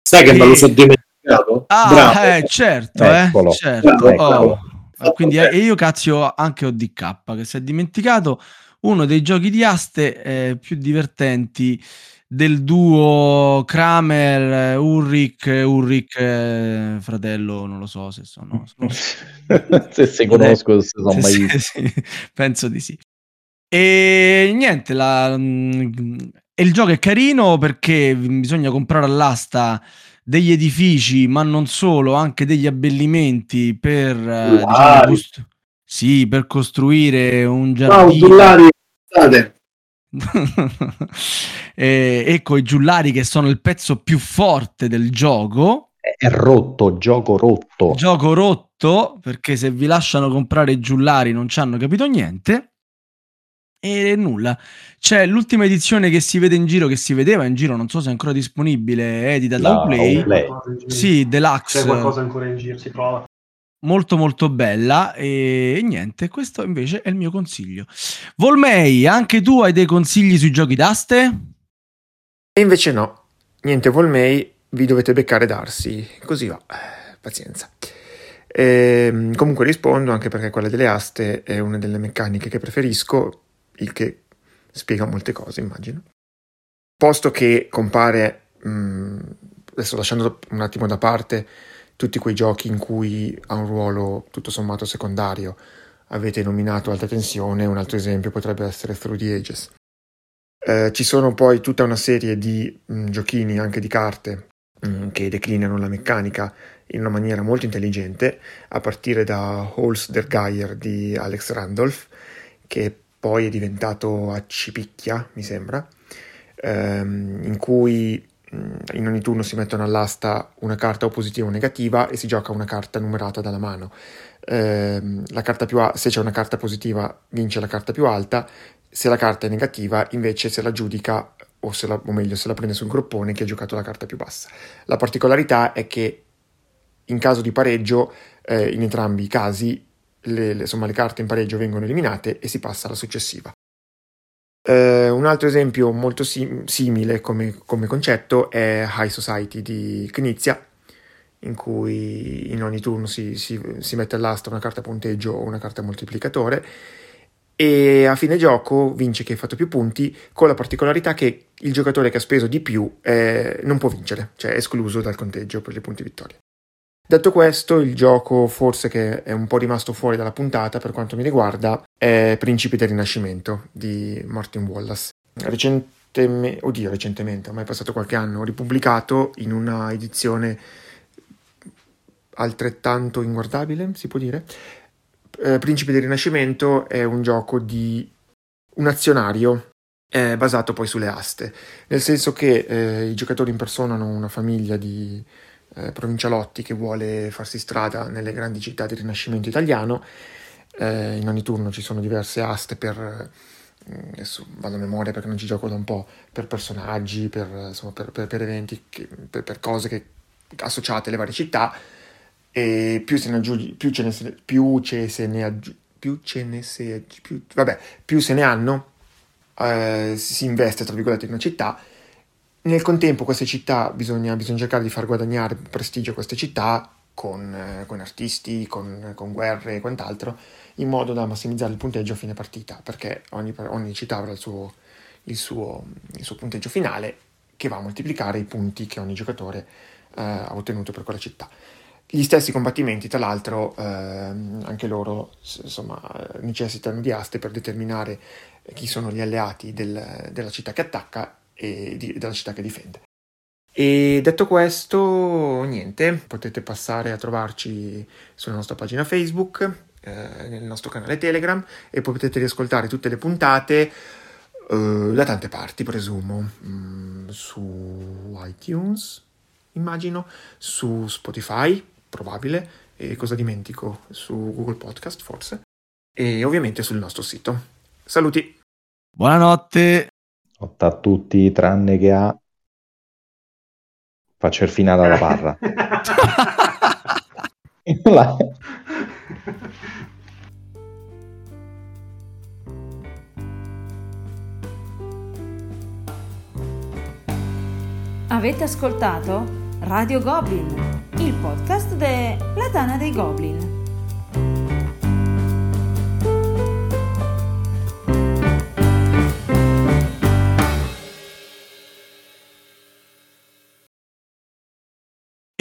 Sai 0.00 0.22
che 0.22 0.30
Sì. 0.32 0.38
me 0.38 0.46
lo 0.46 0.54
sono 0.54 0.72
dimenticato? 0.74 1.64
Ah, 1.66 1.88
Bravo. 1.92 2.20
eh, 2.28 2.44
certo, 2.46 3.02
Eccolo. 3.02 3.50
eh, 3.50 3.54
certo. 3.54 3.94
Bravo, 3.96 4.08
eccolo. 4.10 4.60
Oh. 5.00 5.12
Quindi 5.12 5.38
eh, 5.38 5.56
io 5.56 5.74
cazzo 5.74 6.32
anche 6.34 6.66
ODK 6.66 7.34
che 7.34 7.44
si 7.44 7.56
è 7.56 7.60
dimenticato 7.60 8.40
uno 8.84 9.04
dei 9.04 9.22
giochi 9.22 9.50
di 9.50 9.62
aste 9.64 10.22
eh, 10.22 10.56
più 10.56 10.76
divertenti 10.76 11.82
del 12.26 12.64
duo 12.64 13.62
Kramer, 13.66 14.78
Ulrich, 14.78 15.46
Ulrich 15.46 16.16
eh, 16.18 16.96
fratello, 17.00 17.66
non 17.66 17.78
lo 17.78 17.86
so 17.86 18.10
se 18.10 18.24
sono... 18.24 18.64
sono- 18.66 18.88
se 19.90 20.06
si 20.06 20.26
conosco, 20.26 20.80
se 20.80 20.88
sono 20.88 21.12
mai 21.20 21.36
visto. 21.36 21.58
sì, 21.80 21.92
penso 22.32 22.68
di 22.68 22.80
sì. 22.80 22.98
E 23.68 24.52
niente, 24.54 24.94
la- 24.94 25.36
mm, 25.36 26.18
e 26.54 26.62
il 26.62 26.72
gioco 26.72 26.90
è 26.90 26.98
carino 26.98 27.58
perché 27.58 28.14
bisogna 28.16 28.70
comprare 28.70 29.06
all'asta 29.06 29.82
degli 30.22 30.50
edifici, 30.52 31.26
ma 31.26 31.42
non 31.42 31.66
solo, 31.66 32.14
anche 32.14 32.46
degli 32.46 32.66
abbellimenti 32.66 33.76
per, 33.78 34.16
eh, 34.16 34.64
diciamo, 34.66 35.16
sì, 35.94 36.26
per 36.26 36.48
costruire 36.48 37.44
un 37.44 37.72
Ciao, 37.76 37.88
giardino. 37.88 38.26
Giullari, 38.26 38.68
state. 39.06 39.54
e, 41.72 42.24
ecco 42.26 42.56
i 42.56 42.62
giullari 42.62 43.12
che 43.12 43.22
sono 43.22 43.48
il 43.48 43.60
pezzo 43.60 44.02
più 44.02 44.18
forte 44.18 44.88
del 44.88 45.12
gioco. 45.12 45.92
È 46.00 46.28
rotto, 46.30 46.98
gioco 46.98 47.36
rotto. 47.36 47.92
Gioco 47.94 48.34
rotto 48.34 49.20
perché 49.22 49.54
se 49.54 49.70
vi 49.70 49.86
lasciano 49.86 50.28
comprare 50.30 50.72
i 50.72 50.80
giullari 50.80 51.30
non 51.30 51.48
ci 51.48 51.60
hanno 51.60 51.76
capito 51.76 52.06
niente. 52.06 52.72
E 53.78 54.16
nulla. 54.16 54.58
C'è 54.98 55.26
l'ultima 55.26 55.64
edizione 55.64 56.10
che 56.10 56.18
si 56.18 56.40
vede 56.40 56.56
in 56.56 56.66
giro, 56.66 56.88
che 56.88 56.96
si 56.96 57.14
vedeva 57.14 57.44
in 57.44 57.54
giro, 57.54 57.76
non 57.76 57.88
so 57.88 58.00
se 58.00 58.08
è 58.08 58.10
ancora 58.10 58.32
disponibile, 58.32 59.32
edita 59.32 59.58
da 59.58 59.68
La 59.68 59.82
Uplay. 59.82 60.24
Sì, 60.88 61.28
deluxe. 61.28 61.82
C'è 61.82 61.86
qualcosa 61.86 62.20
ancora 62.20 62.48
in 62.48 62.56
giro, 62.56 62.78
si 62.78 62.90
trova. 62.90 63.24
Molto 63.84 64.16
molto 64.16 64.48
bella 64.48 65.14
e, 65.14 65.76
e 65.78 65.82
niente, 65.82 66.28
questo 66.28 66.62
invece 66.62 67.02
è 67.02 67.08
il 67.08 67.14
mio 67.14 67.30
consiglio. 67.30 67.86
Volmei, 68.36 69.06
anche 69.06 69.40
tu 69.40 69.62
hai 69.62 69.72
dei 69.72 69.86
consigli 69.86 70.36
sui 70.36 70.50
giochi 70.50 70.74
d'aste? 70.74 71.38
E 72.52 72.60
invece 72.60 72.92
no, 72.92 73.28
niente 73.62 73.88
Volmei, 73.90 74.52
vi 74.70 74.86
dovete 74.86 75.12
beccare 75.12 75.46
Darsi, 75.46 76.06
così 76.24 76.46
va, 76.46 76.60
pazienza. 77.20 77.70
Ehm, 78.46 79.34
comunque 79.34 79.64
rispondo 79.64 80.12
anche 80.12 80.28
perché 80.28 80.50
quella 80.50 80.68
delle 80.68 80.86
aste 80.86 81.42
è 81.42 81.58
una 81.58 81.78
delle 81.78 81.98
meccaniche 81.98 82.48
che 82.48 82.58
preferisco, 82.60 83.42
il 83.76 83.92
che 83.92 84.22
spiega 84.70 85.06
molte 85.06 85.32
cose, 85.32 85.60
immagino. 85.60 86.02
Posto 86.96 87.30
che 87.32 87.66
compare, 87.68 88.50
mh, 88.62 89.18
adesso 89.72 89.96
lasciando 89.96 90.38
un 90.50 90.60
attimo 90.60 90.86
da 90.86 90.98
parte 90.98 91.46
tutti 91.96 92.18
quei 92.18 92.34
giochi 92.34 92.68
in 92.68 92.78
cui 92.78 93.38
ha 93.46 93.54
un 93.54 93.66
ruolo 93.66 94.26
tutto 94.30 94.50
sommato 94.50 94.84
secondario, 94.84 95.56
avete 96.08 96.42
nominato 96.42 96.90
Alta 96.90 97.06
Tensione, 97.06 97.66
un 97.66 97.76
altro 97.76 97.96
esempio 97.96 98.30
potrebbe 98.30 98.64
essere 98.64 98.96
Through 98.96 99.18
the 99.18 99.34
Ages. 99.34 99.70
Eh, 100.58 100.92
ci 100.92 101.04
sono 101.04 101.34
poi 101.34 101.60
tutta 101.60 101.84
una 101.84 101.96
serie 101.96 102.38
di 102.38 102.80
mh, 102.84 103.06
giochini, 103.06 103.58
anche 103.58 103.80
di 103.80 103.88
carte, 103.88 104.48
mh, 104.80 105.08
che 105.08 105.28
declinano 105.28 105.76
la 105.76 105.88
meccanica 105.88 106.54
in 106.88 107.00
una 107.00 107.10
maniera 107.10 107.42
molto 107.42 107.64
intelligente, 107.66 108.40
a 108.68 108.80
partire 108.80 109.24
da 109.24 109.72
Halls 109.76 110.10
der 110.10 110.26
Geier 110.26 110.76
di 110.76 111.16
Alex 111.16 111.52
Randolph, 111.52 112.08
che 112.66 112.94
poi 113.18 113.46
è 113.46 113.48
diventato 113.48 114.32
Accipicchia, 114.32 115.28
mi 115.34 115.42
sembra, 115.42 115.86
ehm, 116.56 117.42
in 117.42 117.56
cui 117.58 118.26
in 118.92 119.06
ogni 119.06 119.20
turno 119.20 119.42
si 119.42 119.56
mettono 119.56 119.82
all'asta 119.82 120.50
una 120.60 120.74
carta 120.74 121.06
o 121.06 121.08
positiva 121.08 121.46
o 121.46 121.50
negativa 121.50 122.08
e 122.08 122.16
si 122.16 122.26
gioca 122.26 122.52
una 122.52 122.64
carta 122.64 122.98
numerata 123.00 123.40
dalla 123.40 123.58
mano. 123.58 123.92
Più 125.66 125.78
a- 125.78 125.92
se 125.94 126.10
c'è 126.10 126.20
una 126.20 126.30
carta 126.30 126.56
positiva 126.56 127.18
vince 127.30 127.60
la 127.60 127.66
carta 127.66 127.92
più 127.92 128.06
alta, 128.06 128.46
se 128.88 129.08
la 129.08 129.16
carta 129.16 129.46
è 129.46 129.50
negativa 129.50 130.06
invece 130.10 130.48
se 130.48 130.62
la 130.62 130.70
giudica 130.70 131.34
o, 131.60 131.72
se 131.72 131.86
la, 131.86 132.00
o 132.04 132.12
meglio 132.12 132.36
se 132.36 132.48
la 132.48 132.54
prende 132.54 132.74
sul 132.74 132.88
groppone 132.88 133.32
che 133.32 133.42
ha 133.42 133.46
giocato 133.46 133.74
la 133.74 133.82
carta 133.82 134.06
più 134.06 134.16
bassa. 134.16 134.48
La 134.84 134.96
particolarità 134.96 135.72
è 135.72 135.86
che 135.86 136.24
in 137.06 137.18
caso 137.18 137.40
di 137.40 137.52
pareggio, 137.52 138.12
eh, 138.42 138.70
in 138.70 138.82
entrambi 138.82 139.24
i 139.24 139.28
casi, 139.28 139.84
le, 140.20 140.54
le- 140.54 140.62
insomma, 140.62 140.86
le 140.86 140.92
carte 140.92 141.20
in 141.22 141.26
pareggio 141.26 141.58
vengono 141.58 141.84
eliminate 141.84 142.38
e 142.38 142.48
si 142.48 142.60
passa 142.60 142.86
alla 142.86 142.96
successiva. 142.96 143.52
Eh, 144.66 145.10
un 145.10 145.26
altro 145.26 145.46
esempio 145.46 145.92
molto 145.92 146.24
sim- 146.24 146.64
simile 146.66 147.20
come, 147.20 147.54
come 147.66 147.86
concetto 147.86 148.50
è 148.50 148.86
High 148.88 149.10
Society 149.10 149.60
di 149.60 150.08
Knizia, 150.10 150.58
in 151.40 151.54
cui 151.54 152.50
in 152.50 152.62
ogni 152.62 152.80
turno 152.80 153.04
si, 153.06 153.36
si- 153.36 153.60
si 153.80 153.96
mette 153.96 154.16
all'asta 154.16 154.48
una 154.48 154.60
carta 154.60 154.80
punteggio 154.80 155.32
o 155.32 155.42
una 155.42 155.58
carta 155.58 155.82
moltiplicatore 155.82 156.64
e 157.56 158.06
a 158.06 158.16
fine 158.16 158.36
gioco 158.38 158.92
vince 158.94 159.22
chi 159.22 159.34
ha 159.34 159.36
fatto 159.36 159.54
più 159.54 159.68
punti 159.68 160.16
con 160.32 160.48
la 160.48 160.54
particolarità 160.54 161.12
che 161.14 161.48
il 161.58 161.72
giocatore 161.72 162.10
che 162.10 162.16
ha 162.16 162.20
speso 162.20 162.46
di 162.46 162.60
più 162.60 162.90
eh, 163.02 163.60
non 163.64 163.76
può 163.78 163.90
vincere, 163.90 164.30
cioè 164.36 164.52
è 164.52 164.56
escluso 164.56 165.02
dal 165.02 165.14
conteggio 165.14 165.60
per 165.60 165.74
le 165.74 165.80
punti 165.80 166.02
vittoria. 166.02 166.36
Detto 167.06 167.32
questo, 167.32 167.80
il 167.80 167.94
gioco 167.94 168.46
forse 168.46 168.88
che 168.88 169.22
è 169.22 169.32
un 169.32 169.46
po' 169.46 169.58
rimasto 169.58 169.92
fuori 169.92 170.16
dalla 170.16 170.32
puntata 170.32 170.78
per 170.78 170.90
quanto 170.92 171.16
mi 171.16 171.22
riguarda 171.22 171.84
è 171.98 172.36
Principi 172.38 172.78
del 172.78 172.88
Rinascimento 172.88 173.64
di 173.72 174.22
Martin 174.26 174.64
Wallace. 174.64 175.10
Recentemente, 175.34 176.64
oddio, 176.64 176.88
recentemente, 176.88 177.50
ormai 177.50 177.64
è 177.64 177.66
passato 177.66 177.92
qualche 177.92 178.16
anno, 178.16 178.42
ripubblicato 178.42 179.32
in 179.36 179.52
una 179.52 179.92
edizione 179.92 180.58
altrettanto 182.36 183.20
inguardabile, 183.20 183.90
si 183.94 184.08
può 184.08 184.18
dire. 184.18 184.44
Eh, 185.42 185.58
Principi 185.58 185.92
del 185.92 186.02
Rinascimento 186.02 186.88
è 186.88 187.04
un 187.04 187.20
gioco 187.20 187.58
di 187.58 188.10
un 188.76 188.86
azionario 188.86 189.72
eh, 190.08 190.38
basato 190.38 190.72
poi 190.72 190.86
sulle 190.86 191.08
aste, 191.08 191.52
nel 191.88 192.00
senso 192.00 192.32
che 192.32 192.64
eh, 192.66 193.08
i 193.08 193.14
giocatori 193.14 193.50
impersonano 193.50 194.06
una 194.06 194.28
famiglia 194.28 194.78
di 194.78 195.22
eh, 195.74 195.92
provincialotti 195.92 196.62
che 196.62 196.74
vuole 196.74 197.30
farsi 197.30 197.58
strada 197.58 198.08
nelle 198.08 198.32
grandi 198.32 198.60
città 198.60 198.86
del 198.86 198.98
Rinascimento 198.98 199.48
italiano. 199.48 200.02
Eh, 200.76 201.16
in 201.18 201.28
ogni 201.28 201.42
turno 201.42 201.70
ci 201.70 201.82
sono 201.82 202.00
diverse 202.00 202.40
aste 202.40 202.76
per, 202.76 203.30
eh, 203.86 204.08
adesso 204.12 204.46
vado 204.58 204.76
a 204.76 204.78
memoria 204.78 205.12
perché 205.12 205.28
non 205.28 205.36
ci 205.36 205.46
gioco 205.46 205.68
da 205.68 205.74
un 205.74 205.84
po', 205.84 206.06
per 206.32 206.46
personaggi, 206.46 207.28
per, 207.28 207.48
insomma, 207.68 207.92
per, 207.92 208.10
per- 208.10 208.26
per 208.26 208.42
eventi, 208.42 208.84
che- 208.88 209.06
per, 209.30 209.42
per 209.42 209.60
cose 209.60 209.88
che, 209.88 210.04
associate 210.58 211.08
alle 211.08 211.18
varie 211.18 211.32
città. 211.32 211.74
e 212.52 213.02
più 213.04 213.16
se 213.18 213.30
ne 213.30 213.36
aggiungi, 213.36 213.72
più 213.72 213.90
ce 213.90 214.02
ne, 214.04 214.36
più 214.44 214.78
ce 214.80 215.08
se 215.08 215.26
ne 215.26 215.42
aggiungi, 215.44 215.76
più 215.98 216.20
ce 216.22 216.44
ne 216.44 216.62
se, 216.62 217.04
più, 217.22 217.42
vabbè, 217.54 217.78
più 218.04 218.20
se 218.20 218.34
ne 218.34 218.42
hanno, 218.42 218.92
eh, 219.58 220.14
si 220.16 220.44
investe 220.44 220.84
tra 220.84 220.94
virgolette 220.94 221.24
in 221.24 221.32
una 221.32 221.40
città. 221.40 221.78
Nel 222.66 222.80
contempo 222.80 223.24
queste 223.24 223.44
città 223.44 223.90
bisogna, 223.90 224.34
bisogna 224.36 224.56
cercare 224.56 224.82
di 224.82 224.88
far 224.88 225.04
guadagnare 225.04 225.54
prestigio 225.54 226.12
a 226.12 226.14
queste 226.14 226.34
città 226.34 226.90
con, 227.12 227.54
eh, 227.54 227.84
con 227.84 228.00
artisti, 228.00 228.66
con, 228.66 229.12
con, 229.14 229.34
guerre 229.34 229.76
e 229.76 229.80
quant'altro, 229.80 230.38
in 230.76 230.88
modo 230.88 231.12
da 231.12 231.26
massimizzare 231.26 231.72
il 231.72 231.76
punteggio 231.76 232.14
a 232.14 232.16
fine 232.16 232.32
partita, 232.32 232.80
perché 232.82 233.24
ogni, 233.32 233.52
ogni 233.68 233.92
città 233.92 234.16
avrà 234.16 234.32
il 234.32 234.38
suo, 234.38 234.72
il, 235.24 235.36
suo, 235.36 235.84
il 236.16 236.24
suo, 236.24 236.36
punteggio 236.36 236.70
finale 236.70 237.18
che 237.54 237.68
va 237.68 237.76
a 237.76 237.80
moltiplicare 237.82 238.38
i 238.38 238.44
punti 238.44 238.86
che 238.86 238.98
ogni 238.98 239.12
giocatore 239.12 239.66
eh, 240.16 240.22
ha 240.22 240.54
ottenuto 240.54 240.90
per 240.90 241.02
quella 241.02 241.20
città. 241.20 241.50
Gli 242.08 242.22
stessi 242.22 242.50
combattimenti, 242.50 243.08
tra 243.08 243.18
l'altro, 243.18 243.76
ehm, 243.76 244.62
anche 244.64 244.86
loro 244.86 245.32
insomma, 245.62 246.00
necessitano 246.40 247.02
di 247.02 247.12
aste 247.12 247.38
per 247.38 247.50
determinare 247.50 248.18
chi 248.72 248.86
sono 248.86 249.10
gli 249.10 249.20
alleati 249.20 249.74
del, 249.74 250.30
della 250.32 250.50
città 250.50 250.72
che 250.72 250.80
attacca 250.80 251.36
e 251.54 251.96
di, 251.96 252.18
della 252.18 252.32
città 252.32 252.52
che 252.52 252.62
difende. 252.62 253.00
E 253.72 254.20
detto 254.22 254.46
questo, 254.46 255.64
niente, 255.64 256.20
potete 256.26 256.60
passare 256.60 257.10
a 257.10 257.16
trovarci 257.16 258.06
sulla 258.34 258.54
nostra 258.54 258.76
pagina 258.76 259.04
Facebook, 259.04 259.68
eh, 260.00 260.48
nel 260.48 260.62
nostro 260.62 260.90
canale 260.90 261.18
Telegram 261.18 261.64
e 261.90 262.00
potete 262.00 262.38
riascoltare 262.38 262.86
tutte 262.86 263.08
le 263.08 263.16
puntate 263.16 263.92
eh, 264.70 265.10
da 265.12 265.24
tante 265.24 265.48
parti, 265.48 265.82
presumo, 265.82 266.48
mm, 266.64 267.28
su 267.28 268.38
iTunes, 268.46 269.22
immagino, 269.72 270.26
su 270.58 271.06
Spotify, 271.08 271.84
probabile, 272.08 272.82
e 272.96 273.16
cosa 273.16 273.34
dimentico, 273.34 274.02
su 274.10 274.34
Google 274.54 274.76
Podcast 274.76 275.20
forse, 275.22 275.62
e 276.16 276.44
ovviamente 276.44 276.82
sul 276.82 276.98
nostro 276.98 277.22
sito. 277.22 277.72
Saluti! 278.04 278.60
Buonanotte! 279.16 280.13
Notte 280.58 280.84
a 280.84 280.96
tutti, 280.96 281.52
tranne 281.52 281.98
che 281.98 282.12
a... 282.12 282.36
Faccio 284.36 284.64
il 284.64 284.70
finale 284.70 285.06
alla 285.06 285.18
parra. 285.18 285.58
Avete 298.28 298.64
ascoltato 298.64 299.46
Radio 299.80 300.20
Goblin? 300.20 301.02
il 301.18 301.32
podcast 301.34 301.94
della 301.94 302.68
Tana 302.70 302.96
dei 302.96 303.12
Goblin. 303.12 303.73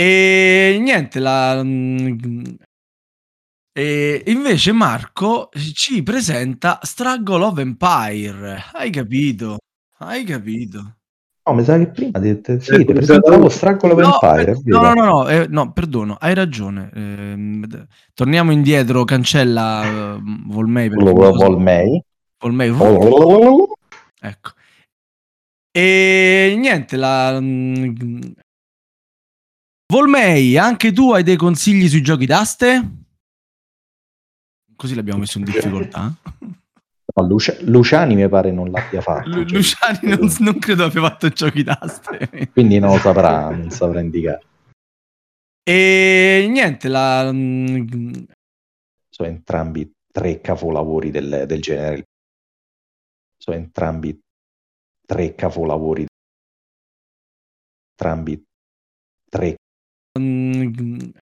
E 0.03 0.79
niente, 0.81 1.19
la... 1.19 1.63
Mm, 1.63 2.55
e 3.71 4.21
invece 4.27 4.73
Marco 4.73 5.49
ci 5.73 6.03
presenta 6.03 6.79
Struggle 6.81 7.45
of 7.45 7.57
Empire. 7.57 8.65
Hai 8.73 8.89
capito? 8.89 9.59
Hai 9.99 10.25
capito? 10.25 10.97
No, 11.45 11.53
mi 11.55 11.63
sa 11.63 11.77
che 11.77 11.87
prima 11.87 12.19
dite, 12.19 12.59
sì, 12.59 12.77
ti 12.77 12.83
presentavo 12.83 13.47
Strangolo 13.47 13.95
no, 13.95 14.19
Vampire. 14.19 14.59
No, 14.65 14.81
no, 14.81 14.93
no, 14.93 15.05
no, 15.05 15.27
eh, 15.29 15.47
no, 15.47 15.71
perdono, 15.71 16.17
hai 16.19 16.33
ragione. 16.33 16.89
Eh, 16.93 17.87
torniamo 18.13 18.51
indietro, 18.51 19.05
cancella 19.05 20.17
uh, 20.17 20.21
Volmei. 20.47 20.89
Volmei. 20.89 22.03
Volmei. 22.39 22.69
Vol- 22.71 23.73
ecco. 24.19 24.51
E 25.71 26.55
niente, 26.59 26.97
la... 26.97 27.39
Volmei, 29.93 30.57
anche 30.57 30.91
tu 30.91 31.13
hai 31.13 31.21
dei 31.21 31.35
consigli 31.35 31.87
sui 31.87 32.01
giochi 32.01 32.25
d'aste? 32.25 33.05
Così 34.75 34.95
l'abbiamo 34.95 35.19
messo 35.19 35.37
in 35.37 35.43
difficoltà. 35.43 36.11
No, 37.15 37.27
Lucia- 37.27 37.55
Luciani 37.61 38.15
mi 38.15 38.27
pare 38.27 38.51
non 38.51 38.71
l'abbia 38.71 39.01
fatto. 39.01 39.29
Lu- 39.29 39.45
cioè, 39.45 39.55
Luciani 39.55 39.99
non, 40.17 40.35
non, 40.39 40.57
credo 40.57 40.85
abbia 40.85 41.01
fatto 41.01 41.29
giochi 41.29 41.61
d'aste. 41.61 42.49
Quindi 42.53 42.79
non 42.79 42.93
lo 42.93 42.97
saprà, 42.97 43.51
non 43.51 43.69
saprà 43.69 43.99
indicare. 43.99 44.43
E 45.61 46.47
niente, 46.49 46.87
la... 46.87 47.31
Mm, 47.31 48.23
sono 49.09 49.29
entrambi 49.29 49.93
tre 50.11 50.41
capolavori 50.41 51.11
del, 51.11 51.43
del 51.45 51.61
genere. 51.61 52.07
Sono 53.37 53.57
entrambi 53.57 54.19
tre 55.05 55.35
capolavori. 55.35 56.07
Entrambi 57.91 58.43
tre. 59.29 59.57
Mm, 60.17 61.13